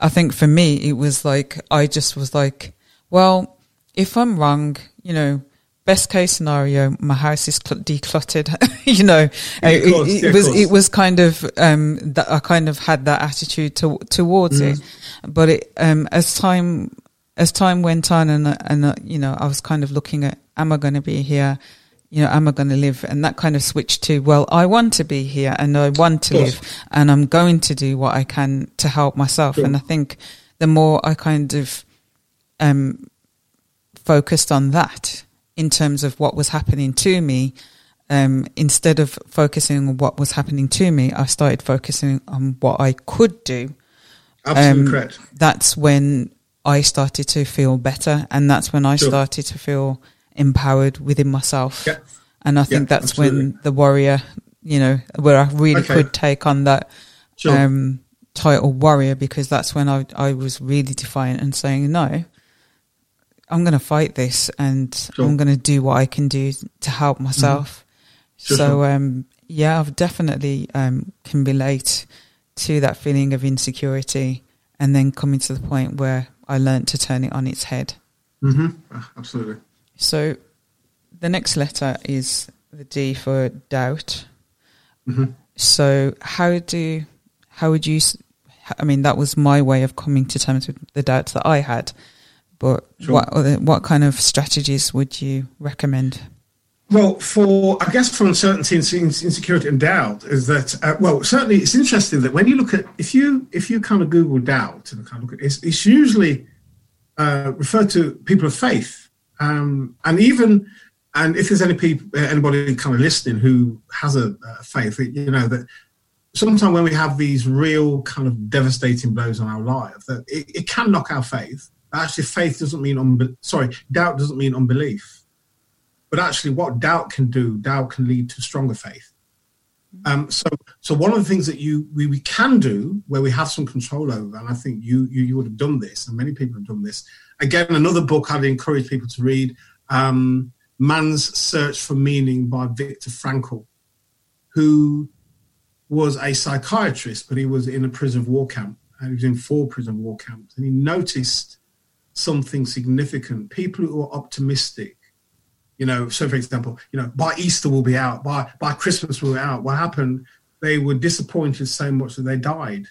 I 0.00 0.08
think 0.08 0.34
for 0.34 0.46
me 0.46 0.76
it 0.88 0.92
was 0.92 1.24
like 1.24 1.60
I 1.70 1.86
just 1.86 2.16
was 2.16 2.34
like 2.34 2.74
well 3.10 3.58
if 3.94 4.16
I'm 4.16 4.38
wrong 4.38 4.76
you 5.02 5.14
know 5.14 5.42
best 5.84 6.08
case 6.08 6.32
scenario 6.32 6.96
my 6.98 7.14
house 7.14 7.46
is 7.46 7.58
decluttered 7.58 8.48
you 8.86 9.04
know 9.04 9.28
yeah, 9.62 9.68
it, 9.68 9.92
course, 9.92 10.08
it, 10.08 10.12
it 10.12 10.22
yeah, 10.24 10.32
was 10.32 10.56
it 10.56 10.70
was 10.70 10.88
kind 10.88 11.20
of 11.20 11.44
um 11.58 11.98
that 12.00 12.30
I 12.30 12.38
kind 12.38 12.68
of 12.68 12.78
had 12.78 13.04
that 13.04 13.20
attitude 13.20 13.76
to, 13.76 13.98
towards 14.08 14.62
mm. 14.62 14.72
it 14.72 14.80
but 15.28 15.48
it 15.50 15.72
um 15.76 16.08
as 16.10 16.34
time 16.34 16.96
as 17.36 17.52
time 17.52 17.82
went 17.82 18.10
on 18.10 18.30
and 18.30 18.56
and 18.66 18.84
uh, 18.84 18.94
you 19.02 19.18
know 19.18 19.36
I 19.38 19.46
was 19.46 19.60
kind 19.60 19.84
of 19.84 19.90
looking 19.90 20.24
at 20.24 20.38
am 20.56 20.72
I 20.72 20.76
going 20.76 20.94
to 20.94 21.00
be 21.00 21.22
here? 21.22 21.58
You 22.10 22.22
know, 22.22 22.30
am 22.30 22.46
I 22.46 22.52
going 22.52 22.68
to 22.68 22.76
live? 22.76 23.04
And 23.08 23.24
that 23.24 23.36
kind 23.36 23.56
of 23.56 23.62
switched 23.62 24.02
to, 24.04 24.20
well, 24.20 24.46
I 24.50 24.66
want 24.66 24.92
to 24.94 25.04
be 25.04 25.24
here 25.24 25.56
and 25.58 25.76
I 25.76 25.90
want 25.90 26.22
to 26.24 26.34
live 26.34 26.60
and 26.90 27.10
I'm 27.10 27.26
going 27.26 27.60
to 27.60 27.74
do 27.74 27.98
what 27.98 28.14
I 28.14 28.24
can 28.24 28.70
to 28.78 28.88
help 28.88 29.16
myself. 29.16 29.56
Sure. 29.56 29.64
And 29.64 29.74
I 29.76 29.80
think 29.80 30.16
the 30.58 30.66
more 30.66 31.04
I 31.04 31.14
kind 31.14 31.52
of 31.54 31.84
um, 32.60 33.06
focused 33.96 34.52
on 34.52 34.70
that 34.70 35.24
in 35.56 35.70
terms 35.70 36.04
of 36.04 36.18
what 36.18 36.34
was 36.34 36.48
happening 36.48 36.92
to 36.94 37.20
me, 37.20 37.54
um, 38.10 38.46
instead 38.56 38.98
of 38.98 39.18
focusing 39.26 39.88
on 39.88 39.96
what 39.96 40.18
was 40.18 40.32
happening 40.32 40.68
to 40.68 40.90
me, 40.90 41.12
I 41.12 41.26
started 41.26 41.62
focusing 41.62 42.20
on 42.28 42.56
what 42.60 42.80
I 42.80 42.92
could 42.92 43.42
do. 43.44 43.74
Absolutely 44.44 44.82
um, 44.82 44.90
correct. 44.90 45.18
That's 45.34 45.76
when 45.76 46.34
I 46.64 46.82
started 46.82 47.28
to 47.28 47.44
feel 47.44 47.78
better, 47.78 48.26
and 48.30 48.50
that's 48.50 48.72
when 48.72 48.84
I 48.84 48.96
sure. 48.96 49.08
started 49.08 49.46
to 49.46 49.58
feel 49.58 50.02
empowered 50.32 50.98
within 50.98 51.30
myself. 51.30 51.84
Yeah. 51.86 51.98
And 52.42 52.58
I 52.58 52.64
think 52.64 52.82
yeah, 52.82 52.98
that's 52.98 53.12
absolutely. 53.12 53.38
when 53.38 53.60
the 53.62 53.72
warrior, 53.72 54.22
you 54.62 54.78
know, 54.78 54.98
where 55.18 55.38
I 55.38 55.48
really 55.52 55.80
okay. 55.80 55.94
could 55.94 56.12
take 56.12 56.46
on 56.46 56.64
that 56.64 56.90
sure. 57.36 57.58
um, 57.58 58.00
title 58.34 58.72
warrior 58.72 59.14
because 59.14 59.48
that's 59.48 59.74
when 59.74 59.88
I, 59.88 60.04
I 60.14 60.34
was 60.34 60.60
really 60.60 60.94
defiant 60.94 61.40
and 61.40 61.54
saying, 61.54 61.90
no, 61.90 62.24
I'm 63.48 63.64
going 63.64 63.72
to 63.72 63.78
fight 63.78 64.14
this 64.14 64.50
and 64.58 64.94
sure. 64.94 65.24
I'm 65.24 65.36
going 65.36 65.48
to 65.48 65.56
do 65.56 65.82
what 65.82 65.96
I 65.96 66.06
can 66.06 66.28
do 66.28 66.52
to 66.80 66.90
help 66.90 67.16
mm-hmm. 67.16 67.24
myself. 67.24 67.84
Mm-hmm. 68.38 68.54
Sure, 68.54 68.56
so, 68.56 68.84
um, 68.84 69.26
yeah, 69.46 69.78
I've 69.78 69.94
definitely 69.94 70.68
um, 70.74 71.12
can 71.24 71.44
relate 71.44 72.06
to 72.56 72.80
that 72.80 72.96
feeling 72.96 73.32
of 73.32 73.44
insecurity 73.44 74.42
and 74.78 74.94
then 74.94 75.12
coming 75.12 75.40
to 75.40 75.54
the 75.54 75.60
point 75.60 75.96
where 75.96 76.28
I 76.48 76.58
learned 76.58 76.88
to 76.88 76.98
turn 76.98 77.24
it 77.24 77.32
on 77.32 77.46
its 77.46 77.64
head. 77.64 77.94
Mm-hmm. 78.42 78.98
Absolutely. 79.16 79.56
So 79.96 80.36
the 81.20 81.28
next 81.28 81.56
letter 81.56 81.96
is 82.04 82.50
the 82.72 82.84
D 82.84 83.14
for 83.14 83.48
doubt. 83.48 84.26
Mm-hmm. 85.08 85.32
So 85.56 86.14
how 86.20 86.58
do 86.58 87.04
how 87.48 87.70
would 87.70 87.86
you? 87.86 88.00
I 88.78 88.84
mean, 88.84 89.02
that 89.02 89.16
was 89.16 89.36
my 89.36 89.62
way 89.62 89.82
of 89.82 89.94
coming 89.96 90.24
to 90.26 90.38
terms 90.38 90.66
with 90.66 90.76
the 90.92 91.02
doubts 91.02 91.32
that 91.32 91.46
I 91.46 91.58
had. 91.58 91.92
But 92.58 92.84
sure. 93.00 93.14
what 93.14 93.60
what 93.60 93.82
kind 93.82 94.04
of 94.04 94.14
strategies 94.14 94.94
would 94.94 95.20
you 95.20 95.48
recommend? 95.58 96.22
Well, 96.90 97.18
for 97.18 97.78
I 97.82 97.90
guess 97.90 98.14
for 98.16 98.26
uncertainty, 98.26 98.76
and 98.76 99.04
insecurity, 99.04 99.68
and 99.68 99.80
doubt 99.80 100.24
is 100.24 100.46
that 100.46 100.76
uh, 100.82 100.96
well, 101.00 101.24
certainly 101.24 101.56
it's 101.56 101.74
interesting 101.74 102.20
that 102.22 102.32
when 102.32 102.46
you 102.46 102.56
look 102.56 102.74
at 102.74 102.84
if 102.98 103.14
you 103.14 103.48
if 103.52 103.70
you 103.70 103.80
kind 103.80 104.02
of 104.02 104.10
Google 104.10 104.38
doubt 104.38 104.92
and 104.92 105.06
kind 105.06 105.22
of 105.22 105.30
look 105.30 105.40
at 105.40 105.44
it's, 105.44 105.62
it's 105.62 105.84
usually 105.84 106.46
uh, 107.18 107.52
referred 107.56 107.90
to 107.90 108.12
people 108.24 108.46
of 108.46 108.54
faith 108.54 109.04
um, 109.40 109.96
and 110.04 110.20
even 110.20 110.70
and 111.14 111.36
if 111.36 111.48
there's 111.48 111.62
any 111.62 111.74
people, 111.74 112.18
anybody 112.18 112.74
kind 112.74 112.94
of 112.94 113.00
listening 113.00 113.38
who 113.38 113.80
has 113.92 114.16
a, 114.16 114.36
a 114.58 114.64
faith, 114.64 114.98
you 114.98 115.30
know 115.30 115.46
that 115.46 115.66
sometimes 116.34 116.72
when 116.74 116.82
we 116.82 116.92
have 116.92 117.16
these 117.16 117.46
real 117.46 118.02
kind 118.02 118.26
of 118.26 118.50
devastating 118.50 119.14
blows 119.14 119.40
on 119.40 119.48
our 119.48 119.60
life, 119.60 120.04
that 120.06 120.24
it, 120.26 120.50
it 120.54 120.68
can 120.68 120.90
knock 120.90 121.10
our 121.10 121.22
faith. 121.22 121.70
Actually, 121.94 122.24
faith 122.24 122.58
doesn't 122.58 122.82
mean 122.82 122.96
unbe- 122.96 123.36
sorry, 123.40 123.76
doubt 123.92 124.18
doesn't 124.18 124.36
mean 124.36 124.54
unbelief. 124.54 125.22
But 126.10 126.18
actually, 126.18 126.50
what 126.50 126.80
doubt 126.80 127.10
can 127.10 127.30
do, 127.30 127.58
doubt 127.58 127.90
can 127.90 128.06
lead 128.06 128.30
to 128.30 128.42
stronger 128.42 128.74
faith. 128.74 129.12
Um, 130.04 130.28
so, 130.28 130.48
so 130.80 130.92
one 130.92 131.12
of 131.12 131.18
the 131.18 131.24
things 131.24 131.46
that 131.46 131.60
you 131.60 131.88
we, 131.94 132.06
we 132.06 132.20
can 132.20 132.58
do, 132.58 133.02
where 133.06 133.22
we 133.22 133.30
have 133.30 133.48
some 133.48 133.64
control 133.64 134.12
over, 134.12 134.36
and 134.36 134.48
I 134.48 134.54
think 134.54 134.82
you, 134.82 135.06
you 135.10 135.22
you 135.22 135.36
would 135.36 135.46
have 135.46 135.56
done 135.56 135.78
this, 135.78 136.08
and 136.08 136.16
many 136.16 136.32
people 136.32 136.56
have 136.56 136.66
done 136.66 136.82
this, 136.82 137.04
again, 137.40 137.66
another 137.70 138.00
book 138.00 138.30
I'd 138.30 138.44
encourage 138.44 138.88
people 138.88 139.08
to 139.08 139.22
read 139.22 139.56
um, 139.88 140.52
Man's 140.78 141.36
Search 141.36 141.80
for 141.80 141.94
Meaning 141.94 142.48
by 142.48 142.66
Viktor 142.66 143.10
Frankl, 143.10 143.66
who 144.48 145.08
was 145.88 146.16
a 146.16 146.32
psychiatrist, 146.34 147.28
but 147.28 147.38
he 147.38 147.46
was 147.46 147.68
in 147.68 147.84
a 147.84 147.88
prison 147.88 148.24
war 148.24 148.46
camp 148.46 148.78
and 149.00 149.08
he 149.08 149.14
was 149.14 149.24
in 149.24 149.34
four 149.34 149.66
prison 149.66 150.02
war 150.02 150.16
camps. 150.16 150.56
And 150.56 150.64
he 150.64 150.70
noticed 150.70 151.58
something 152.14 152.64
significant. 152.64 153.50
People 153.50 153.84
who 153.86 154.02
are 154.02 154.12
optimistic, 154.12 154.96
you 155.78 155.86
know, 155.86 156.08
so 156.08 156.28
for 156.28 156.36
example, 156.36 156.78
you 156.92 157.00
know, 157.00 157.12
by 157.14 157.34
Easter 157.36 157.68
we'll 157.68 157.82
be 157.82 157.96
out, 157.96 158.24
by, 158.24 158.50
by 158.60 158.72
Christmas 158.72 159.20
we'll 159.20 159.34
be 159.34 159.38
out. 159.38 159.62
What 159.62 159.76
happened? 159.76 160.26
They 160.60 160.78
were 160.78 160.94
disappointed 160.94 161.66
so 161.66 161.92
much 161.92 162.16
that 162.16 162.22
they 162.22 162.36
died. 162.36 162.86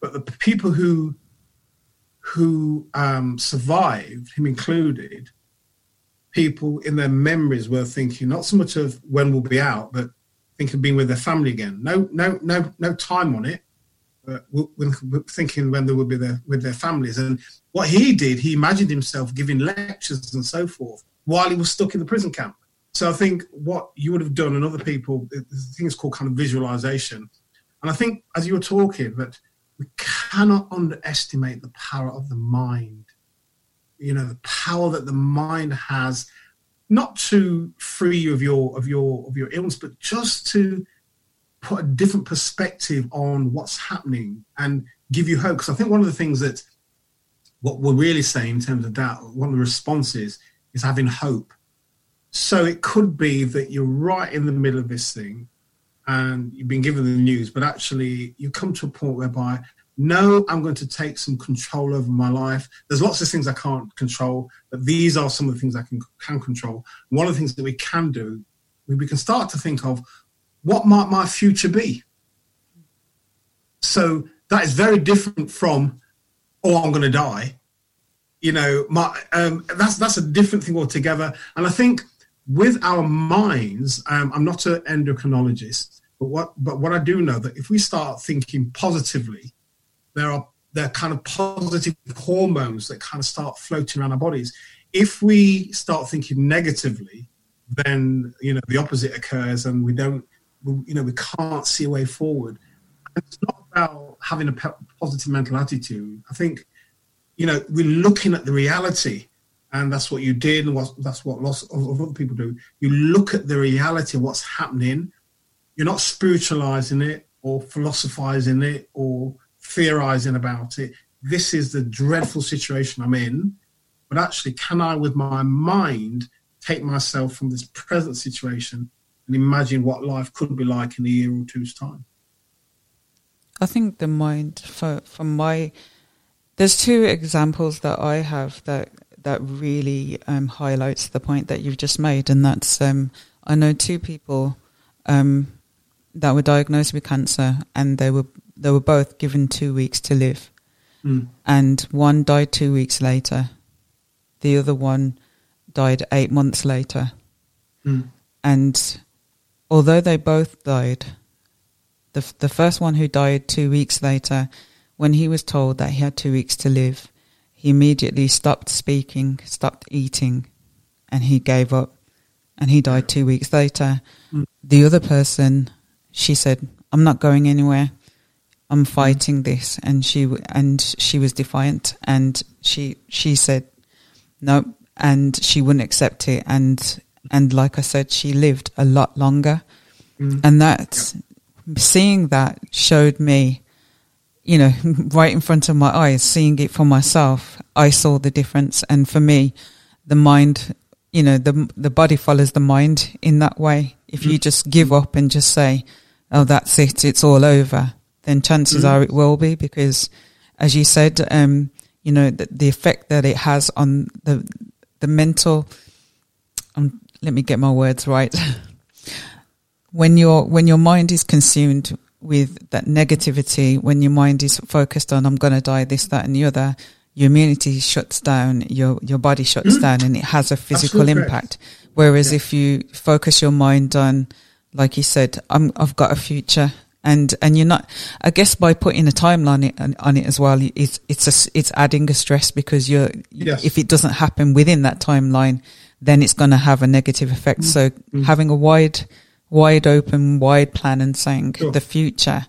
But 0.00 0.12
the 0.12 0.20
people 0.20 0.72
who 0.72 1.14
who 2.20 2.88
um, 2.94 3.38
survived, 3.38 4.36
him 4.36 4.46
included, 4.46 5.30
people 6.32 6.80
in 6.80 6.96
their 6.96 7.08
memories 7.08 7.68
were 7.68 7.84
thinking 7.84 8.28
not 8.28 8.44
so 8.44 8.56
much 8.56 8.74
of 8.74 9.00
when 9.08 9.30
we'll 9.30 9.40
be 9.40 9.60
out, 9.60 9.92
but 9.92 10.10
think 10.58 10.74
of 10.74 10.82
being 10.82 10.96
with 10.96 11.06
their 11.06 11.16
family 11.16 11.50
again. 11.50 11.78
No, 11.82 12.08
no, 12.10 12.38
no, 12.42 12.72
no 12.80 12.94
time 12.94 13.36
on 13.36 13.44
it. 13.44 13.62
Uh, 14.28 14.38
but 15.04 15.30
thinking 15.30 15.70
when 15.70 15.86
they 15.86 15.92
would 15.92 16.08
be 16.08 16.16
there 16.16 16.42
with 16.46 16.62
their 16.62 16.72
families. 16.72 17.18
And 17.18 17.38
what 17.72 17.88
he 17.88 18.12
did, 18.12 18.38
he 18.38 18.54
imagined 18.54 18.90
himself 18.90 19.34
giving 19.34 19.58
lectures 19.58 20.34
and 20.34 20.44
so 20.44 20.66
forth 20.66 21.04
while 21.24 21.48
he 21.48 21.56
was 21.56 21.70
stuck 21.70 21.94
in 21.94 22.00
the 22.00 22.06
prison 22.06 22.32
camp. 22.32 22.56
So 22.94 23.10
I 23.10 23.12
think 23.12 23.44
what 23.50 23.90
you 23.94 24.12
would 24.12 24.22
have 24.22 24.34
done 24.34 24.56
and 24.56 24.64
other 24.64 24.82
people, 24.82 25.28
the 25.30 25.44
thing 25.76 25.86
is 25.86 25.94
called 25.94 26.14
kind 26.14 26.30
of 26.30 26.36
visualization. 26.36 27.28
And 27.82 27.90
I 27.90 27.94
think 27.94 28.24
as 28.34 28.46
you 28.46 28.54
were 28.54 28.60
talking, 28.60 29.14
that 29.16 29.38
we 29.78 29.86
cannot 29.96 30.68
underestimate 30.72 31.62
the 31.62 31.68
power 31.70 32.10
of 32.10 32.28
the 32.28 32.36
mind. 32.36 33.04
You 33.98 34.14
know, 34.14 34.24
the 34.24 34.38
power 34.42 34.90
that 34.90 35.06
the 35.06 35.12
mind 35.12 35.74
has, 35.74 36.26
not 36.88 37.16
to 37.16 37.72
free 37.78 38.18
you 38.18 38.32
of 38.32 38.42
your 38.42 38.76
of 38.78 38.88
your 38.88 39.26
of 39.28 39.36
your 39.36 39.52
illness, 39.52 39.76
but 39.76 39.98
just 39.98 40.46
to 40.48 40.86
put 41.66 41.80
a 41.80 41.88
different 41.88 42.24
perspective 42.24 43.06
on 43.10 43.52
what's 43.52 43.76
happening 43.76 44.44
and 44.56 44.86
give 45.10 45.28
you 45.28 45.36
hope. 45.36 45.58
Because 45.58 45.68
I 45.68 45.74
think 45.74 45.90
one 45.90 46.00
of 46.00 46.06
the 46.06 46.12
things 46.12 46.38
that 46.40 46.62
what 47.60 47.80
we're 47.80 47.92
really 47.92 48.22
saying 48.22 48.56
in 48.56 48.60
terms 48.60 48.84
of 48.84 48.92
doubt, 48.92 49.34
one 49.34 49.48
of 49.48 49.54
the 49.54 49.60
responses 49.60 50.38
is 50.74 50.82
having 50.84 51.08
hope. 51.08 51.52
So 52.30 52.64
it 52.64 52.82
could 52.82 53.16
be 53.16 53.42
that 53.44 53.72
you're 53.72 53.84
right 53.84 54.32
in 54.32 54.46
the 54.46 54.52
middle 54.52 54.78
of 54.78 54.88
this 54.88 55.12
thing 55.12 55.48
and 56.06 56.54
you've 56.54 56.68
been 56.68 56.82
given 56.82 57.02
the 57.02 57.10
news, 57.10 57.50
but 57.50 57.64
actually 57.64 58.36
you 58.38 58.50
come 58.50 58.72
to 58.74 58.86
a 58.86 58.90
point 58.90 59.16
whereby, 59.16 59.58
no, 59.96 60.44
I'm 60.48 60.62
going 60.62 60.76
to 60.76 60.86
take 60.86 61.18
some 61.18 61.36
control 61.36 61.94
over 61.94 62.10
my 62.10 62.28
life. 62.28 62.68
There's 62.88 63.02
lots 63.02 63.20
of 63.22 63.28
things 63.28 63.48
I 63.48 63.54
can't 63.54 63.92
control, 63.96 64.48
but 64.70 64.84
these 64.84 65.16
are 65.16 65.30
some 65.30 65.48
of 65.48 65.54
the 65.54 65.60
things 65.60 65.74
I 65.74 65.82
can, 65.82 66.00
can 66.20 66.38
control. 66.38 66.84
one 67.08 67.26
of 67.26 67.34
the 67.34 67.38
things 67.38 67.56
that 67.56 67.64
we 67.64 67.72
can 67.72 68.12
do, 68.12 68.44
we 68.86 69.08
can 69.08 69.16
start 69.16 69.48
to 69.50 69.58
think 69.58 69.84
of 69.84 70.00
what 70.62 70.86
might 70.86 71.08
my 71.08 71.26
future 71.26 71.68
be? 71.68 72.02
So 73.80 74.28
that 74.50 74.64
is 74.64 74.72
very 74.72 74.98
different 74.98 75.50
from, 75.50 76.00
oh, 76.64 76.82
I'm 76.82 76.90
going 76.90 77.02
to 77.02 77.10
die. 77.10 77.58
You 78.40 78.52
know, 78.52 78.86
my 78.88 79.16
um, 79.32 79.64
that's 79.76 79.96
that's 79.96 80.18
a 80.18 80.22
different 80.22 80.62
thing 80.62 80.76
altogether. 80.76 81.32
And 81.56 81.66
I 81.66 81.70
think 81.70 82.02
with 82.46 82.78
our 82.82 83.02
minds, 83.02 84.02
um, 84.08 84.30
I'm 84.34 84.44
not 84.44 84.66
an 84.66 84.82
endocrinologist, 84.82 86.00
but 86.20 86.26
what 86.26 86.52
but 86.56 86.78
what 86.78 86.92
I 86.92 86.98
do 86.98 87.22
know 87.22 87.38
that 87.38 87.56
if 87.56 87.70
we 87.70 87.78
start 87.78 88.22
thinking 88.22 88.70
positively, 88.70 89.54
there 90.14 90.30
are 90.30 90.46
there 90.74 90.84
are 90.84 90.90
kind 90.90 91.12
of 91.12 91.24
positive 91.24 91.96
hormones 92.16 92.88
that 92.88 93.00
kind 93.00 93.20
of 93.20 93.24
start 93.24 93.58
floating 93.58 94.02
around 94.02 94.12
our 94.12 94.18
bodies. 94.18 94.52
If 94.92 95.22
we 95.22 95.72
start 95.72 96.08
thinking 96.08 96.46
negatively, 96.46 97.28
then 97.68 98.34
you 98.40 98.54
know 98.54 98.60
the 98.68 98.76
opposite 98.76 99.16
occurs, 99.16 99.66
and 99.66 99.82
we 99.82 99.92
don't 99.92 100.24
you 100.86 100.94
know 100.94 101.02
we 101.02 101.12
can't 101.12 101.66
see 101.66 101.84
a 101.84 101.90
way 101.90 102.04
forward. 102.04 102.58
It's 103.16 103.38
not 103.42 103.64
about 103.72 104.18
having 104.20 104.48
a 104.48 104.74
positive 105.00 105.32
mental 105.32 105.56
attitude. 105.56 106.22
I 106.30 106.34
think 106.34 106.66
you 107.36 107.46
know 107.46 107.64
we're 107.68 107.86
looking 107.86 108.34
at 108.34 108.44
the 108.44 108.52
reality 108.52 109.28
and 109.72 109.92
that's 109.92 110.10
what 110.10 110.22
you 110.22 110.32
did, 110.32 110.66
and 110.66 110.74
what, 110.74 110.94
that's 110.98 111.24
what 111.24 111.42
lots 111.42 111.62
of 111.62 112.00
other 112.00 112.12
people 112.12 112.36
do. 112.36 112.56
You 112.80 112.90
look 112.90 113.34
at 113.34 113.48
the 113.48 113.58
reality 113.58 114.16
of 114.16 114.22
what's 114.22 114.42
happening. 114.42 115.12
You're 115.74 115.86
not 115.86 116.00
spiritualizing 116.00 117.02
it 117.02 117.26
or 117.42 117.60
philosophizing 117.60 118.62
it 118.62 118.88
or 118.94 119.34
theorizing 119.60 120.36
about 120.36 120.78
it. 120.78 120.92
this 121.22 121.52
is 121.54 121.72
the 121.72 121.82
dreadful 121.82 122.40
situation 122.40 123.02
I'm 123.02 123.14
in, 123.14 123.56
but 124.08 124.18
actually, 124.18 124.52
can 124.52 124.80
I, 124.80 124.94
with 124.94 125.16
my 125.16 125.42
mind, 125.42 126.28
take 126.60 126.82
myself 126.82 127.34
from 127.34 127.50
this 127.50 127.64
present 127.64 128.16
situation 128.16 128.90
and 129.26 129.36
imagine 129.36 129.82
what 129.82 130.04
life 130.04 130.32
could 130.32 130.56
be 130.56 130.64
like 130.64 130.98
in 130.98 131.06
a 131.06 131.08
year 131.08 131.32
or 131.32 131.44
two's 131.44 131.74
time? 131.74 132.04
I 133.60 133.66
think 133.66 133.98
the 133.98 134.06
mind, 134.06 134.60
for, 134.60 135.00
from 135.04 135.36
my, 135.36 135.72
there's 136.56 136.76
two 136.76 137.04
examples 137.04 137.80
that 137.80 137.98
I 137.98 138.16
have 138.16 138.62
that 138.64 138.90
that 139.26 139.40
really 139.42 140.20
um, 140.28 140.46
highlights 140.46 141.08
the 141.08 141.18
point 141.18 141.48
that 141.48 141.60
you've 141.60 141.76
just 141.76 141.98
made, 141.98 142.30
and 142.30 142.44
that's 142.44 142.80
um, 142.80 143.10
I 143.44 143.56
know 143.56 143.72
two 143.72 143.98
people 143.98 144.56
um, 145.06 145.58
that 146.14 146.32
were 146.32 146.42
diagnosed 146.42 146.94
with 146.94 147.02
cancer, 147.02 147.58
and 147.74 147.98
they 147.98 148.10
were 148.10 148.26
they 148.56 148.70
were 148.70 148.80
both 148.80 149.18
given 149.18 149.48
two 149.48 149.74
weeks 149.74 150.00
to 150.02 150.14
live, 150.14 150.50
mm. 151.04 151.26
and 151.44 151.80
one 151.90 152.22
died 152.22 152.52
two 152.52 152.72
weeks 152.72 153.02
later, 153.02 153.50
the 154.42 154.58
other 154.58 154.74
one 154.74 155.18
died 155.72 156.04
eight 156.12 156.30
months 156.30 156.64
later, 156.64 157.10
mm. 157.84 158.08
and 158.44 159.00
although 159.70 160.00
they 160.00 160.16
both 160.16 160.62
died, 160.64 161.06
the 162.12 162.32
the 162.38 162.48
first 162.48 162.80
one 162.80 162.94
who 162.94 163.08
died 163.08 163.48
two 163.48 163.70
weeks 163.70 164.02
later, 164.02 164.48
when 164.96 165.12
he 165.12 165.28
was 165.28 165.42
told 165.42 165.78
that 165.78 165.90
he 165.90 166.00
had 166.00 166.16
two 166.16 166.32
weeks 166.32 166.56
to 166.56 166.68
live, 166.68 167.08
he 167.52 167.70
immediately 167.70 168.28
stopped 168.28 168.68
speaking, 168.68 169.38
stopped 169.44 169.84
eating, 169.90 170.46
and 171.08 171.24
he 171.24 171.38
gave 171.38 171.72
up. 171.72 171.92
And 172.58 172.70
he 172.70 172.80
died 172.80 173.06
two 173.06 173.26
weeks 173.26 173.52
later. 173.52 174.00
Mm. 174.32 174.44
The 174.64 174.84
other 174.84 175.00
person, 175.00 175.68
she 176.10 176.34
said, 176.34 176.66
"I'm 176.90 177.04
not 177.04 177.20
going 177.20 177.48
anywhere. 177.48 177.90
I'm 178.70 178.86
fighting 178.86 179.42
this." 179.42 179.78
And 179.82 180.02
she 180.02 180.26
and 180.48 180.80
she 180.98 181.18
was 181.18 181.34
defiant, 181.34 181.96
and 182.04 182.42
she 182.62 182.96
she 183.08 183.36
said, 183.36 183.68
"No," 184.40 184.64
and 184.96 185.36
she 185.42 185.60
wouldn't 185.60 185.84
accept 185.84 186.28
it. 186.28 186.44
And 186.46 186.80
and 187.30 187.52
like 187.52 187.78
I 187.78 187.82
said, 187.82 188.10
she 188.10 188.32
lived 188.32 188.70
a 188.76 188.84
lot 188.84 189.16
longer, 189.16 189.62
mm. 190.20 190.40
and 190.44 190.60
that 190.60 191.14
seeing 191.76 192.28
that 192.28 192.60
showed 192.70 193.18
me 193.18 193.62
you 194.46 194.58
know, 194.58 194.72
right 195.12 195.32
in 195.32 195.40
front 195.40 195.68
of 195.68 195.76
my 195.76 195.94
eyes, 195.94 196.22
seeing 196.22 196.58
it 196.58 196.70
for 196.70 196.84
myself, 196.84 197.60
I 197.74 197.90
saw 197.90 198.18
the 198.18 198.30
difference. 198.30 198.82
And 198.84 199.08
for 199.08 199.20
me, 199.20 199.52
the 200.06 200.14
mind, 200.14 200.74
you 201.12 201.22
know, 201.22 201.36
the 201.36 201.68
the 201.76 201.90
body 201.90 202.16
follows 202.16 202.52
the 202.52 202.60
mind 202.60 203.18
in 203.20 203.40
that 203.40 203.58
way. 203.58 203.96
If 204.08 204.24
you 204.24 204.38
mm. 204.38 204.42
just 204.42 204.70
give 204.70 204.92
up 204.92 205.16
and 205.16 205.30
just 205.30 205.52
say, 205.52 205.84
"Oh, 206.30 206.44
that's 206.44 206.78
it, 206.78 207.04
it's 207.04 207.24
all 207.24 207.44
over," 207.44 207.94
then 208.22 208.40
chances 208.40 208.84
mm. 208.84 208.88
are 208.88 209.02
it 209.02 209.12
will 209.12 209.36
be 209.36 209.56
because, 209.56 210.08
as 210.58 210.76
you 210.76 210.84
said, 210.84 211.20
um, 211.30 211.70
you 212.02 212.12
know, 212.12 212.30
the, 212.30 212.46
the 212.50 212.68
effect 212.68 213.08
that 213.08 213.24
it 213.24 213.36
has 213.36 213.70
on 213.76 214.08
the 214.22 214.46
the 215.00 215.08
mental. 215.08 215.66
Um, 216.76 217.00
let 217.22 217.32
me 217.32 217.42
get 217.42 217.58
my 217.58 217.70
words 217.70 218.06
right. 218.06 218.34
when 219.92 220.16
your 220.16 220.44
when 220.44 220.66
your 220.66 220.78
mind 220.78 221.12
is 221.12 221.24
consumed 221.24 221.96
with 222.20 222.70
that 222.70 222.84
negativity, 222.84 223.80
when 223.80 224.02
your 224.02 224.10
mind 224.10 224.42
is 224.42 224.58
focused 224.58 225.12
on 225.12 225.26
I'm 225.26 225.36
going 225.36 225.52
to 225.52 225.60
die, 225.60 225.84
this, 225.84 226.06
that, 226.08 226.24
and 226.24 226.34
the 226.34 226.44
other, 226.44 226.76
your 227.14 227.26
immunity 227.26 227.80
shuts 227.80 228.20
down, 228.20 228.62
your 228.62 228.98
your 229.02 229.18
body 229.18 229.44
shuts 229.44 229.78
mm. 229.78 229.80
down, 229.80 230.02
and 230.02 230.16
it 230.16 230.24
has 230.24 230.52
a 230.52 230.56
physical 230.56 231.08
impact. 231.08 231.58
Whereas 231.94 232.30
yeah. 232.30 232.36
if 232.36 232.52
you 232.52 232.82
focus 232.92 233.40
your 233.40 233.52
mind 233.52 233.96
on, 233.96 234.28
like 234.74 234.98
you 234.98 235.02
said, 235.02 235.38
I'm, 235.48 235.72
I've 235.76 235.96
got 235.96 236.12
a 236.12 236.16
future, 236.16 236.72
and 237.02 237.34
and 237.40 237.56
you're 237.56 237.66
not. 237.66 237.88
I 238.20 238.30
guess 238.30 238.54
by 238.54 238.74
putting 238.74 239.08
a 239.08 239.12
timeline 239.12 239.80
on, 239.80 239.96
on 239.98 240.18
it 240.18 240.26
as 240.26 240.38
well, 240.38 240.58
it's 240.74 241.00
it's 241.08 241.26
a, 241.26 241.50
it's 241.54 241.72
adding 241.74 242.10
a 242.10 242.14
stress 242.14 242.50
because 242.50 242.90
you're 242.90 243.08
yes. 243.30 243.64
if 243.64 243.78
it 243.78 243.88
doesn't 243.88 244.12
happen 244.12 244.52
within 244.52 244.82
that 244.82 245.00
timeline, 245.00 245.62
then 246.00 246.22
it's 246.22 246.32
going 246.32 246.50
to 246.50 246.56
have 246.56 246.82
a 246.82 246.86
negative 246.86 247.30
effect. 247.32 247.60
Mm. 247.60 247.64
So 247.64 247.90
mm. 247.90 248.24
having 248.24 248.50
a 248.50 248.54
wide 248.54 249.06
wide 249.48 249.86
open, 249.86 250.40
wide 250.40 250.74
plan 250.74 251.00
and 251.00 251.16
saying 251.16 251.54
sure. 251.54 251.70
the 251.70 251.80
future, 251.80 252.46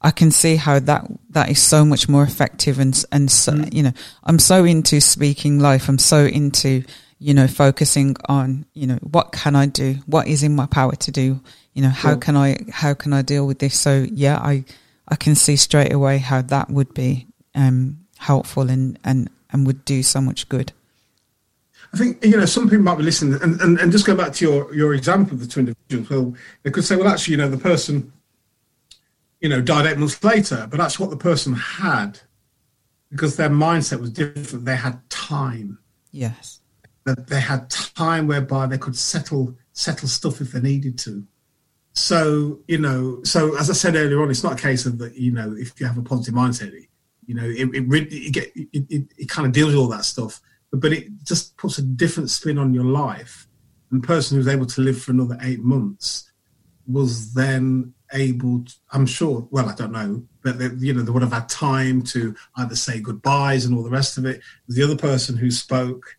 I 0.00 0.10
can 0.10 0.30
see 0.30 0.56
how 0.56 0.78
that 0.80 1.06
that 1.30 1.50
is 1.50 1.60
so 1.60 1.84
much 1.84 2.08
more 2.08 2.22
effective 2.22 2.78
and 2.78 3.04
and 3.12 3.30
so, 3.30 3.52
mm. 3.52 3.72
you 3.72 3.82
know 3.82 3.92
I'm 4.24 4.38
so 4.38 4.64
into 4.64 5.00
speaking 5.00 5.58
life. 5.58 5.88
I'm 5.88 5.98
so 5.98 6.24
into 6.24 6.84
you 7.18 7.34
know 7.34 7.46
focusing 7.46 8.16
on 8.28 8.64
you 8.74 8.86
know 8.86 8.98
what 9.02 9.32
can 9.32 9.56
I 9.56 9.66
do, 9.66 9.96
what 10.06 10.26
is 10.28 10.42
in 10.42 10.54
my 10.54 10.66
power 10.66 10.94
to 10.94 11.10
do. 11.10 11.40
You 11.74 11.82
know 11.82 11.90
how 11.90 12.10
sure. 12.10 12.18
can 12.18 12.36
I 12.36 12.58
how 12.70 12.94
can 12.94 13.12
I 13.12 13.22
deal 13.22 13.46
with 13.46 13.58
this? 13.58 13.78
So 13.78 14.06
yeah, 14.10 14.38
I 14.38 14.64
I 15.06 15.16
can 15.16 15.34
see 15.34 15.56
straight 15.56 15.92
away 15.92 16.18
how 16.18 16.42
that 16.42 16.70
would 16.70 16.94
be 16.94 17.26
um, 17.54 17.98
helpful 18.18 18.68
and 18.70 18.98
and 19.04 19.30
and 19.50 19.66
would 19.66 19.84
do 19.84 20.02
so 20.02 20.20
much 20.20 20.48
good. 20.48 20.72
I 21.92 21.96
think 21.96 22.22
you 22.24 22.36
know 22.36 22.44
some 22.44 22.68
people 22.68 22.84
might 22.84 22.98
be 22.98 23.02
listening, 23.02 23.40
and, 23.42 23.60
and, 23.60 23.78
and 23.78 23.92
just 23.92 24.06
go 24.06 24.14
back 24.14 24.32
to 24.34 24.44
your 24.44 24.74
your 24.74 24.94
example 24.94 25.34
of 25.34 25.40
the 25.40 25.46
two 25.46 25.60
individuals. 25.60 26.10
Well, 26.10 26.34
they 26.62 26.70
could 26.70 26.84
say, 26.84 26.96
well, 26.96 27.08
actually, 27.08 27.32
you 27.32 27.38
know, 27.38 27.48
the 27.48 27.56
person, 27.56 28.12
you 29.40 29.48
know, 29.48 29.62
died 29.62 29.86
eight 29.86 29.98
months 29.98 30.22
later, 30.22 30.66
but 30.70 30.76
that's 30.76 30.98
what 31.00 31.10
the 31.10 31.16
person 31.16 31.54
had, 31.54 32.20
because 33.10 33.36
their 33.36 33.48
mindset 33.48 34.00
was 34.00 34.10
different. 34.10 34.64
They 34.64 34.76
had 34.76 35.08
time. 35.08 35.78
Yes. 36.10 36.60
That 37.04 37.26
they 37.26 37.40
had 37.40 37.70
time 37.70 38.26
whereby 38.26 38.66
they 38.66 38.78
could 38.78 38.96
settle 38.96 39.56
settle 39.72 40.08
stuff 40.08 40.42
if 40.42 40.52
they 40.52 40.60
needed 40.60 40.98
to. 40.98 41.24
So 41.94 42.60
you 42.68 42.78
know, 42.78 43.22
so 43.24 43.56
as 43.56 43.70
I 43.70 43.72
said 43.72 43.96
earlier 43.96 44.22
on, 44.22 44.30
it's 44.30 44.44
not 44.44 44.58
a 44.58 44.62
case 44.62 44.84
of 44.84 44.98
that. 44.98 45.14
You 45.14 45.32
know, 45.32 45.54
if 45.56 45.80
you 45.80 45.86
have 45.86 45.96
a 45.96 46.02
positive 46.02 46.34
mindset, 46.34 46.86
you 47.24 47.34
know, 47.34 47.44
it 47.44 47.70
it, 47.72 48.12
it, 48.12 48.52
it, 48.54 48.86
it, 48.90 49.12
it 49.16 49.28
kind 49.30 49.46
of 49.46 49.52
deals 49.54 49.68
with 49.68 49.76
all 49.76 49.88
that 49.88 50.04
stuff 50.04 50.42
but 50.72 50.92
it 50.92 51.08
just 51.24 51.56
puts 51.56 51.78
a 51.78 51.82
different 51.82 52.30
spin 52.30 52.58
on 52.58 52.74
your 52.74 52.84
life. 52.84 53.46
And 53.90 54.02
the 54.02 54.06
person 54.06 54.36
who's 54.36 54.48
able 54.48 54.66
to 54.66 54.80
live 54.80 55.00
for 55.00 55.12
another 55.12 55.38
eight 55.42 55.60
months 55.60 56.30
was 56.86 57.32
then 57.34 57.94
able, 58.12 58.64
to, 58.64 58.74
I'm 58.92 59.06
sure, 59.06 59.46
well, 59.50 59.68
I 59.68 59.74
don't 59.74 59.92
know, 59.92 60.24
but 60.42 60.58
they, 60.58 60.68
you 60.78 60.94
know, 60.94 61.02
they 61.02 61.10
would 61.10 61.22
have 61.22 61.32
had 61.32 61.48
time 61.48 62.02
to 62.02 62.34
either 62.56 62.76
say 62.76 63.00
goodbyes 63.00 63.64
and 63.64 63.76
all 63.76 63.82
the 63.82 63.90
rest 63.90 64.18
of 64.18 64.24
it. 64.24 64.40
The 64.68 64.82
other 64.82 64.96
person 64.96 65.36
who 65.36 65.50
spoke, 65.50 66.16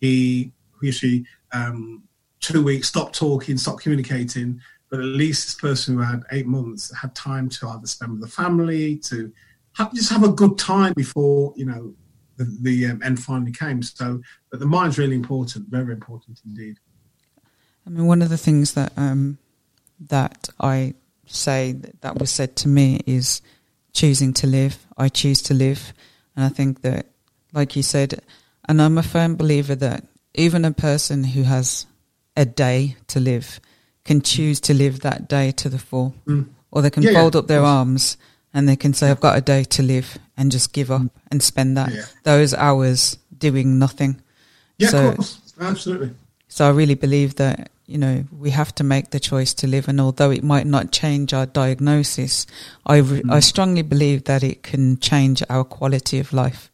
he, 0.00 0.52
he 0.80 0.92
she, 0.92 1.26
um, 1.52 2.04
two 2.40 2.62
weeks, 2.62 2.88
stopped 2.88 3.16
talking, 3.16 3.56
stopped 3.56 3.82
communicating. 3.82 4.60
But 4.88 5.00
at 5.00 5.06
least 5.06 5.46
this 5.46 5.54
person 5.56 5.96
who 5.96 6.02
had 6.02 6.22
eight 6.30 6.46
months 6.46 6.94
had 6.96 7.14
time 7.14 7.48
to 7.48 7.68
either 7.68 7.86
spend 7.88 8.12
with 8.12 8.20
the 8.20 8.28
family, 8.28 8.96
to 8.98 9.32
have, 9.74 9.92
just 9.92 10.12
have 10.12 10.22
a 10.22 10.28
good 10.28 10.56
time 10.56 10.92
before, 10.96 11.52
you 11.56 11.66
know, 11.66 11.92
the, 12.36 12.56
the 12.60 12.86
um, 12.86 13.02
end 13.02 13.22
finally 13.22 13.52
came. 13.52 13.82
So, 13.82 14.20
but 14.50 14.60
the 14.60 14.66
mind's 14.66 14.98
really 14.98 15.16
important, 15.16 15.68
very 15.68 15.92
important 15.92 16.40
indeed. 16.44 16.78
I 17.86 17.90
mean, 17.90 18.06
one 18.06 18.22
of 18.22 18.28
the 18.28 18.38
things 18.38 18.74
that 18.74 18.92
um, 18.96 19.38
that 20.08 20.48
I 20.60 20.94
say 21.26 21.72
that, 21.72 22.00
that 22.02 22.18
was 22.18 22.30
said 22.30 22.56
to 22.56 22.68
me 22.68 23.00
is 23.06 23.40
choosing 23.92 24.32
to 24.34 24.46
live. 24.46 24.86
I 24.96 25.08
choose 25.08 25.42
to 25.42 25.54
live, 25.54 25.92
and 26.34 26.44
I 26.44 26.48
think 26.48 26.82
that, 26.82 27.06
like 27.52 27.76
you 27.76 27.82
said, 27.82 28.20
and 28.68 28.82
I'm 28.82 28.98
a 28.98 29.02
firm 29.02 29.36
believer 29.36 29.74
that 29.76 30.04
even 30.34 30.64
a 30.64 30.72
person 30.72 31.24
who 31.24 31.42
has 31.44 31.86
a 32.36 32.44
day 32.44 32.96
to 33.08 33.20
live 33.20 33.60
can 34.04 34.20
choose 34.20 34.60
to 34.60 34.74
live 34.74 35.00
that 35.00 35.28
day 35.28 35.52
to 35.52 35.68
the 35.68 35.78
full, 35.78 36.14
mm. 36.26 36.48
or 36.70 36.82
they 36.82 36.90
can 36.90 37.02
yeah, 37.02 37.12
fold 37.12 37.34
yeah, 37.34 37.40
up 37.40 37.46
their 37.46 37.62
arms 37.62 38.16
and 38.56 38.66
they 38.66 38.74
can 38.74 38.94
say, 38.94 39.10
I've 39.10 39.20
got 39.20 39.36
a 39.36 39.42
day 39.42 39.64
to 39.64 39.82
live 39.82 40.16
and 40.34 40.50
just 40.50 40.72
give 40.72 40.90
up 40.90 41.02
and 41.30 41.42
spend 41.42 41.76
that 41.76 41.92
yeah. 41.92 42.06
those 42.22 42.54
hours 42.54 43.18
doing 43.36 43.78
nothing. 43.78 44.22
Yeah, 44.78 44.88
so, 44.88 45.08
of 45.08 45.16
course. 45.16 45.54
Absolutely. 45.60 46.12
So 46.48 46.66
I 46.66 46.70
really 46.70 46.94
believe 46.94 47.34
that, 47.34 47.68
you 47.84 47.98
know, 47.98 48.24
we 48.32 48.48
have 48.50 48.74
to 48.76 48.82
make 48.84 49.10
the 49.10 49.20
choice 49.20 49.52
to 49.54 49.66
live. 49.66 49.88
And 49.88 50.00
although 50.00 50.30
it 50.30 50.42
might 50.42 50.66
not 50.66 50.90
change 50.90 51.34
our 51.34 51.44
diagnosis, 51.44 52.46
I, 52.86 53.00
mm. 53.00 53.30
I 53.30 53.40
strongly 53.40 53.82
believe 53.82 54.24
that 54.24 54.42
it 54.42 54.62
can 54.62 54.98
change 55.00 55.42
our 55.50 55.62
quality 55.62 56.18
of 56.18 56.32
life. 56.32 56.70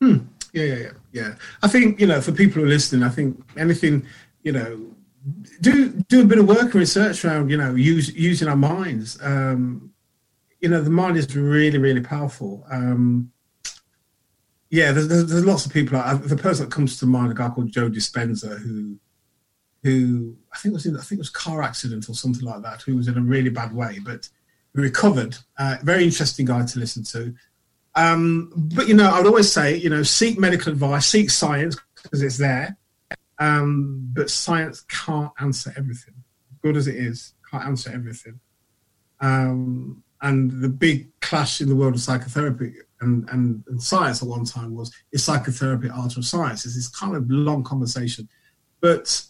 Hmm. 0.00 0.20
Yeah, 0.54 0.64
yeah, 0.64 0.76
yeah, 0.76 0.92
yeah. 1.12 1.34
I 1.62 1.68
think, 1.68 2.00
you 2.00 2.06
know, 2.06 2.22
for 2.22 2.32
people 2.32 2.62
who 2.62 2.68
are 2.68 2.70
listening, 2.70 3.02
I 3.02 3.10
think 3.10 3.38
anything, 3.54 4.06
you 4.44 4.52
know, 4.52 4.80
do 5.60 5.90
do 6.08 6.22
a 6.22 6.24
bit 6.24 6.38
of 6.38 6.48
work 6.48 6.62
and 6.62 6.74
research 6.74 7.22
around, 7.22 7.50
you 7.50 7.58
know, 7.58 7.74
use, 7.74 8.14
using 8.14 8.48
our 8.48 8.56
minds. 8.56 9.18
Um, 9.20 9.92
you 10.60 10.68
know, 10.68 10.80
the 10.80 10.90
mind 10.90 11.16
is 11.16 11.34
really, 11.36 11.78
really 11.78 12.00
powerful. 12.00 12.64
Um, 12.70 13.32
yeah, 14.70 14.92
there's, 14.92 15.08
there's, 15.08 15.26
there's, 15.30 15.44
lots 15.44 15.64
of 15.64 15.72
people. 15.72 15.98
the 16.18 16.36
person 16.36 16.66
that 16.66 16.74
comes 16.74 16.98
to 16.98 17.06
mind, 17.06 17.32
a 17.32 17.34
guy 17.34 17.48
called 17.48 17.70
Joe 17.70 17.88
Dispenza, 17.88 18.58
who, 18.58 18.98
who 19.82 20.36
I 20.52 20.58
think 20.58 20.74
was 20.74 20.84
in, 20.84 20.96
I 20.96 21.00
think 21.00 21.18
it 21.18 21.20
was 21.20 21.30
car 21.30 21.62
accident 21.62 22.08
or 22.08 22.14
something 22.14 22.44
like 22.44 22.62
that. 22.62 22.82
Who 22.82 22.96
was 22.96 23.08
in 23.08 23.16
a 23.16 23.22
really 23.22 23.50
bad 23.50 23.74
way, 23.74 23.98
but 24.04 24.28
recovered. 24.74 25.36
Uh, 25.58 25.76
very 25.82 26.04
interesting 26.04 26.46
guy 26.46 26.64
to 26.64 26.78
listen 26.78 27.02
to. 27.04 27.34
Um, 27.94 28.52
but 28.54 28.88
you 28.88 28.94
know, 28.94 29.10
I 29.10 29.18
would 29.18 29.26
always 29.26 29.50
say, 29.50 29.76
you 29.76 29.90
know, 29.90 30.02
seek 30.02 30.38
medical 30.38 30.72
advice, 30.72 31.06
seek 31.06 31.30
science 31.30 31.76
because 32.02 32.22
it's 32.22 32.38
there. 32.38 32.76
Um, 33.38 34.08
but 34.12 34.30
science 34.30 34.82
can't 34.82 35.32
answer 35.40 35.72
everything. 35.76 36.14
Good 36.62 36.76
as 36.76 36.88
it 36.88 36.96
is, 36.96 37.34
can't 37.50 37.64
answer 37.64 37.90
everything. 37.92 38.40
Um, 39.20 40.02
and 40.22 40.50
the 40.62 40.68
big 40.68 41.08
clash 41.20 41.60
in 41.60 41.68
the 41.68 41.76
world 41.76 41.94
of 41.94 42.00
psychotherapy 42.00 42.74
and, 43.00 43.28
and, 43.30 43.62
and 43.68 43.82
science 43.82 44.22
at 44.22 44.28
one 44.28 44.44
time 44.44 44.74
was 44.74 44.92
is 45.12 45.24
psychotherapy 45.24 45.88
art 45.90 46.16
or 46.16 46.22
science? 46.22 46.64
It's 46.64 46.74
this 46.74 46.88
kind 46.88 47.16
of 47.16 47.30
long 47.30 47.62
conversation, 47.62 48.28
but 48.80 49.22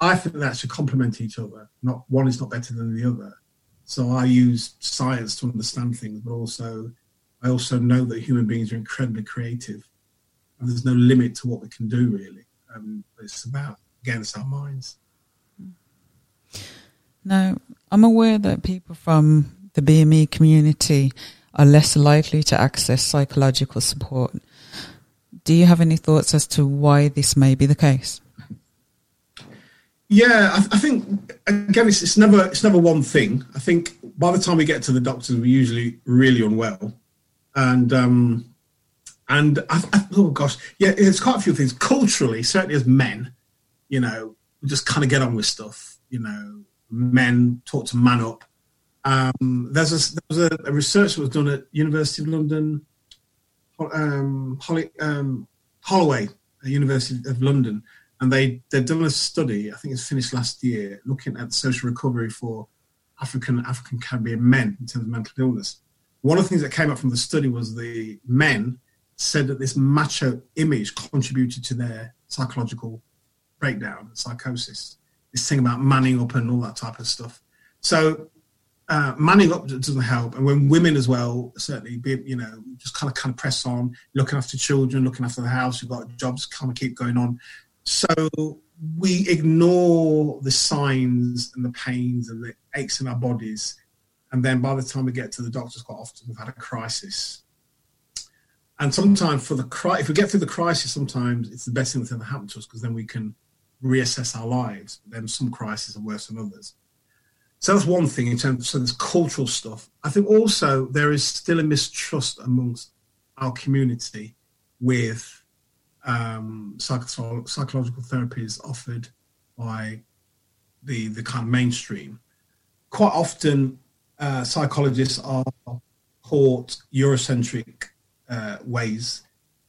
I 0.00 0.16
think 0.16 0.36
that 0.36 0.56
should 0.56 0.70
complement 0.70 1.20
each 1.20 1.38
other. 1.38 1.68
Not 1.82 2.04
one 2.08 2.28
is 2.28 2.40
not 2.40 2.50
better 2.50 2.74
than 2.74 2.94
the 2.94 3.08
other. 3.08 3.32
So 3.84 4.10
I 4.12 4.24
use 4.24 4.74
science 4.80 5.36
to 5.36 5.46
understand 5.46 5.98
things, 5.98 6.20
but 6.20 6.32
also 6.32 6.90
I 7.42 7.50
also 7.50 7.78
know 7.78 8.04
that 8.06 8.22
human 8.22 8.46
beings 8.46 8.72
are 8.72 8.76
incredibly 8.76 9.22
creative, 9.22 9.86
and 10.58 10.68
there's 10.68 10.84
no 10.84 10.92
limit 10.92 11.34
to 11.36 11.48
what 11.48 11.60
we 11.60 11.68
can 11.68 11.88
do 11.88 12.08
really. 12.10 12.46
Um, 12.74 13.04
it's 13.22 13.44
about 13.44 13.78
again, 14.02 14.20
it's 14.20 14.36
our 14.36 14.44
minds. 14.44 14.98
Now, 17.24 17.56
I'm 17.90 18.04
aware 18.04 18.38
that 18.38 18.62
people 18.62 18.94
from 18.94 19.63
the 19.74 19.82
BME 19.82 20.30
community 20.30 21.12
are 21.54 21.66
less 21.66 21.96
likely 21.96 22.42
to 22.44 22.60
access 22.60 23.02
psychological 23.02 23.80
support. 23.80 24.32
Do 25.44 25.54
you 25.54 25.66
have 25.66 25.80
any 25.80 25.96
thoughts 25.96 26.34
as 26.34 26.46
to 26.48 26.66
why 26.66 27.08
this 27.08 27.36
may 27.36 27.54
be 27.54 27.66
the 27.66 27.74
case? 27.74 28.20
Yeah, 30.08 30.50
I, 30.52 30.76
I 30.76 30.78
think 30.78 31.32
again, 31.46 31.88
it's, 31.88 32.02
it's, 32.02 32.16
never 32.16 32.46
it's 32.46 32.62
never 32.62 32.78
one 32.78 33.02
thing. 33.02 33.44
I 33.54 33.58
think 33.58 33.96
by 34.18 34.32
the 34.32 34.38
time 34.38 34.56
we 34.56 34.64
get 34.64 34.82
to 34.84 34.92
the 34.92 35.00
doctors, 35.00 35.36
we're 35.36 35.46
usually 35.46 35.98
really 36.04 36.44
unwell, 36.44 36.92
and 37.54 37.92
um, 37.92 38.54
and 39.28 39.58
I, 39.70 39.82
I, 39.92 40.06
oh 40.16 40.30
gosh, 40.30 40.56
yeah, 40.78 40.92
there's 40.92 41.20
quite 41.20 41.36
a 41.36 41.40
few 41.40 41.54
things 41.54 41.72
culturally. 41.72 42.42
Certainly, 42.42 42.76
as 42.76 42.86
men, 42.86 43.34
you 43.88 44.00
know, 44.00 44.36
we 44.62 44.68
just 44.68 44.86
kind 44.86 45.04
of 45.04 45.10
get 45.10 45.22
on 45.22 45.34
with 45.34 45.46
stuff. 45.46 45.96
You 46.10 46.20
know, 46.20 46.62
men 46.90 47.62
talk 47.64 47.86
to 47.86 47.96
man 47.96 48.20
up. 48.20 48.44
Um, 49.04 49.68
there's 49.72 49.92
a, 49.92 50.14
there 50.14 50.22
was 50.28 50.38
a, 50.38 50.58
a, 50.66 50.72
research 50.72 51.14
that 51.14 51.20
was 51.20 51.30
done 51.30 51.48
at 51.48 51.64
University 51.72 52.22
of 52.22 52.28
London, 52.28 52.86
um, 53.92 54.58
Holly, 54.62 54.90
um, 54.98 55.46
Holloway, 55.80 56.28
University 56.62 57.28
of 57.28 57.42
London, 57.42 57.82
and 58.20 58.32
they 58.32 58.62
they've 58.70 58.86
done 58.86 59.04
a 59.04 59.10
study. 59.10 59.70
I 59.70 59.76
think 59.76 59.92
it's 59.92 60.08
finished 60.08 60.32
last 60.32 60.64
year, 60.64 61.02
looking 61.04 61.36
at 61.36 61.52
social 61.52 61.90
recovery 61.90 62.30
for 62.30 62.66
African 63.20 63.62
African 63.66 63.98
Caribbean 63.98 64.48
men 64.48 64.76
in 64.80 64.86
terms 64.86 65.04
of 65.04 65.08
mental 65.08 65.34
illness. 65.38 65.80
One 66.22 66.38
of 66.38 66.44
the 66.44 66.48
things 66.48 66.62
that 66.62 66.72
came 66.72 66.90
up 66.90 66.98
from 66.98 67.10
the 67.10 67.16
study 67.18 67.48
was 67.48 67.74
the 67.74 68.18
men 68.26 68.78
said 69.16 69.46
that 69.48 69.58
this 69.58 69.76
macho 69.76 70.40
image 70.56 70.94
contributed 70.94 71.62
to 71.64 71.74
their 71.74 72.14
psychological 72.28 73.02
breakdown, 73.60 74.06
and 74.08 74.18
psychosis. 74.18 74.98
This 75.32 75.48
thing 75.48 75.58
about 75.58 75.80
manning 75.80 76.20
up 76.20 76.34
and 76.34 76.50
all 76.50 76.60
that 76.60 76.76
type 76.76 76.98
of 76.98 77.06
stuff. 77.06 77.42
So 77.80 78.28
uh, 78.88 79.14
manning 79.18 79.52
up 79.52 79.66
doesn't 79.66 80.00
help, 80.02 80.34
and 80.34 80.44
when 80.44 80.68
women 80.68 80.96
as 80.96 81.08
well, 81.08 81.52
certainly, 81.56 81.96
be, 81.96 82.22
you 82.24 82.36
know, 82.36 82.62
just 82.76 82.94
kind 82.94 83.10
of 83.10 83.14
kind 83.14 83.32
of 83.32 83.36
press 83.36 83.64
on, 83.64 83.96
looking 84.14 84.36
after 84.36 84.58
children, 84.58 85.04
looking 85.04 85.24
after 85.24 85.40
the 85.40 85.48
house, 85.48 85.80
you've 85.80 85.90
got 85.90 86.08
jobs, 86.16 86.44
kind 86.44 86.70
of 86.70 86.76
keep 86.76 86.94
going 86.94 87.16
on. 87.16 87.38
So 87.84 88.60
we 88.98 89.28
ignore 89.28 90.40
the 90.42 90.50
signs 90.50 91.52
and 91.54 91.64
the 91.64 91.70
pains 91.70 92.28
and 92.28 92.44
the 92.44 92.54
aches 92.74 93.00
in 93.00 93.06
our 93.06 93.16
bodies, 93.16 93.76
and 94.32 94.44
then 94.44 94.60
by 94.60 94.74
the 94.74 94.82
time 94.82 95.06
we 95.06 95.12
get 95.12 95.32
to 95.32 95.42
the 95.42 95.50
doctors, 95.50 95.82
quite 95.82 95.96
often 95.96 96.26
we've 96.28 96.36
had 96.36 96.48
a 96.48 96.52
crisis. 96.52 97.42
And 98.78 98.92
sometimes 98.92 99.46
for 99.46 99.54
the 99.54 99.64
cri- 99.64 100.00
if 100.00 100.08
we 100.08 100.14
get 100.14 100.30
through 100.30 100.40
the 100.40 100.46
crisis, 100.46 100.92
sometimes 100.92 101.50
it's 101.50 101.64
the 101.64 101.70
best 101.70 101.92
thing 101.92 102.02
that's 102.02 102.12
ever 102.12 102.24
happened 102.24 102.50
to 102.50 102.58
us 102.58 102.66
because 102.66 102.82
then 102.82 102.92
we 102.92 103.04
can 103.04 103.34
reassess 103.82 104.36
our 104.36 104.46
lives. 104.46 105.00
Then 105.06 105.28
some 105.28 105.50
crises 105.50 105.96
are 105.96 106.00
worse 106.00 106.26
than 106.26 106.38
others. 106.38 106.74
So 107.64 107.72
that's 107.72 107.86
one 107.86 108.06
thing 108.06 108.26
in 108.26 108.36
terms 108.36 108.60
of 108.60 108.66
so 108.66 108.76
there's 108.76 108.92
cultural 108.92 109.46
stuff. 109.46 109.88
I 110.02 110.10
think 110.10 110.28
also 110.28 110.84
there 110.84 111.12
is 111.12 111.24
still 111.24 111.60
a 111.60 111.62
mistrust 111.62 112.38
amongst 112.40 112.90
our 113.38 113.52
community 113.52 114.34
with 114.82 115.42
um, 116.04 116.74
psycho- 116.76 117.46
psychological 117.46 118.02
therapies 118.02 118.62
offered 118.68 119.08
by 119.56 120.02
the 120.82 121.08
the 121.08 121.22
kind 121.22 121.44
of 121.44 121.48
mainstream. 121.48 122.20
Quite 122.90 123.14
often, 123.14 123.78
uh, 124.18 124.44
psychologists 124.44 125.18
are 125.20 125.44
taught 126.28 126.76
Eurocentric 126.92 127.84
uh, 128.28 128.58
ways 128.66 129.22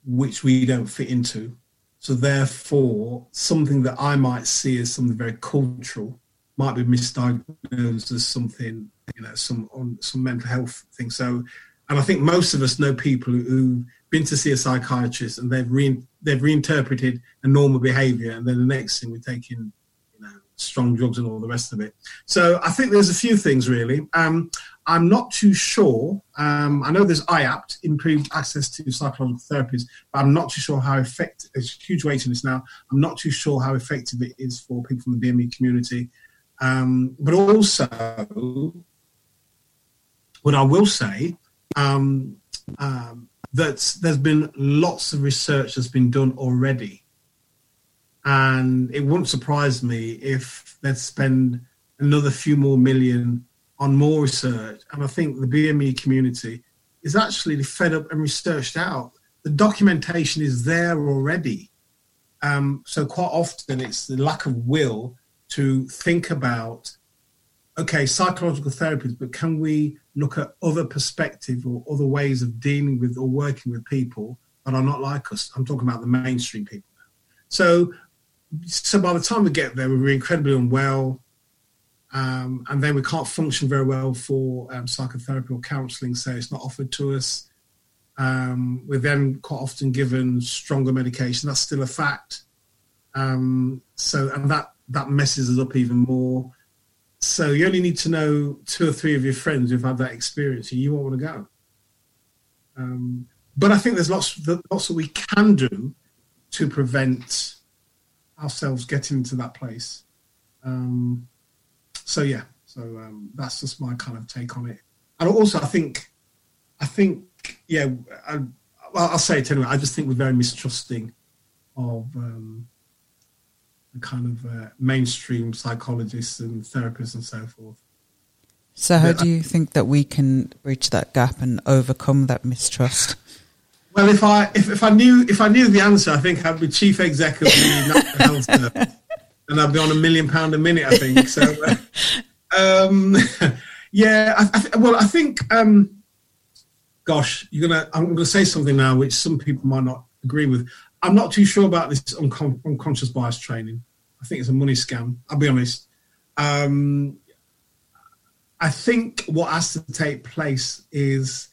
which 0.06 0.44
we 0.44 0.66
don't 0.66 0.86
fit 0.86 1.08
into. 1.08 1.56
So 2.00 2.14
therefore, 2.14 3.26
something 3.32 3.84
that 3.84 3.96
I 3.98 4.18
might 4.18 4.48
see 4.48 4.82
as 4.82 4.94
something 4.94 5.16
very 5.16 5.38
cultural 5.40 6.20
might 6.58 6.76
be 6.76 6.84
misdiagnosed 6.84 8.12
as 8.12 8.26
something, 8.26 8.90
you 9.16 9.22
know, 9.22 9.36
some 9.36 9.70
on 9.74 9.98
some 10.02 10.24
mental 10.24 10.48
health 10.48 10.86
thing. 10.94 11.10
So, 11.10 11.44
and 11.90 12.00
I 12.00 12.02
think 12.02 12.22
most 12.22 12.54
of 12.54 12.62
us 12.62 12.80
know 12.80 12.94
people 12.94 13.34
who've 13.34 13.84
been 14.10 14.24
to 14.26 14.38
see 14.38 14.52
a 14.52 14.58
psychiatrist 14.58 15.40
and 15.40 15.52
they've 15.52 15.70
re- 15.70 16.02
they've 16.22 16.42
reinterpreted 16.42 17.22
a 17.44 17.48
normal 17.48 17.80
behaviour, 17.80 18.32
and 18.32 18.48
then 18.48 18.58
the 18.58 18.76
next 18.76 19.00
thing 19.00 19.12
we're 19.12 19.20
taking, 19.20 19.72
you 20.14 20.22
know, 20.22 20.32
strong 20.56 20.96
drugs 20.96 21.18
and 21.18 21.28
all 21.28 21.40
the 21.40 21.48
rest 21.48 21.74
of 21.74 21.82
it. 21.82 21.94
So 22.26 22.60
I 22.64 22.72
think 22.72 22.92
there's 22.92 23.10
a 23.10 23.16
few 23.16 23.38
things 23.38 23.70
really. 23.70 24.08
Um, 24.14 24.50
I'm 24.88 25.10
not 25.10 25.32
too 25.32 25.54
sure. 25.54 26.22
Um, 26.38 26.84
I 26.84 26.92
know 26.92 27.04
there's 27.04 27.26
IAPT, 27.26 27.80
improved 27.84 28.30
access 28.34 28.70
to 28.70 28.92
psychological 28.92 29.40
therapies, 29.40 29.84
but 30.14 30.20
I'm 30.20 30.34
not 30.34 30.52
too 30.52 30.62
sure 30.62 30.80
how 30.80 31.00
effective. 31.00 31.50
There's 31.54 31.74
huge 31.74 32.06
waiting 32.06 32.32
list 32.32 32.46
now. 32.46 32.64
I'm 32.92 33.00
not 33.00 33.18
too 33.18 33.32
sure 33.32 33.62
how 33.62 33.74
effective 33.74 34.22
it 34.22 34.34
is 34.38 34.60
for 34.60 34.84
people 34.84 35.04
from 35.04 35.20
the 35.20 35.32
BME 35.32 35.56
community. 35.56 36.10
Um, 36.60 37.16
but 37.20 37.34
also, 37.34 37.88
what 40.42 40.56
I 40.56 40.62
will 40.62 40.86
say, 40.86 41.36
um, 41.76 42.38
um, 42.80 43.30
that 43.54 43.98
there's 44.02 44.18
been 44.18 44.52
lots 44.56 45.14
of 45.14 45.22
research 45.22 45.76
that's 45.76 45.88
been 45.88 46.12
done 46.12 46.34
already. 46.38 47.04
And 48.26 48.94
it 48.94 49.02
wouldn't 49.02 49.30
surprise 49.30 49.84
me 49.84 50.14
if 50.14 50.78
they'd 50.82 50.98
spend 50.98 51.62
another 52.00 52.32
few 52.32 52.58
more 52.58 52.78
million 52.78 53.46
on 53.80 53.96
more 53.96 54.22
research. 54.24 54.82
And 54.92 55.04
I 55.04 55.08
think 55.08 55.40
the 55.40 55.48
BME 55.48 56.02
community 56.02 56.64
is 57.04 57.16
actually 57.16 57.62
fed 57.64 57.94
up 57.94 58.12
and 58.12 58.22
researched 58.22 58.78
out. 58.78 59.14
The 59.44 59.52
documentation 59.52 60.42
is 60.42 60.66
there 60.66 61.00
already. 61.00 61.70
Um, 62.42 62.84
so 62.86 63.06
quite 63.06 63.26
often 63.26 63.80
it's 63.80 64.08
the 64.08 64.18
lack 64.18 64.46
of 64.46 64.56
will 64.68 65.16
to 65.50 65.88
think 65.88 66.30
about 66.32 66.96
okay 67.78 68.06
psychological 68.06 68.72
therapies 68.72 69.18
but 69.18 69.34
can 69.34 69.60
we 69.60 69.98
look 70.16 70.38
at 70.38 70.56
other 70.64 70.86
perspective 70.86 71.66
or 71.66 71.84
other 71.92 72.06
ways 72.06 72.42
of 72.42 72.60
dealing 72.60 73.00
with 73.00 73.18
or 73.18 73.28
working 73.28 73.72
with 73.72 73.84
people 73.86 74.38
that 74.66 74.74
are 74.74 74.84
not 74.84 75.02
like 75.02 75.32
us? 75.32 75.52
I'm 75.56 75.66
talking 75.66 75.88
about 75.88 76.02
the 76.02 76.08
mainstream 76.08 76.66
people 76.66 76.90
so 77.50 77.94
so 78.66 79.00
by 79.00 79.14
the 79.14 79.20
time 79.20 79.44
we 79.44 79.50
get 79.52 79.76
there 79.76 79.90
we're 79.90 80.10
incredibly 80.10 80.56
unwell 80.56 81.22
um, 82.16 82.66
and 82.70 82.82
then 82.82 82.96
we 82.96 83.02
can't 83.02 83.28
function 83.28 83.68
very 83.68 83.84
well 83.84 84.14
for 84.14 84.74
um, 84.74 84.88
psychotherapy 84.88 85.54
or 85.54 85.60
counselling 85.60 86.16
so 86.16 86.32
it's 86.32 86.50
not 86.50 86.62
offered 86.62 86.90
to 86.94 87.14
us. 87.14 87.50
Um, 88.18 88.84
we're 88.88 89.00
then 89.00 89.36
quite 89.42 89.58
often 89.58 89.92
given 89.92 90.40
stronger 90.40 90.94
medication. 90.94 91.48
That's 91.48 91.60
still 91.60 91.82
a 91.82 91.88
fact. 91.88 92.44
Um, 93.16 93.82
so 93.96 94.32
and 94.34 94.50
that 94.50 94.72
that 94.90 95.10
messes 95.10 95.50
us 95.50 95.60
up 95.64 95.76
even 95.76 95.98
more. 95.98 96.52
So 97.20 97.52
you 97.52 97.66
only 97.66 97.82
need 97.82 97.98
to 98.00 98.10
know 98.10 98.60
two 98.66 98.90
or 98.90 98.94
three 98.94 99.16
of 99.16 99.24
your 99.24 99.34
friends 99.34 99.72
who've 99.72 99.84
had 99.84 99.98
that 99.98 100.12
experience, 100.12 100.72
and 100.72 100.82
you 100.82 100.94
won't 100.94 101.06
want 101.06 101.20
to 101.20 101.26
go. 101.26 101.48
Um, 102.78 103.28
but 103.58 103.72
I 103.72 103.78
think 103.78 103.96
there's 103.96 104.10
lots, 104.10 104.40
lots 104.70 104.88
that 104.88 104.94
we 104.94 105.08
can 105.08 105.56
do 105.56 105.96
to 106.52 106.70
prevent 106.70 107.56
ourselves 108.42 108.86
getting 108.86 109.18
into 109.18 109.36
that 109.38 109.54
place. 109.54 110.04
Um, 110.64 111.28
so 111.94 112.22
yeah, 112.22 112.44
so 112.66 112.82
um, 112.82 113.30
that's 113.34 113.62
just 113.62 113.80
my 113.80 113.94
kind 113.96 114.18
of 114.18 114.28
take 114.28 114.58
on 114.58 114.70
it. 114.70 114.80
And 115.20 115.30
also, 115.30 115.60
I 115.60 115.66
think, 115.66 116.12
I 116.82 116.86
think, 116.86 117.24
yeah, 117.68 117.88
I, 118.28 118.38
well, 118.94 119.10
I'll 119.10 119.18
say 119.18 119.40
it 119.40 119.52
anyway. 119.52 119.68
I 119.68 119.78
just 119.78 119.96
think 119.96 120.08
we're 120.08 120.14
very 120.14 120.34
mistrusting 120.34 121.14
of 121.78 122.14
um, 122.16 122.68
kind 124.02 124.26
of 124.26 124.46
uh, 124.46 124.70
mainstream 124.80 125.54
psychologists 125.54 126.40
and 126.40 126.64
therapists 126.64 127.16
and 127.16 127.24
so 127.24 127.46
forth. 127.46 127.78
So, 128.74 128.98
how 128.98 129.14
do 129.14 129.28
you 129.28 129.42
think 129.42 129.72
that 129.72 129.88
we 129.88 130.04
can 130.04 130.52
bridge 130.62 130.90
that 130.90 131.14
gap 131.14 131.42
and 131.42 131.62
overcome 131.66 132.28
that 132.28 132.44
mistrust? 132.44 133.16
Well, 133.94 134.10
if 134.10 134.22
I 134.22 134.52
if, 134.54 134.70
if 134.70 134.84
I 134.84 134.90
knew 134.90 135.26
if 135.30 135.40
I 135.40 135.48
knew 135.48 135.70
the 135.70 135.80
answer, 135.80 136.12
I 136.12 136.18
think 136.18 136.46
I'd 136.46 136.60
be 136.60 136.68
chief 136.68 137.00
executive 137.00 137.48
of 137.48 137.54
the 137.54 137.94
National 137.94 138.28
Health 138.34 138.44
Service, 138.44 138.94
and 139.48 139.62
I'd 139.62 139.72
be 139.72 139.80
on 139.80 139.92
a 139.92 139.96
million 139.96 140.28
pound 140.28 140.54
a 140.54 140.58
minute. 140.58 140.86
I 140.86 140.98
think 140.98 141.28
so. 141.30 141.56
Uh, 141.64 142.88
um, 142.88 143.16
yeah, 143.94 144.34
I, 144.38 144.70
I, 144.74 144.78
well, 144.78 144.98
I 144.98 145.06
think. 145.06 145.40
Um, 145.54 146.04
gosh, 147.06 147.48
you're 147.52 147.70
gonna. 147.70 147.90
I'm 147.94 148.14
gonna 148.14 148.26
say 148.26 148.44
something 148.44 148.76
now, 148.76 148.98
which 148.98 149.14
some 149.14 149.40
people 149.40 149.66
might 149.66 149.86
not 149.86 150.04
agree 150.26 150.48
with. 150.48 150.68
I'm 151.02 151.16
not 151.16 151.32
too 151.32 151.46
sure 151.46 151.66
about 151.66 151.90
this 151.90 152.02
uncon- 152.02 152.60
unconscious 152.66 153.10
bias 153.10 153.38
training. 153.38 153.84
I 154.22 154.26
think 154.26 154.40
it's 154.40 154.50
a 154.50 154.54
money 154.54 154.74
scam. 154.74 155.18
I'll 155.30 155.38
be 155.38 155.48
honest. 155.48 155.88
Um, 156.38 157.20
I 158.60 158.70
think 158.70 159.24
what 159.28 159.52
has 159.52 159.74
to 159.74 159.92
take 159.92 160.24
place 160.24 160.84
is 160.92 161.50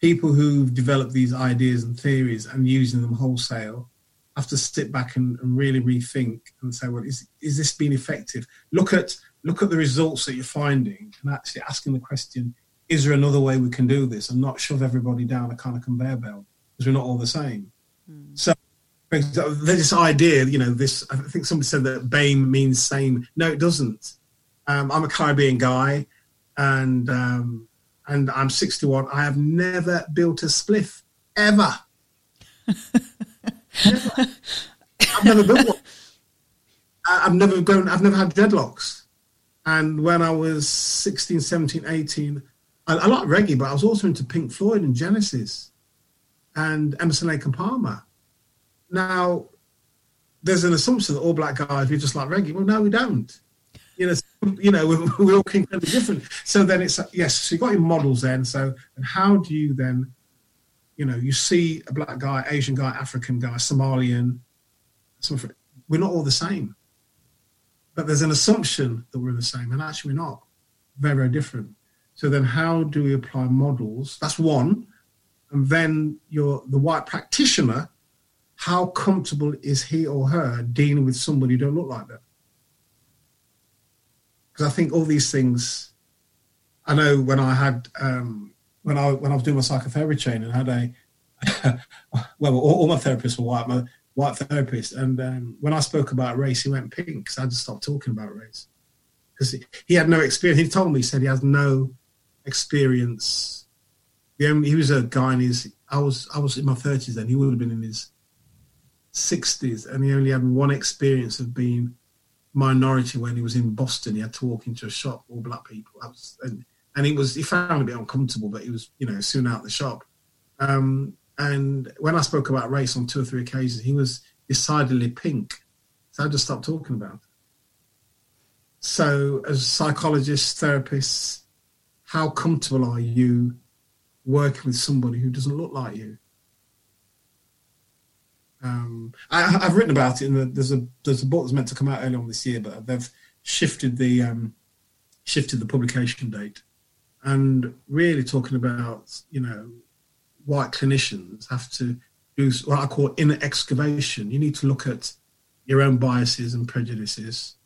people 0.00 0.32
who've 0.32 0.72
developed 0.72 1.12
these 1.12 1.32
ideas 1.32 1.84
and 1.84 1.98
theories 1.98 2.46
and 2.46 2.68
using 2.68 3.02
them 3.02 3.14
wholesale 3.14 3.88
have 4.36 4.46
to 4.48 4.56
sit 4.56 4.90
back 4.92 5.16
and, 5.16 5.38
and 5.40 5.56
really 5.56 5.80
rethink 5.80 6.40
and 6.62 6.74
say, 6.74 6.88
well, 6.88 7.04
is 7.04 7.28
is 7.40 7.56
this 7.56 7.74
being 7.74 7.92
effective? 7.92 8.46
Look 8.72 8.92
at 8.92 9.16
look 9.44 9.62
at 9.62 9.70
the 9.70 9.76
results 9.76 10.26
that 10.26 10.34
you're 10.34 10.44
finding 10.44 11.14
and 11.22 11.32
actually 11.32 11.62
asking 11.62 11.94
the 11.94 12.00
question, 12.00 12.54
is 12.88 13.04
there 13.04 13.14
another 13.14 13.40
way 13.40 13.56
we 13.56 13.70
can 13.70 13.86
do 13.86 14.06
this 14.06 14.30
and 14.30 14.40
not 14.40 14.60
shove 14.60 14.82
everybody 14.82 15.24
down 15.24 15.50
a 15.50 15.56
kind 15.56 15.76
of 15.76 15.82
conveyor 15.82 16.16
belt 16.16 16.44
because 16.72 16.86
we're 16.86 16.92
not 16.92 17.04
all 17.04 17.18
the 17.18 17.26
same. 17.26 17.72
Mm. 18.10 18.38
So 18.38 18.54
this 19.20 19.92
idea, 19.92 20.44
you 20.44 20.58
know, 20.58 20.70
this 20.70 21.06
I 21.10 21.16
think 21.16 21.44
somebody 21.44 21.66
said 21.66 21.84
that 21.84 22.08
BAME 22.08 22.48
means 22.48 22.82
same. 22.82 23.28
No, 23.36 23.50
it 23.50 23.58
doesn't. 23.58 24.14
Um, 24.66 24.90
I'm 24.90 25.04
a 25.04 25.08
Caribbean 25.08 25.58
guy, 25.58 26.06
and 26.56 27.10
um, 27.10 27.68
and 28.06 28.30
I'm 28.30 28.48
61. 28.48 29.08
I 29.12 29.22
have 29.22 29.36
never 29.36 30.06
built 30.14 30.42
a 30.42 30.46
spliff 30.46 31.02
ever. 31.36 31.74
never. 33.84 34.10
I've 35.14 35.24
never 35.24 35.44
built 35.44 35.68
one. 35.68 35.78
I've 37.06 37.34
never 37.34 37.60
gone. 37.60 37.88
I've 37.88 38.02
never 38.02 38.16
had 38.16 38.34
dreadlocks. 38.34 39.02
And 39.66 40.02
when 40.02 40.22
I 40.22 40.30
was 40.30 40.68
16, 40.68 41.40
17, 41.40 41.84
18, 41.86 42.42
I, 42.86 42.96
I 42.96 43.06
like 43.06 43.28
reggae, 43.28 43.58
but 43.58 43.68
I 43.68 43.72
was 43.72 43.84
also 43.84 44.08
into 44.08 44.24
Pink 44.24 44.50
Floyd 44.50 44.82
and 44.82 44.94
Genesis 44.94 45.70
and 46.56 46.96
Emerson 47.00 47.28
Lake 47.28 47.44
and 47.44 47.54
Palmer. 47.54 48.02
Now, 48.92 49.46
there's 50.42 50.64
an 50.64 50.74
assumption 50.74 51.14
that 51.14 51.20
all 51.20 51.32
black 51.32 51.56
guys 51.56 51.88
we 51.88 51.96
just 51.96 52.14
like 52.14 52.28
reggae. 52.28 52.52
Well, 52.52 52.64
no, 52.64 52.82
we 52.82 52.90
don't. 52.90 53.32
You 53.96 54.08
know, 54.08 54.14
you 54.58 54.70
know, 54.70 54.86
we're, 55.18 55.24
we're 55.24 55.36
all 55.36 55.42
different. 55.42 56.24
So 56.44 56.62
then 56.62 56.82
it's 56.82 57.00
yes. 57.12 57.34
So 57.34 57.54
you 57.54 57.60
got 57.60 57.72
your 57.72 57.80
models 57.80 58.20
then. 58.20 58.44
So 58.44 58.74
and 58.96 59.04
how 59.04 59.36
do 59.38 59.54
you 59.54 59.74
then, 59.74 60.12
you 60.96 61.06
know, 61.06 61.16
you 61.16 61.32
see 61.32 61.82
a 61.86 61.92
black 61.92 62.18
guy, 62.18 62.44
Asian 62.48 62.74
guy, 62.74 62.90
African 62.90 63.38
guy, 63.38 63.54
Somalian. 63.54 64.38
We're 65.88 66.00
not 66.00 66.10
all 66.10 66.24
the 66.24 66.30
same. 66.30 66.74
But 67.94 68.06
there's 68.06 68.22
an 68.22 68.30
assumption 68.30 69.06
that 69.12 69.20
we're 69.20 69.32
the 69.32 69.42
same, 69.42 69.72
and 69.72 69.80
actually 69.80 70.14
we're 70.14 70.22
not. 70.22 70.42
Very, 70.98 71.14
very 71.14 71.28
different. 71.28 71.70
So 72.14 72.28
then, 72.28 72.44
how 72.44 72.82
do 72.84 73.04
we 73.04 73.14
apply 73.14 73.44
models? 73.44 74.18
That's 74.20 74.38
one. 74.38 74.86
And 75.50 75.68
then 75.68 76.18
you're 76.28 76.62
the 76.68 76.78
white 76.78 77.06
practitioner 77.06 77.88
how 78.62 78.86
comfortable 78.86 79.52
is 79.60 79.82
he 79.82 80.06
or 80.06 80.28
her 80.28 80.62
dealing 80.62 81.04
with 81.04 81.16
somebody 81.16 81.54
who 81.54 81.58
don't 81.58 81.74
look 81.74 81.88
like 81.88 82.06
them? 82.06 82.20
Because 84.52 84.68
I 84.68 84.70
think 84.70 84.92
all 84.92 85.04
these 85.04 85.32
things, 85.32 85.92
I 86.86 86.94
know 86.94 87.20
when 87.20 87.40
I 87.40 87.54
had 87.54 87.88
um, 88.00 88.54
when 88.82 88.96
I 88.96 89.10
when 89.14 89.32
I 89.32 89.34
was 89.34 89.42
doing 89.42 89.56
my 89.56 89.62
psychotherapy 89.62 90.14
training, 90.14 90.52
I 90.52 90.56
had 90.56 90.68
a 90.68 90.92
well, 92.38 92.54
all, 92.54 92.74
all, 92.82 92.86
my 92.86 92.94
therapists 92.94 93.36
were 93.36 93.46
white, 93.46 93.66
my 93.66 93.82
white 94.14 94.36
therapist, 94.36 94.92
and 94.92 95.20
um, 95.20 95.56
when 95.58 95.72
I 95.72 95.80
spoke 95.80 96.12
about 96.12 96.38
race, 96.38 96.62
he 96.62 96.70
went 96.70 96.92
pink 96.92 97.08
because 97.08 97.38
I 97.38 97.46
just 97.46 97.64
stopped 97.64 97.82
talking 97.82 98.12
about 98.12 98.32
race 98.32 98.68
because 99.34 99.50
he, 99.50 99.64
he, 99.86 99.94
had 99.94 100.08
no 100.08 100.20
experience. 100.20 100.60
He 100.60 100.68
told 100.68 100.92
me 100.92 101.00
he 101.00 101.02
said 101.02 101.20
he 101.20 101.26
has 101.26 101.42
no 101.42 101.90
experience. 102.44 103.66
Only, 104.40 104.68
he 104.68 104.76
was 104.76 104.90
a 104.90 105.02
guy 105.02 105.32
in 105.34 105.40
his. 105.40 105.72
I 105.88 105.98
was 105.98 106.28
I 106.32 106.38
was 106.38 106.58
in 106.58 106.64
my 106.64 106.74
thirties 106.74 107.16
then. 107.16 107.26
He 107.26 107.34
would 107.34 107.50
have 107.50 107.58
been 107.58 107.72
in 107.72 107.82
his 107.82 108.11
60s 109.12 109.92
and 109.92 110.04
he 110.04 110.12
only 110.12 110.30
had 110.30 110.44
one 110.44 110.70
experience 110.70 111.38
of 111.38 111.54
being 111.54 111.94
minority 112.54 113.18
when 113.18 113.36
he 113.36 113.42
was 113.42 113.56
in 113.56 113.74
Boston. 113.74 114.14
He 114.14 114.20
had 114.20 114.32
to 114.34 114.46
walk 114.46 114.66
into 114.66 114.86
a 114.86 114.90
shop, 114.90 115.24
all 115.28 115.40
black 115.40 115.64
people. 115.64 115.92
Was, 115.96 116.38
and, 116.42 116.64
and 116.96 117.06
he 117.06 117.12
was 117.12 117.34
he 117.34 117.42
found 117.42 117.80
it 117.80 117.82
a 117.82 117.86
bit 117.86 117.96
uncomfortable, 117.96 118.48
but 118.48 118.62
he 118.62 118.70
was 118.70 118.90
you 118.98 119.06
know 119.06 119.20
soon 119.20 119.46
out 119.46 119.62
the 119.62 119.70
shop. 119.70 120.04
Um, 120.58 121.14
and 121.38 121.92
when 121.98 122.14
I 122.14 122.20
spoke 122.20 122.50
about 122.50 122.70
race 122.70 122.96
on 122.96 123.06
two 123.06 123.22
or 123.22 123.24
three 123.24 123.42
occasions, 123.42 123.82
he 123.82 123.92
was 123.92 124.20
decidedly 124.48 125.10
pink. 125.10 125.54
So 126.10 126.24
I 126.24 126.28
just 126.28 126.44
stopped 126.44 126.64
talking 126.64 126.96
about 126.96 127.14
it. 127.14 127.20
So, 128.80 129.42
as 129.48 129.64
psychologists, 129.66 130.60
therapists, 130.60 131.42
how 132.02 132.30
comfortable 132.30 132.90
are 132.90 133.00
you 133.00 133.56
working 134.24 134.62
with 134.66 134.76
somebody 134.76 135.20
who 135.20 135.30
doesn't 135.30 135.56
look 135.56 135.72
like 135.72 135.96
you? 135.96 136.18
Um, 138.62 139.12
I, 139.30 139.42
have 139.42 139.74
written 139.74 139.90
about 139.90 140.22
it. 140.22 140.32
The, 140.32 140.44
there's 140.44 140.72
a 140.72 140.86
there's 141.04 141.22
a 141.22 141.26
book 141.26 141.44
that's 141.44 141.52
meant 141.52 141.68
to 141.68 141.74
come 141.74 141.88
out 141.88 142.02
early 142.02 142.14
on 142.14 142.28
this 142.28 142.46
year, 142.46 142.60
but 142.60 142.86
they've 142.86 143.08
shifted 143.42 143.98
the 143.98 144.22
um, 144.22 144.54
shifted 145.24 145.58
the 145.58 145.66
publication 145.66 146.30
date, 146.30 146.62
and 147.24 147.74
really 147.88 148.22
talking 148.22 148.56
about 148.56 149.20
you 149.30 149.40
know 149.40 149.70
white 150.44 150.70
clinicians 150.70 151.48
have 151.50 151.70
to 151.72 151.96
do 152.36 152.50
what 152.64 152.78
I 152.78 152.86
call 152.86 153.14
inner 153.16 153.38
excavation. 153.42 154.30
You 154.30 154.38
need 154.38 154.54
to 154.56 154.66
look 154.66 154.86
at 154.86 155.12
your 155.66 155.82
own 155.82 155.96
biases 155.96 156.54
and 156.54 156.68
prejudices 156.68 157.56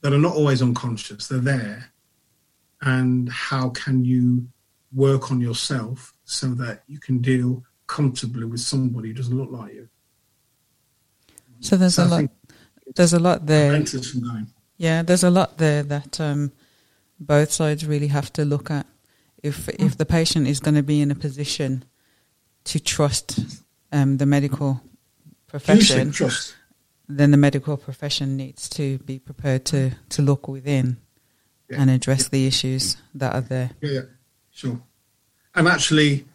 that 0.00 0.12
are 0.12 0.18
not 0.18 0.34
always 0.34 0.62
unconscious; 0.62 1.28
they're 1.28 1.38
there, 1.40 1.92
and 2.80 3.30
how 3.30 3.68
can 3.68 4.04
you 4.04 4.48
work 4.94 5.30
on 5.30 5.40
yourself 5.40 6.14
so 6.24 6.48
that 6.48 6.82
you 6.86 6.98
can 6.98 7.18
deal 7.18 7.62
comfortably 7.86 8.44
with 8.44 8.60
somebody 8.60 9.08
who 9.08 9.14
doesn't 9.14 9.36
look 9.36 9.50
like 9.50 9.74
you. 9.74 9.88
So 11.60 11.76
there's 11.76 11.96
so 11.96 12.04
a 12.04 12.06
lot. 12.06 12.24
There's 12.94 13.12
a 13.12 13.18
lot 13.18 13.46
there. 13.46 13.82
Yeah, 14.76 15.02
there's 15.02 15.24
a 15.24 15.30
lot 15.30 15.58
there 15.58 15.82
that 15.82 16.20
um, 16.20 16.52
both 17.18 17.50
sides 17.50 17.84
really 17.84 18.08
have 18.08 18.32
to 18.34 18.44
look 18.44 18.70
at. 18.70 18.86
If 19.42 19.66
mm. 19.66 19.84
if 19.84 19.96
the 19.96 20.06
patient 20.06 20.46
is 20.46 20.60
going 20.60 20.74
to 20.76 20.82
be 20.82 21.00
in 21.00 21.10
a 21.10 21.14
position 21.14 21.84
to 22.64 22.80
trust 22.80 23.40
um, 23.92 24.18
the 24.18 24.26
medical 24.26 24.80
profession, 25.46 26.12
then 27.08 27.30
the 27.30 27.36
medical 27.36 27.76
profession 27.76 28.36
needs 28.36 28.68
to 28.70 28.98
be 28.98 29.18
prepared 29.18 29.64
to 29.66 29.92
to 30.10 30.22
look 30.22 30.48
within 30.48 30.98
yeah. 31.68 31.80
and 31.80 31.90
address 31.90 32.24
yeah. 32.24 32.28
the 32.32 32.46
issues 32.46 32.96
that 33.14 33.34
are 33.34 33.40
there. 33.40 33.70
Yeah, 33.80 33.90
yeah. 33.90 34.00
sure. 34.50 34.80
And 35.54 35.66
actually, 35.66 36.26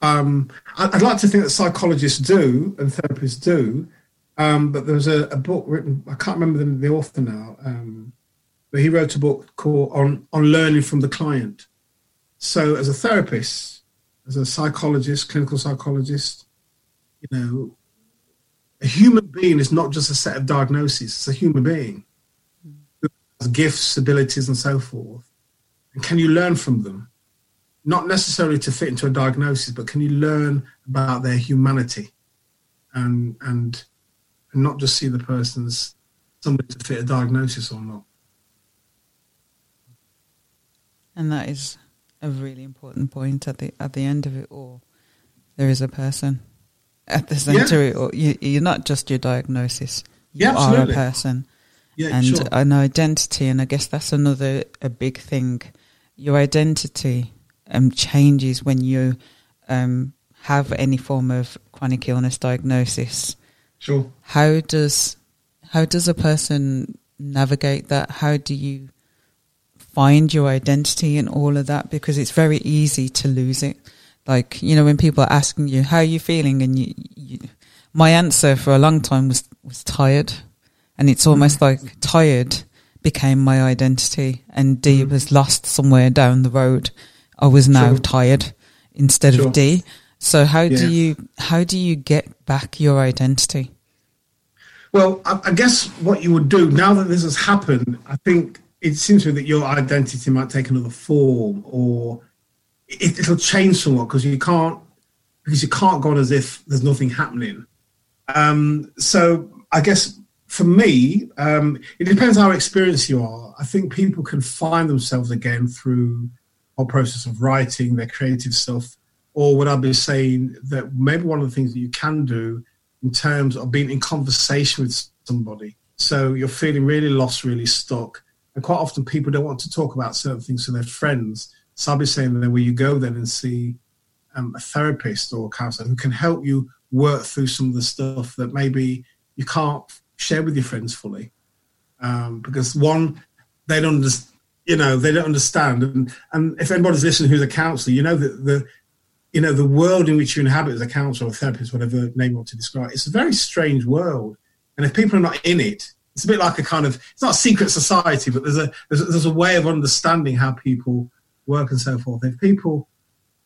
um, 0.00 0.50
I'd 0.76 1.02
like 1.02 1.18
to 1.18 1.28
think 1.28 1.44
that 1.44 1.50
psychologists 1.50 2.18
do 2.18 2.74
and 2.78 2.90
therapists 2.90 3.42
do 3.42 3.88
um, 4.38 4.72
but 4.72 4.86
there 4.86 4.94
was 4.94 5.06
a, 5.06 5.24
a, 5.28 5.36
book 5.36 5.64
written, 5.66 6.02
I 6.10 6.14
can't 6.14 6.38
remember 6.38 6.58
the, 6.58 6.88
the 6.88 6.94
author 6.94 7.20
now, 7.20 7.56
um, 7.64 8.12
but 8.70 8.80
he 8.80 8.88
wrote 8.88 9.14
a 9.14 9.18
book 9.18 9.54
called 9.56 9.92
on, 9.92 10.26
on 10.32 10.44
Learning 10.44 10.82
from 10.82 11.00
the 11.00 11.08
Client. 11.08 11.66
So, 12.38 12.74
as 12.74 12.88
a 12.88 12.94
therapist, 12.94 13.82
as 14.26 14.36
a 14.36 14.46
psychologist, 14.46 15.28
clinical 15.28 15.58
psychologist, 15.58 16.46
you 17.20 17.38
know, 17.38 17.76
a 18.80 18.86
human 18.86 19.26
being 19.26 19.60
is 19.60 19.70
not 19.70 19.92
just 19.92 20.10
a 20.10 20.14
set 20.14 20.36
of 20.36 20.46
diagnoses, 20.46 21.10
it's 21.10 21.28
a 21.28 21.32
human 21.32 21.62
being 21.62 22.04
who 23.00 23.08
has 23.38 23.48
gifts, 23.48 23.96
abilities, 23.96 24.48
and 24.48 24.56
so 24.56 24.78
forth. 24.78 25.30
And 25.94 26.02
can 26.02 26.18
you 26.18 26.28
learn 26.28 26.56
from 26.56 26.82
them? 26.82 27.08
Not 27.84 28.06
necessarily 28.06 28.58
to 28.60 28.72
fit 28.72 28.88
into 28.88 29.06
a 29.06 29.10
diagnosis, 29.10 29.74
but 29.74 29.86
can 29.86 30.00
you 30.00 30.10
learn 30.10 30.64
about 30.86 31.22
their 31.22 31.36
humanity 31.36 32.10
and, 32.94 33.36
and 33.40 33.84
and 34.52 34.62
not 34.62 34.78
just 34.78 34.96
see 34.96 35.08
the 35.08 35.18
person 35.18 35.66
as 35.66 35.94
somebody 36.40 36.68
to 36.74 36.84
fit 36.84 37.00
a 37.00 37.04
diagnosis 37.04 37.72
or 37.72 37.80
not. 37.80 38.02
And 41.14 41.30
that 41.30 41.48
is 41.48 41.78
a 42.20 42.30
really 42.30 42.62
important 42.62 43.10
point 43.10 43.48
at 43.48 43.58
the 43.58 43.72
at 43.78 43.92
the 43.92 44.04
end 44.04 44.26
of 44.26 44.36
it 44.36 44.46
all. 44.50 44.82
There 45.56 45.68
is 45.68 45.82
a 45.82 45.88
person 45.88 46.40
at 47.06 47.28
the 47.28 47.36
center. 47.36 47.84
Yeah. 47.84 48.08
You, 48.12 48.38
you're 48.40 48.62
not 48.62 48.86
just 48.86 49.10
your 49.10 49.18
diagnosis. 49.18 50.04
You 50.32 50.46
yeah, 50.46 50.56
are 50.56 50.82
a 50.82 50.86
person. 50.86 51.46
Yeah, 51.96 52.16
and 52.16 52.24
sure. 52.24 52.46
an 52.50 52.72
identity, 52.72 53.48
and 53.48 53.60
I 53.60 53.66
guess 53.66 53.86
that's 53.86 54.14
another 54.14 54.64
a 54.80 54.88
big 54.88 55.18
thing. 55.18 55.60
Your 56.16 56.36
identity 56.38 57.34
um, 57.70 57.90
changes 57.90 58.64
when 58.64 58.82
you 58.82 59.16
um, 59.68 60.14
have 60.42 60.72
any 60.72 60.96
form 60.96 61.30
of 61.30 61.58
chronic 61.72 62.08
illness 62.08 62.38
diagnosis 62.38 63.36
Sure. 63.82 64.12
How 64.20 64.60
does 64.60 65.16
how 65.70 65.84
does 65.84 66.06
a 66.06 66.14
person 66.14 66.96
navigate 67.18 67.88
that? 67.88 68.12
How 68.12 68.36
do 68.36 68.54
you 68.54 68.90
find 69.76 70.32
your 70.32 70.46
identity 70.46 71.18
and 71.18 71.28
all 71.28 71.56
of 71.56 71.66
that? 71.66 71.90
Because 71.90 72.16
it's 72.16 72.30
very 72.30 72.58
easy 72.58 73.08
to 73.08 73.26
lose 73.26 73.64
it. 73.64 73.76
Like 74.24 74.62
you 74.62 74.76
know, 74.76 74.84
when 74.84 74.98
people 74.98 75.24
are 75.24 75.32
asking 75.32 75.66
you 75.66 75.82
how 75.82 75.96
are 75.96 76.04
you 76.04 76.20
feeling, 76.20 76.62
and 76.62 76.78
you, 76.78 76.94
you 77.16 77.38
my 77.92 78.10
answer 78.10 78.54
for 78.54 78.72
a 78.72 78.78
long 78.78 79.00
time 79.00 79.26
was 79.26 79.48
was 79.64 79.82
tired, 79.82 80.32
and 80.96 81.10
it's 81.10 81.26
almost 81.26 81.58
mm-hmm. 81.58 81.84
like 81.84 81.96
tired 81.98 82.62
became 83.02 83.40
my 83.40 83.64
identity, 83.64 84.44
and 84.50 84.80
D 84.80 85.00
mm-hmm. 85.00 85.10
was 85.10 85.32
lost 85.32 85.66
somewhere 85.66 86.08
down 86.08 86.44
the 86.44 86.50
road. 86.50 86.92
I 87.36 87.48
was 87.48 87.68
now 87.68 87.94
sure. 87.94 87.98
tired 87.98 88.52
instead 88.94 89.34
sure. 89.34 89.48
of 89.48 89.52
D. 89.52 89.82
So 90.22 90.44
how 90.44 90.60
yeah. 90.62 90.78
do 90.78 90.88
you 90.88 91.16
how 91.36 91.64
do 91.64 91.76
you 91.76 91.96
get 91.96 92.46
back 92.46 92.78
your 92.78 93.00
identity? 93.00 93.72
Well, 94.92 95.20
I, 95.24 95.40
I, 95.46 95.52
guess 95.52 95.88
what 96.00 96.22
you 96.22 96.32
would 96.32 96.48
do 96.48 96.70
now 96.70 96.94
that 96.94 97.08
this 97.08 97.24
has 97.24 97.34
happened, 97.34 97.98
I 98.06 98.14
think 98.16 98.60
it 98.80 98.94
seems 98.94 99.24
to 99.24 99.30
me 99.30 99.40
that 99.40 99.48
your 99.48 99.64
identity 99.64 100.30
might 100.30 100.48
take 100.48 100.70
another 100.70 100.90
form, 100.90 101.64
or 101.66 102.20
it, 102.86 103.28
will 103.28 103.36
change 103.36 103.78
somewhat 103.78 104.04
because 104.04 104.24
you 104.24 104.38
can't 104.38 104.78
because 105.42 105.60
you 105.60 105.68
can't 105.68 106.00
go 106.00 106.10
on 106.10 106.18
as 106.18 106.30
if 106.30 106.64
there's 106.66 106.84
nothing 106.84 107.10
happening. 107.10 107.66
Um, 108.28 108.92
so 108.98 109.50
I 109.72 109.80
guess 109.80 110.20
for 110.46 110.64
me, 110.64 111.30
um, 111.36 111.80
it 111.98 112.04
depends 112.04 112.38
how 112.38 112.52
experienced 112.52 113.08
you 113.08 113.24
are. 113.24 113.56
I 113.58 113.64
think 113.64 113.92
people 113.92 114.22
can 114.22 114.40
find 114.40 114.88
themselves 114.88 115.32
again 115.32 115.66
through 115.66 116.30
a 116.78 116.84
process 116.84 117.26
of 117.26 117.42
writing 117.42 117.96
their 117.96 118.06
creative 118.06 118.54
stuff, 118.54 118.96
or 119.34 119.56
would 119.56 119.68
I 119.68 119.76
be 119.76 119.92
saying 119.92 120.56
that 120.64 120.94
maybe 120.94 121.24
one 121.24 121.40
of 121.40 121.48
the 121.48 121.54
things 121.54 121.72
that 121.72 121.80
you 121.80 121.88
can 121.88 122.24
do 122.24 122.62
in 123.02 123.10
terms 123.10 123.56
of 123.56 123.70
being 123.70 123.90
in 123.90 124.00
conversation 124.00 124.84
with 124.84 125.04
somebody. 125.24 125.76
So 125.96 126.34
you're 126.34 126.48
feeling 126.48 126.84
really 126.84 127.08
lost, 127.08 127.44
really 127.44 127.66
stuck. 127.66 128.22
And 128.54 128.62
quite 128.62 128.76
often 128.76 129.04
people 129.04 129.32
don't 129.32 129.44
want 129.44 129.60
to 129.60 129.70
talk 129.70 129.94
about 129.94 130.16
certain 130.16 130.40
things 130.40 130.66
to 130.66 130.72
their 130.72 130.82
friends. 130.82 131.54
So 131.74 131.92
I'll 131.92 131.98
be 131.98 132.06
saying 132.06 132.38
that 132.40 132.50
where 132.50 132.62
you 132.62 132.72
go 132.72 132.98
then 132.98 133.16
and 133.16 133.28
see 133.28 133.76
um, 134.34 134.54
a 134.56 134.60
therapist 134.60 135.32
or 135.32 135.46
a 135.46 135.50
counselor 135.50 135.88
who 135.88 135.96
can 135.96 136.10
help 136.10 136.44
you 136.44 136.70
work 136.90 137.22
through 137.22 137.46
some 137.46 137.68
of 137.68 137.74
the 137.74 137.82
stuff 137.82 138.36
that 138.36 138.52
maybe 138.52 139.04
you 139.36 139.44
can't 139.44 139.84
share 140.16 140.42
with 140.42 140.54
your 140.54 140.64
friends 140.64 140.94
fully. 140.94 141.32
Um, 142.00 142.40
because 142.40 142.74
one, 142.74 143.22
they 143.66 143.80
don't 143.80 143.96
understand, 143.96 144.36
you 144.66 144.76
know, 144.76 144.96
they 144.96 145.12
don't 145.12 145.24
understand. 145.24 145.82
And, 145.82 146.14
and 146.32 146.60
if 146.60 146.70
anybody's 146.70 147.04
listening 147.04 147.30
who's 147.30 147.42
a 147.42 147.48
counsellor, 147.48 147.94
you 147.94 148.02
know 148.02 148.16
that 148.16 148.44
the, 148.44 148.66
you 149.32 149.40
know, 149.40 149.52
the 149.52 149.66
world 149.66 150.08
in 150.08 150.16
which 150.16 150.36
you 150.36 150.40
inhabit 150.40 150.74
as 150.74 150.80
a 150.80 150.86
counsellor 150.86 151.28
or 151.28 151.32
therapist, 151.32 151.72
whatever 151.72 152.10
name 152.14 152.32
you 152.32 152.36
want 152.36 152.48
to 152.48 152.56
describe, 152.56 152.90
it's 152.92 153.06
a 153.06 153.10
very 153.10 153.32
strange 153.32 153.84
world. 153.84 154.36
And 154.76 154.84
if 154.84 154.94
people 154.94 155.16
are 155.16 155.22
not 155.22 155.40
in 155.44 155.58
it, 155.60 155.92
it's 156.14 156.24
a 156.24 156.28
bit 156.28 156.38
like 156.38 156.58
a 156.58 156.62
kind 156.62 156.84
of, 156.84 156.96
it's 157.12 157.22
not 157.22 157.32
a 157.32 157.38
secret 157.38 157.70
society, 157.70 158.30
but 158.30 158.42
there's 158.42 158.58
a, 158.58 158.70
there's 158.90 159.08
there's 159.08 159.26
a 159.26 159.32
way 159.32 159.56
of 159.56 159.66
understanding 159.66 160.36
how 160.36 160.52
people 160.52 161.10
work 161.46 161.70
and 161.70 161.80
so 161.80 161.98
forth. 161.98 162.24
If 162.24 162.38
people 162.38 162.88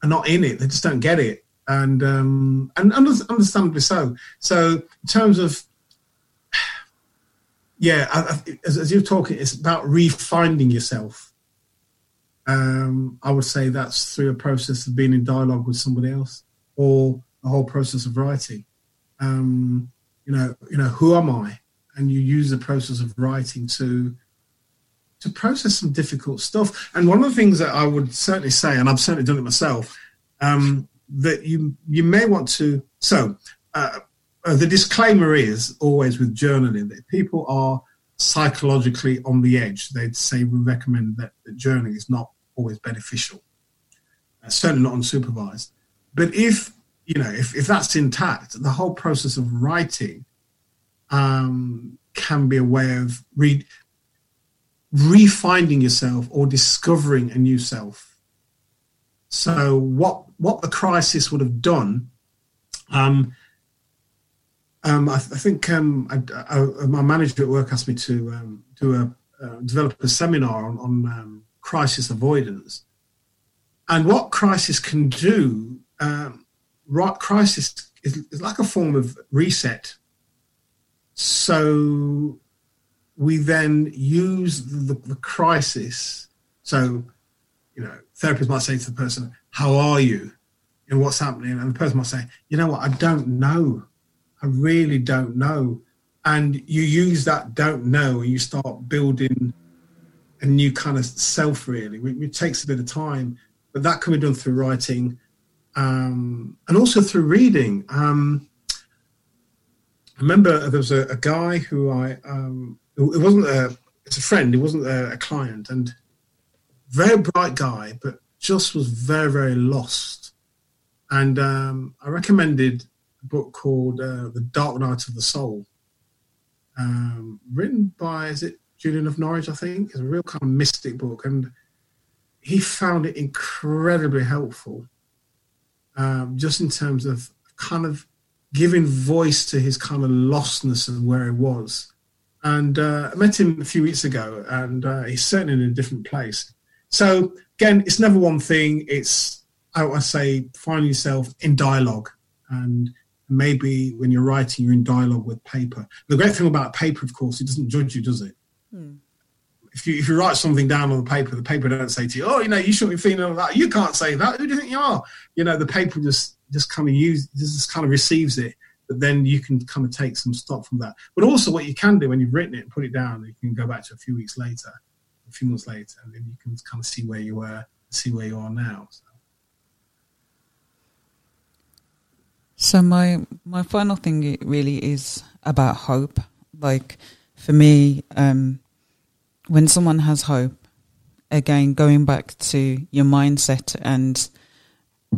are 0.03 0.09
not 0.09 0.29
in 0.29 0.43
it, 0.43 0.59
they 0.59 0.67
just 0.67 0.83
don't 0.83 1.01
get 1.01 1.21
it. 1.21 1.45
And, 1.69 2.03
um, 2.03 2.73
and 2.77 2.93
understandably 2.93 3.81
so. 3.81 4.17
So 4.41 4.75
in 4.75 5.09
terms 5.09 5.39
of, 5.39 5.63
yeah, 7.79 8.09
I, 8.13 8.21
I, 8.21 8.59
as, 8.67 8.77
as, 8.77 8.93
you're 8.93 9.03
talking, 9.03 9.39
it's 9.39 9.53
about 9.53 9.85
refinding 9.85 10.73
yourself. 10.73 11.26
Um, 12.47 13.19
I 13.23 13.33
would 13.33 13.45
say 13.45 13.69
that's 13.69 14.15
through 14.15 14.31
a 14.31 14.35
process 14.35 14.87
of 14.87 14.95
being 14.95 15.13
in 15.13 15.25
dialogue 15.25 15.67
with 15.67 15.77
somebody 15.77 16.13
else, 16.13 16.45
or 16.77 17.23
a 17.45 17.49
whole 17.49 17.65
process 17.65 18.07
of 18.07 18.17
writing. 18.17 18.65
Um, 19.21 19.91
you 20.25 20.33
know, 20.33 20.55
you 20.71 20.77
know, 20.77 20.85
who 20.85 21.15
am 21.15 21.31
I? 21.31 21.59
And 21.97 22.11
you 22.11 22.21
use 22.21 22.51
the 22.51 22.59
process 22.59 23.01
of 23.01 23.15
writing 23.19 23.67
to 23.69 24.15
to 25.21 25.31
process 25.31 25.77
some 25.77 25.93
difficult 25.93 26.41
stuff. 26.41 26.91
And 26.95 27.09
one 27.09 27.19
of 27.19 27.25
the 27.25 27.35
things 27.35 27.59
that 27.59 27.75
I 27.75 27.87
would 27.87 28.15
certainly 28.15 28.51
say, 28.51 28.77
and 28.77 28.89
I've 28.89 29.01
certainly 29.01 29.25
done 29.25 29.39
it 29.39 29.43
myself, 29.43 29.99
um, 30.41 30.89
that 31.09 31.45
you 31.45 31.75
you 31.89 32.03
may 32.03 32.27
want 32.27 32.49
to. 32.49 32.83
So 33.01 33.37
uh, 33.75 34.01
uh, 34.45 34.57
the 34.57 34.67
disclaimer 34.67 35.35
is 35.35 35.77
always 35.81 36.19
with 36.19 36.37
journaling 36.37 36.89
that 36.91 37.07
people 37.09 37.47
are 37.49 37.83
psychologically 38.19 39.23
on 39.25 39.43
the 39.43 39.59
edge. 39.59 39.91
They'd 39.91 40.17
say 40.17 40.45
we 40.45 40.59
recommend 40.59 41.17
that, 41.19 41.33
that 41.45 41.57
journaling 41.57 41.97
is 41.97 42.09
not 42.09 42.31
always 42.57 42.79
beneficial, 42.79 43.43
uh, 44.45 44.49
certainly 44.49 44.83
not 44.83 44.95
unsupervised. 44.95 45.71
But 46.15 46.35
if 46.35 46.73
you 47.05 47.23
know 47.23 47.31
if, 47.31 47.55
if 47.55 47.67
that's 47.67 47.95
intact, 47.95 48.61
the 48.61 48.71
whole 48.71 48.95
process 48.95 49.37
of 49.37 49.63
writing 49.63 50.25
um, 51.11 51.99
can 52.15 52.49
be 52.49 52.57
a 52.57 52.65
way 52.65 52.97
of 52.97 53.23
re- 53.37 53.65
refinding 54.95 55.83
yourself 55.83 56.27
or 56.31 56.47
discovering 56.47 57.31
a 57.31 57.39
new 57.39 57.59
self. 57.59 58.19
So 59.29 59.77
what 59.77 60.25
what 60.39 60.63
the 60.63 60.69
crisis 60.69 61.31
would 61.31 61.41
have 61.41 61.61
done, 61.61 62.11
um, 62.91 63.35
um, 64.83 65.09
I, 65.09 65.15
I, 65.15 65.19
think 65.19 65.69
um, 65.71 66.09
I, 66.11 66.57
I, 66.57 66.87
my 66.87 67.03
manager 67.03 67.43
at 67.43 67.49
work 67.49 67.73
asked 67.73 67.89
me 67.89 67.95
to 67.95 68.33
um, 68.33 68.65
do 68.81 68.95
a 68.95 69.15
uh, 69.45 69.61
develop 69.65 70.03
a 70.03 70.09
seminar 70.09 70.67
on, 70.67 70.79
on 70.79 71.07
um, 71.07 71.46
crisis 71.67 72.11
avoidance, 72.11 72.85
and 73.89 74.07
what 74.07 74.31
crisis 74.31 74.79
can 74.79 75.09
do. 75.09 75.81
Um, 75.99 76.47
right, 76.87 77.19
crisis 77.19 77.91
is, 78.05 78.25
is 78.31 78.41
like 78.41 78.61
a 78.61 78.65
form 78.65 78.95
of 78.95 79.19
reset. 79.33 79.97
So 81.15 82.39
we 83.17 83.39
then 83.39 83.91
use 83.93 84.65
the, 84.87 84.95
the 84.95 85.17
crisis. 85.17 86.29
So, 86.63 87.03
you 87.75 87.83
know, 87.83 87.99
therapists 88.17 88.49
might 88.49 88.63
say 88.63 88.79
to 88.79 88.91
the 88.93 88.97
person, 88.97 89.33
"How 89.51 89.75
are 89.75 90.01
you?" 90.01 90.31
and 90.89 91.01
what's 91.01 91.19
happening, 91.19 91.59
and 91.59 91.75
the 91.75 91.79
person 91.79 91.97
might 91.97 92.07
say, 92.07 92.27
"You 92.49 92.59
know 92.59 92.69
what? 92.69 92.83
I 92.83 92.91
don't 92.95 93.27
know. 93.27 93.83
I 94.41 94.47
really 94.47 95.01
don't 95.01 95.35
know." 95.35 95.83
And 96.25 96.63
you 96.69 96.83
use 96.83 97.25
that 97.25 97.57
"don't 97.57 97.87
know" 97.87 98.21
and 98.21 98.31
you 98.31 98.39
start 98.39 98.89
building 98.89 99.53
a 100.41 100.47
new 100.47 100.73
kind 100.73 100.99
of 100.99 101.05
self. 101.05 101.69
Really, 101.69 101.99
it 102.25 102.35
takes 102.35 102.65
a 102.65 102.67
bit 102.67 102.79
of 102.79 102.87
time, 102.87 103.39
but 103.73 103.83
that 103.83 104.01
can 104.01 104.13
be 104.13 104.19
done 104.19 104.35
through 104.35 104.55
writing, 104.55 105.19
um, 105.75 106.57
and 106.69 106.77
also 106.77 107.01
through 107.01 107.23
reading. 107.23 107.85
Um, 107.89 108.49
I 110.19 110.23
remember 110.23 110.71
there 110.71 110.79
was 110.79 110.93
a, 110.93 111.03
a 111.09 111.17
guy 111.17 111.59
who 111.59 111.91
I 111.91 112.19
um, 112.25 112.79
it 112.97 113.21
wasn't 113.21 113.47
a 113.47 113.77
it's 114.07 114.19
a 114.19 114.23
friend, 114.23 114.55
it 114.55 114.59
wasn't 114.59 114.87
a, 114.87 115.13
a 115.13 115.17
client, 115.17 115.69
and 115.69 115.95
very 116.89 117.19
bright 117.19 117.55
guy, 117.55 117.99
but 118.03 118.21
just 118.39 118.75
was 118.75 118.89
very 118.89 119.31
very 119.31 119.55
lost. 119.55 120.33
And 121.11 121.39
um, 121.39 121.95
I 122.03 122.09
recommended 122.09 122.85
a 123.23 123.27
book 123.27 123.53
called 123.53 124.01
uh, 124.01 124.31
The 124.35 124.47
Dark 124.51 124.79
Night 124.79 125.07
of 125.07 125.15
the 125.15 125.23
Soul, 125.23 125.67
um, 126.79 127.41
written 127.53 127.93
by 127.99 128.29
is 128.29 128.43
it 128.43 128.59
Julian 128.87 129.09
of 129.09 129.19
Norwich, 129.19 129.49
I 129.49 129.53
think. 129.53 129.91
It's 129.91 129.99
a 129.99 130.05
real 130.05 130.23
kind 130.23 130.43
of 130.43 130.49
mystic 130.49 130.97
book, 130.97 131.25
and 131.25 131.51
he 132.41 132.61
found 132.61 133.05
it 133.05 133.17
incredibly 133.17 134.23
helpful, 134.23 134.87
um, 135.97 136.35
just 136.37 136.61
in 136.61 136.69
terms 136.69 137.05
of 137.05 137.29
kind 137.57 137.85
of 137.85 138.07
giving 138.53 138.87
voice 138.87 139.45
to 139.47 139.59
his 139.59 139.77
kind 139.77 140.05
of 140.05 140.11
lostness 140.11 140.87
and 140.89 141.05
where 141.05 141.25
he 141.25 141.33
was. 141.33 141.93
And 142.45 142.79
uh, 142.79 143.11
I 143.13 143.17
met 143.17 143.41
him 143.41 143.61
a 143.61 143.65
few 143.65 143.83
weeks 143.83 144.05
ago, 144.05 144.45
and 144.49 144.85
uh, 144.85 145.03
he's 145.03 145.25
certainly 145.25 145.55
in 145.55 145.63
a 145.63 145.75
different 145.75 146.07
place. 146.07 146.55
So 146.89 147.35
again, 147.59 147.81
it's 147.81 147.99
never 147.99 148.21
one 148.21 148.39
thing. 148.39 148.85
It's 148.87 149.43
I 149.75 149.85
would 149.85 150.05
say 150.05 150.49
find 150.55 150.87
yourself 150.87 151.35
in 151.41 151.57
dialogue, 151.57 152.09
and 152.51 152.91
maybe 153.29 153.95
when 153.95 154.13
you're 154.13 154.23
writing, 154.23 154.65
you're 154.65 154.75
in 154.75 154.85
dialogue 154.85 155.27
with 155.27 155.43
paper. 155.43 155.89
The 156.07 156.17
great 156.17 156.37
thing 156.37 156.47
about 156.47 156.73
paper, 156.73 157.05
of 157.05 157.13
course, 157.15 157.41
it 157.41 157.49
doesn't 157.49 157.69
judge 157.69 157.97
you, 157.97 158.03
does 158.03 158.23
it? 158.23 158.36
Hmm. 158.71 158.95
If 159.73 159.87
you 159.87 159.95
if 159.99 160.09
you 160.09 160.19
write 160.19 160.37
something 160.37 160.69
down 160.69 160.91
on 160.91 161.05
the 161.05 161.11
paper, 161.11 161.37
the 161.37 161.43
paper 161.43 161.69
don't 161.69 161.91
say 161.91 162.07
to 162.09 162.19
you, 162.19 162.25
"Oh, 162.27 162.41
you 162.41 162.49
know, 162.49 162.57
you 162.57 162.73
shouldn't 162.73 162.97
be 162.97 163.01
feeling 163.01 163.35
like 163.35 163.49
that." 163.51 163.57
You 163.57 163.69
can't 163.69 163.95
say 163.95 164.15
that. 164.15 164.41
Who 164.41 164.47
do 164.47 164.55
you 164.55 164.61
think 164.61 164.71
you 164.71 164.79
are? 164.79 165.03
You 165.35 165.45
know, 165.45 165.57
the 165.57 165.67
paper 165.67 166.01
just 166.01 166.39
just 166.51 166.71
kind 166.71 166.89
of 166.89 166.95
use 166.95 167.29
just 167.37 167.73
kind 167.73 167.85
of 167.85 167.91
receives 167.91 168.39
it 168.39 168.55
but 168.89 169.01
then 169.01 169.27
you 169.27 169.41
can 169.41 169.65
kind 169.67 169.87
of 169.87 169.93
take 169.93 170.17
some 170.17 170.35
stock 170.35 170.65
from 170.65 170.79
that. 170.79 170.95
But 171.15 171.25
also, 171.25 171.51
what 171.51 171.65
you 171.65 171.75
can 171.75 171.99
do 171.99 172.09
when 172.09 172.21
you've 172.21 172.35
written 172.35 172.55
it 172.55 172.61
and 172.63 172.71
put 172.71 172.85
it 172.85 172.93
down, 172.93 173.25
you 173.25 173.35
can 173.41 173.55
go 173.55 173.67
back 173.67 173.85
to 173.87 173.95
a 173.95 173.97
few 173.97 174.15
weeks 174.15 174.39
later, 174.39 174.71
a 175.29 175.33
few 175.33 175.49
months 175.49 175.67
later, 175.67 175.97
and 176.05 176.15
then 176.15 176.25
you 176.27 176.37
can 176.43 176.57
kind 176.71 176.81
of 176.81 176.87
see 176.87 177.05
where 177.05 177.21
you 177.21 177.37
were, 177.37 177.65
see 177.91 178.13
where 178.13 178.27
you 178.27 178.39
are 178.39 178.51
now. 178.51 178.89
So. 178.91 179.03
So 182.59 182.83
my 182.83 183.27
my 183.45 183.63
final 183.63 183.97
thing 183.97 184.39
really 184.43 184.83
is 184.85 185.23
about 185.43 185.77
hope. 185.77 186.21
Like 186.59 186.97
for 187.37 187.53
me, 187.53 188.03
um, 188.17 188.61
when 189.49 189.69
someone 189.69 190.01
has 190.01 190.23
hope, 190.23 190.67
again 191.31 191.75
going 191.75 192.05
back 192.05 192.37
to 192.39 192.79
your 192.91 193.05
mindset, 193.05 193.77
and 193.81 194.29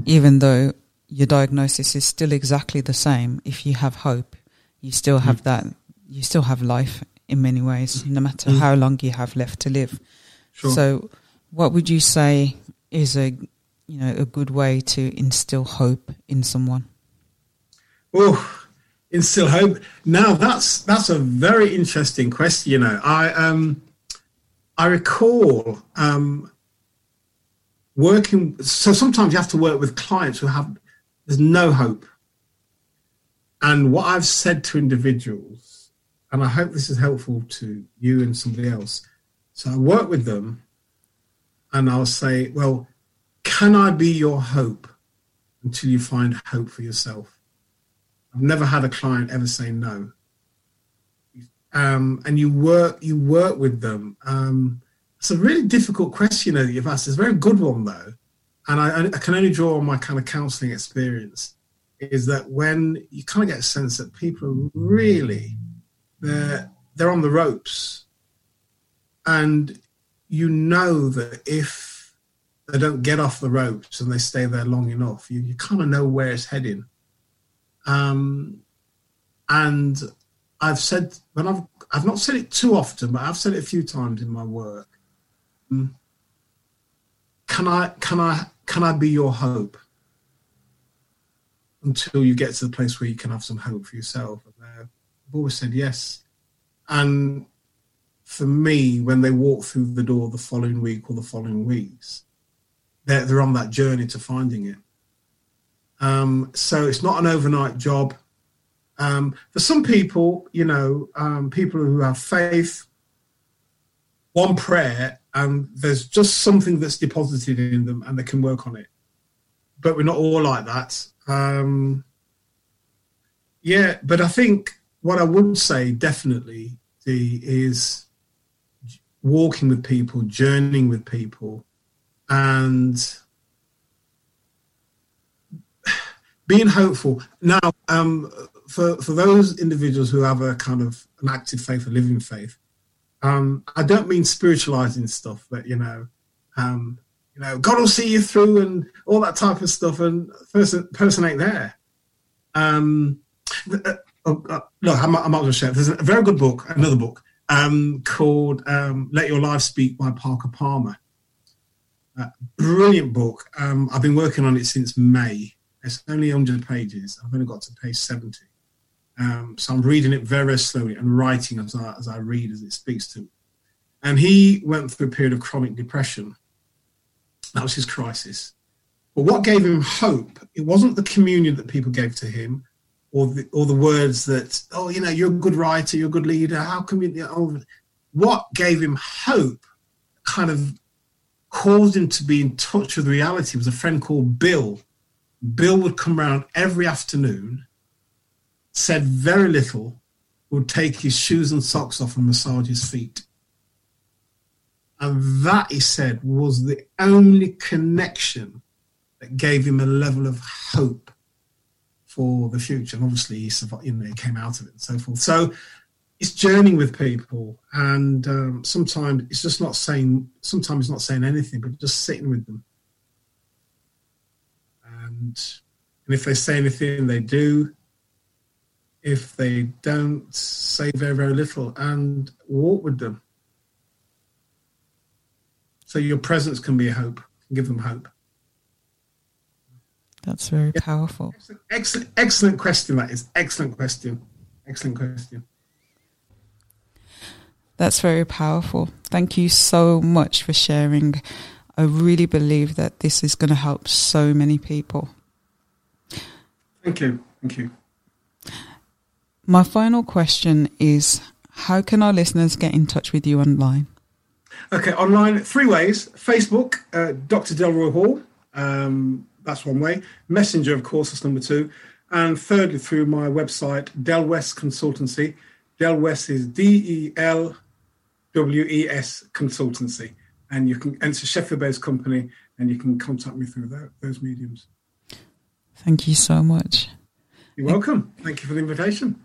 even 0.04 0.38
though 0.38 0.72
your 1.08 1.26
diagnosis 1.26 1.94
is 1.96 2.04
still 2.04 2.32
exactly 2.32 2.80
the 2.80 2.92
same. 2.92 3.40
If 3.44 3.64
you 3.66 3.74
have 3.74 3.96
hope, 3.96 4.36
you 4.80 4.92
still 4.92 5.18
have 5.18 5.40
mm. 5.40 5.44
that. 5.44 5.66
You 6.06 6.22
still 6.22 6.42
have 6.42 6.62
life 6.62 7.02
in 7.28 7.42
many 7.42 7.60
ways, 7.60 8.04
no 8.06 8.20
matter 8.20 8.50
mm. 8.50 8.58
how 8.58 8.74
long 8.74 8.98
you 9.02 9.10
have 9.12 9.34
left 9.36 9.60
to 9.60 9.70
live. 9.70 9.98
Sure. 10.52 10.70
So, 10.70 11.10
what 11.50 11.72
would 11.72 11.88
you 11.88 12.00
say 12.00 12.56
is 12.90 13.16
a 13.16 13.30
you 13.86 13.98
know 13.98 14.14
a 14.18 14.24
good 14.24 14.50
way 14.50 14.80
to 14.80 15.18
instill 15.18 15.64
hope 15.64 16.12
in 16.28 16.42
someone? 16.42 16.86
Oh, 18.12 18.67
instill 19.10 19.48
hope. 19.48 19.78
Now 20.04 20.34
that's 20.34 20.82
that's 20.82 21.08
a 21.08 21.18
very 21.18 21.74
interesting 21.74 22.30
question. 22.30 22.72
You 22.72 22.78
know, 22.78 23.00
I 23.02 23.32
um 23.32 23.82
I 24.76 24.86
recall 24.86 25.82
um 25.96 26.50
working. 27.96 28.60
So 28.62 28.92
sometimes 28.92 29.32
you 29.32 29.38
have 29.38 29.48
to 29.50 29.56
work 29.58 29.80
with 29.80 29.96
clients 29.96 30.38
who 30.38 30.46
have 30.46 30.76
there's 31.26 31.40
no 31.40 31.72
hope. 31.72 32.06
And 33.60 33.92
what 33.92 34.06
I've 34.06 34.24
said 34.24 34.62
to 34.64 34.78
individuals, 34.78 35.90
and 36.30 36.44
I 36.44 36.48
hope 36.48 36.70
this 36.70 36.90
is 36.90 36.98
helpful 36.98 37.42
to 37.48 37.84
you 37.98 38.22
and 38.22 38.36
somebody 38.36 38.68
else. 38.68 39.02
So 39.52 39.70
I 39.70 39.76
work 39.76 40.08
with 40.08 40.24
them 40.24 40.62
and 41.72 41.90
I'll 41.90 42.06
say, 42.06 42.50
well, 42.50 42.86
can 43.42 43.74
I 43.74 43.90
be 43.90 44.12
your 44.12 44.40
hope 44.40 44.86
until 45.64 45.90
you 45.90 45.98
find 45.98 46.34
hope 46.46 46.70
for 46.70 46.82
yourself. 46.82 47.37
I've 48.34 48.42
never 48.42 48.64
had 48.64 48.84
a 48.84 48.88
client 48.88 49.30
ever 49.30 49.46
say 49.46 49.70
no. 49.70 50.12
Um, 51.72 52.22
and 52.24 52.38
you 52.38 52.52
work 52.52 52.98
you 53.02 53.18
work 53.18 53.58
with 53.58 53.80
them. 53.80 54.16
Um, 54.24 54.80
it's 55.18 55.30
a 55.30 55.36
really 55.36 55.66
difficult 55.66 56.12
question 56.12 56.54
that 56.54 56.72
you've 56.72 56.86
asked. 56.86 57.08
It's 57.08 57.18
a 57.18 57.22
very 57.22 57.34
good 57.34 57.60
one 57.60 57.84
though, 57.84 58.14
and 58.68 58.80
I, 58.80 59.06
I 59.06 59.18
can 59.18 59.34
only 59.34 59.50
draw 59.50 59.76
on 59.76 59.84
my 59.84 59.98
kind 59.98 60.18
of 60.18 60.24
counselling 60.24 60.72
experience. 60.72 61.54
Is 62.00 62.26
that 62.26 62.48
when 62.48 63.06
you 63.10 63.24
kind 63.24 63.42
of 63.42 63.48
get 63.50 63.58
a 63.58 63.62
sense 63.62 63.98
that 63.98 64.14
people 64.14 64.48
are 64.48 64.70
really 64.72 65.56
they're 66.20 66.70
they're 66.94 67.10
on 67.10 67.20
the 67.20 67.30
ropes, 67.30 68.06
and 69.26 69.78
you 70.28 70.48
know 70.48 71.08
that 71.10 71.42
if 71.46 72.14
they 72.68 72.78
don't 72.78 73.02
get 73.02 73.20
off 73.20 73.40
the 73.40 73.50
ropes 73.50 74.00
and 74.00 74.12
they 74.12 74.18
stay 74.18 74.46
there 74.46 74.64
long 74.64 74.90
enough, 74.90 75.30
you, 75.30 75.40
you 75.40 75.54
kind 75.54 75.80
of 75.80 75.88
know 75.88 76.06
where 76.06 76.32
it's 76.32 76.46
heading. 76.46 76.84
Um, 77.88 78.60
and 79.48 80.00
I've 80.60 80.78
said 80.78 81.18
when 81.32 81.48
I've 81.48 81.62
I've 81.90 82.04
not 82.04 82.18
said 82.18 82.36
it 82.36 82.50
too 82.50 82.76
often, 82.76 83.12
but 83.12 83.22
I've 83.22 83.36
said 83.36 83.54
it 83.54 83.60
a 83.60 83.66
few 83.66 83.82
times 83.82 84.20
in 84.20 84.28
my 84.28 84.44
work. 84.44 84.88
Um, 85.72 85.96
can 87.46 87.66
I 87.66 87.92
can 88.00 88.20
I 88.20 88.44
can 88.66 88.82
I 88.82 88.92
be 88.92 89.08
your 89.08 89.32
hope 89.32 89.78
until 91.82 92.24
you 92.24 92.34
get 92.34 92.54
to 92.56 92.66
the 92.66 92.76
place 92.76 93.00
where 93.00 93.08
you 93.08 93.16
can 93.16 93.30
have 93.30 93.42
some 93.42 93.56
hope 93.56 93.86
for 93.86 93.96
yourself? 93.96 94.44
And 94.44 94.54
I've 94.80 94.88
always 95.34 95.54
said 95.54 95.72
yes. 95.72 96.24
And 96.90 97.46
for 98.24 98.46
me, 98.46 99.00
when 99.00 99.22
they 99.22 99.30
walk 99.30 99.64
through 99.64 99.94
the 99.94 100.02
door 100.02 100.28
the 100.28 100.36
following 100.36 100.82
week 100.82 101.08
or 101.08 101.16
the 101.16 101.22
following 101.22 101.64
weeks, 101.64 102.24
they're, 103.06 103.24
they're 103.24 103.40
on 103.40 103.54
that 103.54 103.70
journey 103.70 104.06
to 104.08 104.18
finding 104.18 104.66
it. 104.66 104.76
Um, 106.00 106.50
so 106.54 106.86
it's 106.86 107.02
not 107.02 107.18
an 107.18 107.26
overnight 107.26 107.78
job. 107.78 108.14
Um, 108.98 109.34
for 109.50 109.60
some 109.60 109.82
people, 109.82 110.48
you 110.52 110.64
know, 110.64 111.08
um, 111.14 111.50
people 111.50 111.80
who 111.80 112.00
have 112.00 112.18
faith, 112.18 112.86
one 114.32 114.56
prayer, 114.56 115.20
and 115.34 115.68
there's 115.74 116.08
just 116.08 116.38
something 116.38 116.80
that's 116.80 116.98
deposited 116.98 117.58
in 117.58 117.84
them 117.84 118.02
and 118.06 118.18
they 118.18 118.22
can 118.22 118.42
work 118.42 118.66
on 118.66 118.76
it. 118.76 118.86
But 119.80 119.96
we're 119.96 120.02
not 120.02 120.16
all 120.16 120.42
like 120.42 120.66
that. 120.66 121.06
Um, 121.28 122.04
yeah, 123.62 123.98
but 124.02 124.20
I 124.20 124.28
think 124.28 124.72
what 125.02 125.18
I 125.18 125.24
would 125.24 125.56
say 125.56 125.92
definitely 125.92 126.78
is 127.06 128.06
walking 129.22 129.68
with 129.68 129.84
people, 129.84 130.22
journeying 130.22 130.88
with 130.88 131.04
people, 131.04 131.64
and 132.28 133.18
being 136.48 136.66
hopeful. 136.66 137.22
Now, 137.40 137.60
um, 137.88 138.32
for 138.66 138.96
for 138.96 139.12
those 139.12 139.60
individuals 139.60 140.10
who 140.10 140.22
have 140.22 140.40
a 140.40 140.56
kind 140.56 140.82
of 140.82 141.06
an 141.22 141.28
active 141.28 141.60
faith, 141.60 141.86
a 141.86 141.90
living 141.90 142.18
faith, 142.18 142.56
um, 143.22 143.62
I 143.76 143.84
don't 143.84 144.08
mean 144.08 144.24
spiritualizing 144.24 145.06
stuff, 145.06 145.46
but 145.50 145.66
you 145.66 145.76
know, 145.76 146.08
um, 146.56 146.98
you 147.34 147.42
know, 147.42 147.58
God 147.58 147.78
will 147.78 147.86
see 147.86 148.08
you 148.08 148.20
through 148.20 148.60
and 148.60 148.86
all 149.06 149.20
that 149.20 149.36
type 149.36 149.60
of 149.60 149.70
stuff, 149.70 150.00
and 150.00 150.30
person 150.52 150.88
person 150.92 151.24
ain't 151.24 151.38
there. 151.38 151.74
Um, 152.54 153.20
uh, 153.72 153.94
oh, 154.24 154.44
uh, 154.48 154.60
look, 154.82 154.98
I'm, 154.98 155.12
not 155.12 155.30
going 155.30 155.44
to 155.44 155.52
share. 155.52 155.70
There's 155.70 155.88
a 155.88 156.02
very 156.02 156.22
good 156.22 156.38
book, 156.38 156.64
another 156.70 156.96
book 156.96 157.22
um, 157.48 158.02
called 158.04 158.62
um, 158.66 159.10
"Let 159.12 159.28
Your 159.28 159.40
Life 159.40 159.62
Speak" 159.62 159.98
by 159.98 160.10
Parker 160.12 160.48
Palmer. 160.48 160.98
Uh, 162.18 162.30
brilliant 162.56 163.12
book. 163.12 163.44
Um, 163.58 163.88
I've 163.92 164.02
been 164.02 164.16
working 164.16 164.44
on 164.44 164.56
it 164.56 164.66
since 164.66 164.96
May. 164.96 165.54
It's 165.84 166.02
only 166.08 166.32
100 166.32 166.66
pages. 166.66 167.20
I've 167.24 167.32
only 167.32 167.46
got 167.46 167.62
to 167.62 167.72
page 167.74 167.96
70. 167.96 168.38
Um, 169.20 169.56
so 169.58 169.74
I'm 169.74 169.82
reading 169.82 170.12
it 170.12 170.22
very, 170.22 170.58
slowly 170.58 170.94
and 170.94 171.16
writing 171.16 171.58
as 171.58 171.74
I, 171.74 171.94
as 171.98 172.08
I 172.08 172.18
read 172.18 172.50
as 172.50 172.62
it 172.62 172.72
speaks 172.72 173.08
to 173.14 173.20
me. 173.20 173.28
And 174.02 174.18
he 174.18 174.62
went 174.64 174.90
through 174.90 175.08
a 175.08 175.10
period 175.10 175.32
of 175.32 175.40
chronic 175.40 175.74
depression. 175.74 176.36
That 177.54 177.62
was 177.62 177.74
his 177.74 177.86
crisis. 177.86 178.54
But 179.14 179.22
what 179.22 179.42
gave 179.42 179.64
him 179.64 179.82
hope, 179.82 180.38
it 180.54 180.60
wasn't 180.60 180.94
the 180.94 181.02
communion 181.02 181.56
that 181.56 181.66
people 181.66 181.90
gave 181.90 182.14
to 182.16 182.26
him 182.26 182.64
or 183.10 183.26
the, 183.26 183.48
or 183.52 183.66
the 183.66 183.74
words 183.74 184.24
that, 184.26 184.62
oh, 184.72 184.90
you 184.90 185.00
know, 185.00 185.10
you're 185.10 185.30
a 185.30 185.34
good 185.34 185.56
writer, 185.56 185.96
you're 185.96 186.08
a 186.08 186.10
good 186.10 186.26
leader. 186.26 186.60
How 186.60 186.82
come 186.82 187.02
you, 187.02 187.26
oh, 187.28 187.58
what 188.12 188.46
gave 188.54 188.80
him 188.80 188.96
hope 189.00 189.64
kind 190.24 190.50
of 190.50 190.78
caused 191.50 191.96
him 191.96 192.08
to 192.08 192.24
be 192.24 192.40
in 192.42 192.56
touch 192.56 192.96
with 192.96 193.08
reality 193.08 193.56
was 193.56 193.66
a 193.66 193.72
friend 193.72 194.00
called 194.00 194.38
Bill. 194.38 194.80
Bill 195.54 195.76
would 195.78 195.96
come 195.96 196.18
around 196.18 196.44
every 196.54 196.86
afternoon, 196.86 197.66
said 198.72 199.04
very 199.04 199.48
little, 199.48 200.00
would 200.50 200.68
take 200.68 200.96
his 200.96 201.16
shoes 201.16 201.52
and 201.52 201.62
socks 201.62 202.00
off 202.00 202.16
and 202.16 202.26
massage 202.26 202.68
his 202.68 202.88
feet. 202.88 203.22
And 205.00 205.44
that, 205.44 205.70
he 205.70 205.80
said, 205.80 206.24
was 206.24 206.64
the 206.64 206.84
only 206.98 207.50
connection 207.50 208.62
that 209.20 209.36
gave 209.36 209.64
him 209.64 209.80
a 209.80 209.86
level 209.86 210.26
of 210.26 210.40
hope 210.40 211.10
for 212.06 212.48
the 212.48 212.58
future. 212.58 212.96
And 212.96 213.04
obviously, 213.04 213.38
he 213.38 213.50
survived, 213.50 213.84
you 213.84 213.92
know, 213.92 214.12
came 214.14 214.36
out 214.36 214.60
of 214.60 214.66
it 214.66 214.72
and 214.72 214.80
so 214.80 214.98
forth. 214.98 215.18
So 215.18 215.52
it's 216.18 216.32
journeying 216.32 216.76
with 216.76 216.98
people, 216.98 217.60
and 217.72 218.26
um, 218.26 218.64
sometimes 218.64 219.22
it's 219.30 219.42
just 219.42 219.60
not 219.60 219.76
saying. 219.76 220.28
Sometimes 220.40 220.86
it's 220.86 220.90
not 220.90 221.00
saying 221.00 221.22
anything, 221.22 221.60
but 221.60 221.78
just 221.78 222.00
sitting 222.00 222.28
with 222.28 222.44
them. 222.46 222.64
And 225.18 225.60
and 226.06 226.14
if 226.14 226.24
they 226.24 226.34
say 226.34 226.56
anything, 226.56 227.06
they 227.06 227.20
do. 227.20 227.74
If 229.02 229.36
they 229.36 229.64
don't, 229.82 230.32
say 230.34 230.90
very 230.94 231.14
very 231.14 231.34
little, 231.34 231.72
and 231.76 232.30
walk 232.48 232.82
with 232.82 232.98
them. 232.98 233.22
So 235.86 235.98
your 235.98 236.18
presence 236.18 236.60
can 236.60 236.76
be 236.76 236.88
a 236.88 236.92
hope. 236.92 237.20
Give 237.52 237.66
them 237.66 237.78
hope. 237.78 238.08
That's 240.22 240.48
very 240.50 240.72
yeah. 240.74 240.80
powerful. 240.82 241.32
Excellent, 241.34 241.60
excellent, 241.70 242.08
excellent 242.16 242.58
question. 242.58 242.96
That 242.96 243.10
is 243.10 243.28
excellent 243.34 243.76
question. 243.76 244.20
Excellent 244.66 244.96
question. 244.96 245.44
That's 247.78 248.00
very 248.00 248.24
powerful. 248.24 248.90
Thank 249.04 249.38
you 249.38 249.48
so 249.48 250.02
much 250.02 250.42
for 250.42 250.52
sharing. 250.52 251.22
I 251.78 251.82
really 251.82 252.26
believe 252.26 252.74
that 252.74 252.98
this 253.00 253.22
is 253.22 253.36
going 253.36 253.50
to 253.50 253.54
help 253.54 253.86
so 253.86 254.34
many 254.34 254.58
people. 254.58 255.10
Thank 256.82 257.00
you. 257.00 257.24
Thank 257.40 257.56
you. 257.56 257.70
My 259.46 259.62
final 259.62 260.02
question 260.02 260.70
is 260.80 261.20
how 261.50 261.80
can 261.80 262.02
our 262.02 262.12
listeners 262.12 262.56
get 262.56 262.74
in 262.74 262.88
touch 262.88 263.12
with 263.12 263.28
you 263.28 263.40
online? 263.40 263.86
Okay, 264.72 264.92
online, 264.92 265.38
three 265.38 265.66
ways 265.66 266.08
Facebook, 266.16 266.80
uh, 266.92 267.12
Dr. 267.28 267.54
Delroy 267.54 267.92
Hall. 267.92 268.22
Um, 268.54 269.28
that's 269.44 269.64
one 269.64 269.78
way. 269.78 270.02
Messenger, 270.28 270.74
of 270.74 270.82
course, 270.82 271.12
is 271.12 271.22
number 271.22 271.40
two. 271.40 271.70
And 272.10 272.36
thirdly, 272.40 272.78
through 272.78 273.06
my 273.06 273.28
website, 273.28 273.88
Del 274.02 274.24
West 274.24 274.56
Consultancy. 274.56 275.34
Del 275.78 275.96
West 275.96 276.28
is 276.28 276.48
D 276.48 276.62
E 276.64 277.12
L 277.16 277.56
W 278.34 278.64
E 278.64 278.88
S 278.88 279.24
Consultancy. 279.32 280.14
And 280.50 280.68
you 280.68 280.76
can 280.76 280.96
enter 281.02 281.26
Sheffield 281.26 281.60
based 281.60 281.82
company 281.82 282.30
and 282.58 282.70
you 282.70 282.78
can 282.78 282.98
contact 282.98 283.36
me 283.36 283.46
through 283.46 283.66
that, 283.66 283.90
those 284.00 284.22
mediums. 284.22 284.68
Thank 285.76 286.08
you 286.08 286.14
so 286.14 286.42
much. 286.42 286.88
You're 287.56 287.66
welcome. 287.66 288.12
Thank 288.22 288.42
you 288.42 288.48
for 288.48 288.54
the 288.54 288.60
invitation. 288.60 289.20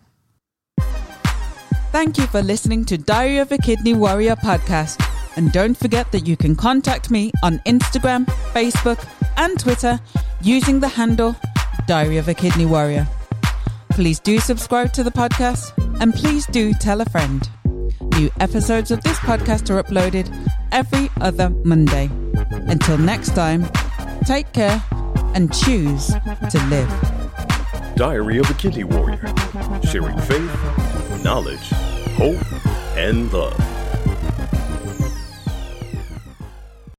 Thank 1.91 2.17
you 2.17 2.26
for 2.28 2.41
listening 2.41 2.86
to 2.86 2.97
Diary 2.97 3.38
of 3.38 3.51
a 3.51 3.57
Kidney 3.57 3.93
Warrior 3.93 4.36
podcast. 4.36 4.99
And 5.36 5.51
don't 5.51 5.76
forget 5.76 6.11
that 6.11 6.28
you 6.28 6.36
can 6.36 6.55
contact 6.55 7.09
me 7.09 7.32
on 7.43 7.59
Instagram, 7.59 8.26
Facebook, 8.53 9.07
and 9.38 9.59
Twitter 9.59 9.99
using 10.41 10.80
the 10.80 10.88
handle 10.88 11.36
Diary 11.88 12.17
of 12.17 12.28
a 12.28 12.34
Kidney 12.34 12.65
Warrior. 12.65 13.07
Please 13.91 14.19
do 14.19 14.39
subscribe 14.39 14.93
to 14.93 15.03
the 15.03 15.11
podcast 15.11 15.71
and 16.01 16.13
please 16.13 16.45
do 16.47 16.74
tell 16.74 17.01
a 17.01 17.05
friend. 17.05 17.47
New 18.18 18.30
episodes 18.39 18.91
of 18.91 19.01
this 19.01 19.18
podcast 19.20 19.72
are 19.72 19.82
uploaded 19.82 20.30
every 20.72 21.09
other 21.20 21.49
Monday. 21.64 22.11
Until 22.68 22.97
next 22.97 23.34
time, 23.34 23.66
take 24.26 24.51
care 24.53 24.84
and 25.34 25.51
choose 25.51 26.07
to 26.51 26.64
live. 26.70 27.95
Diary 27.95 28.38
of 28.38 28.49
a 28.51 28.53
Kidney 28.53 28.84
Warrior, 28.84 29.34
sharing 29.89 30.18
faith, 30.22 31.24
knowledge, 31.24 31.70
hope, 32.18 32.38
and 32.95 33.34
love. 33.34 33.72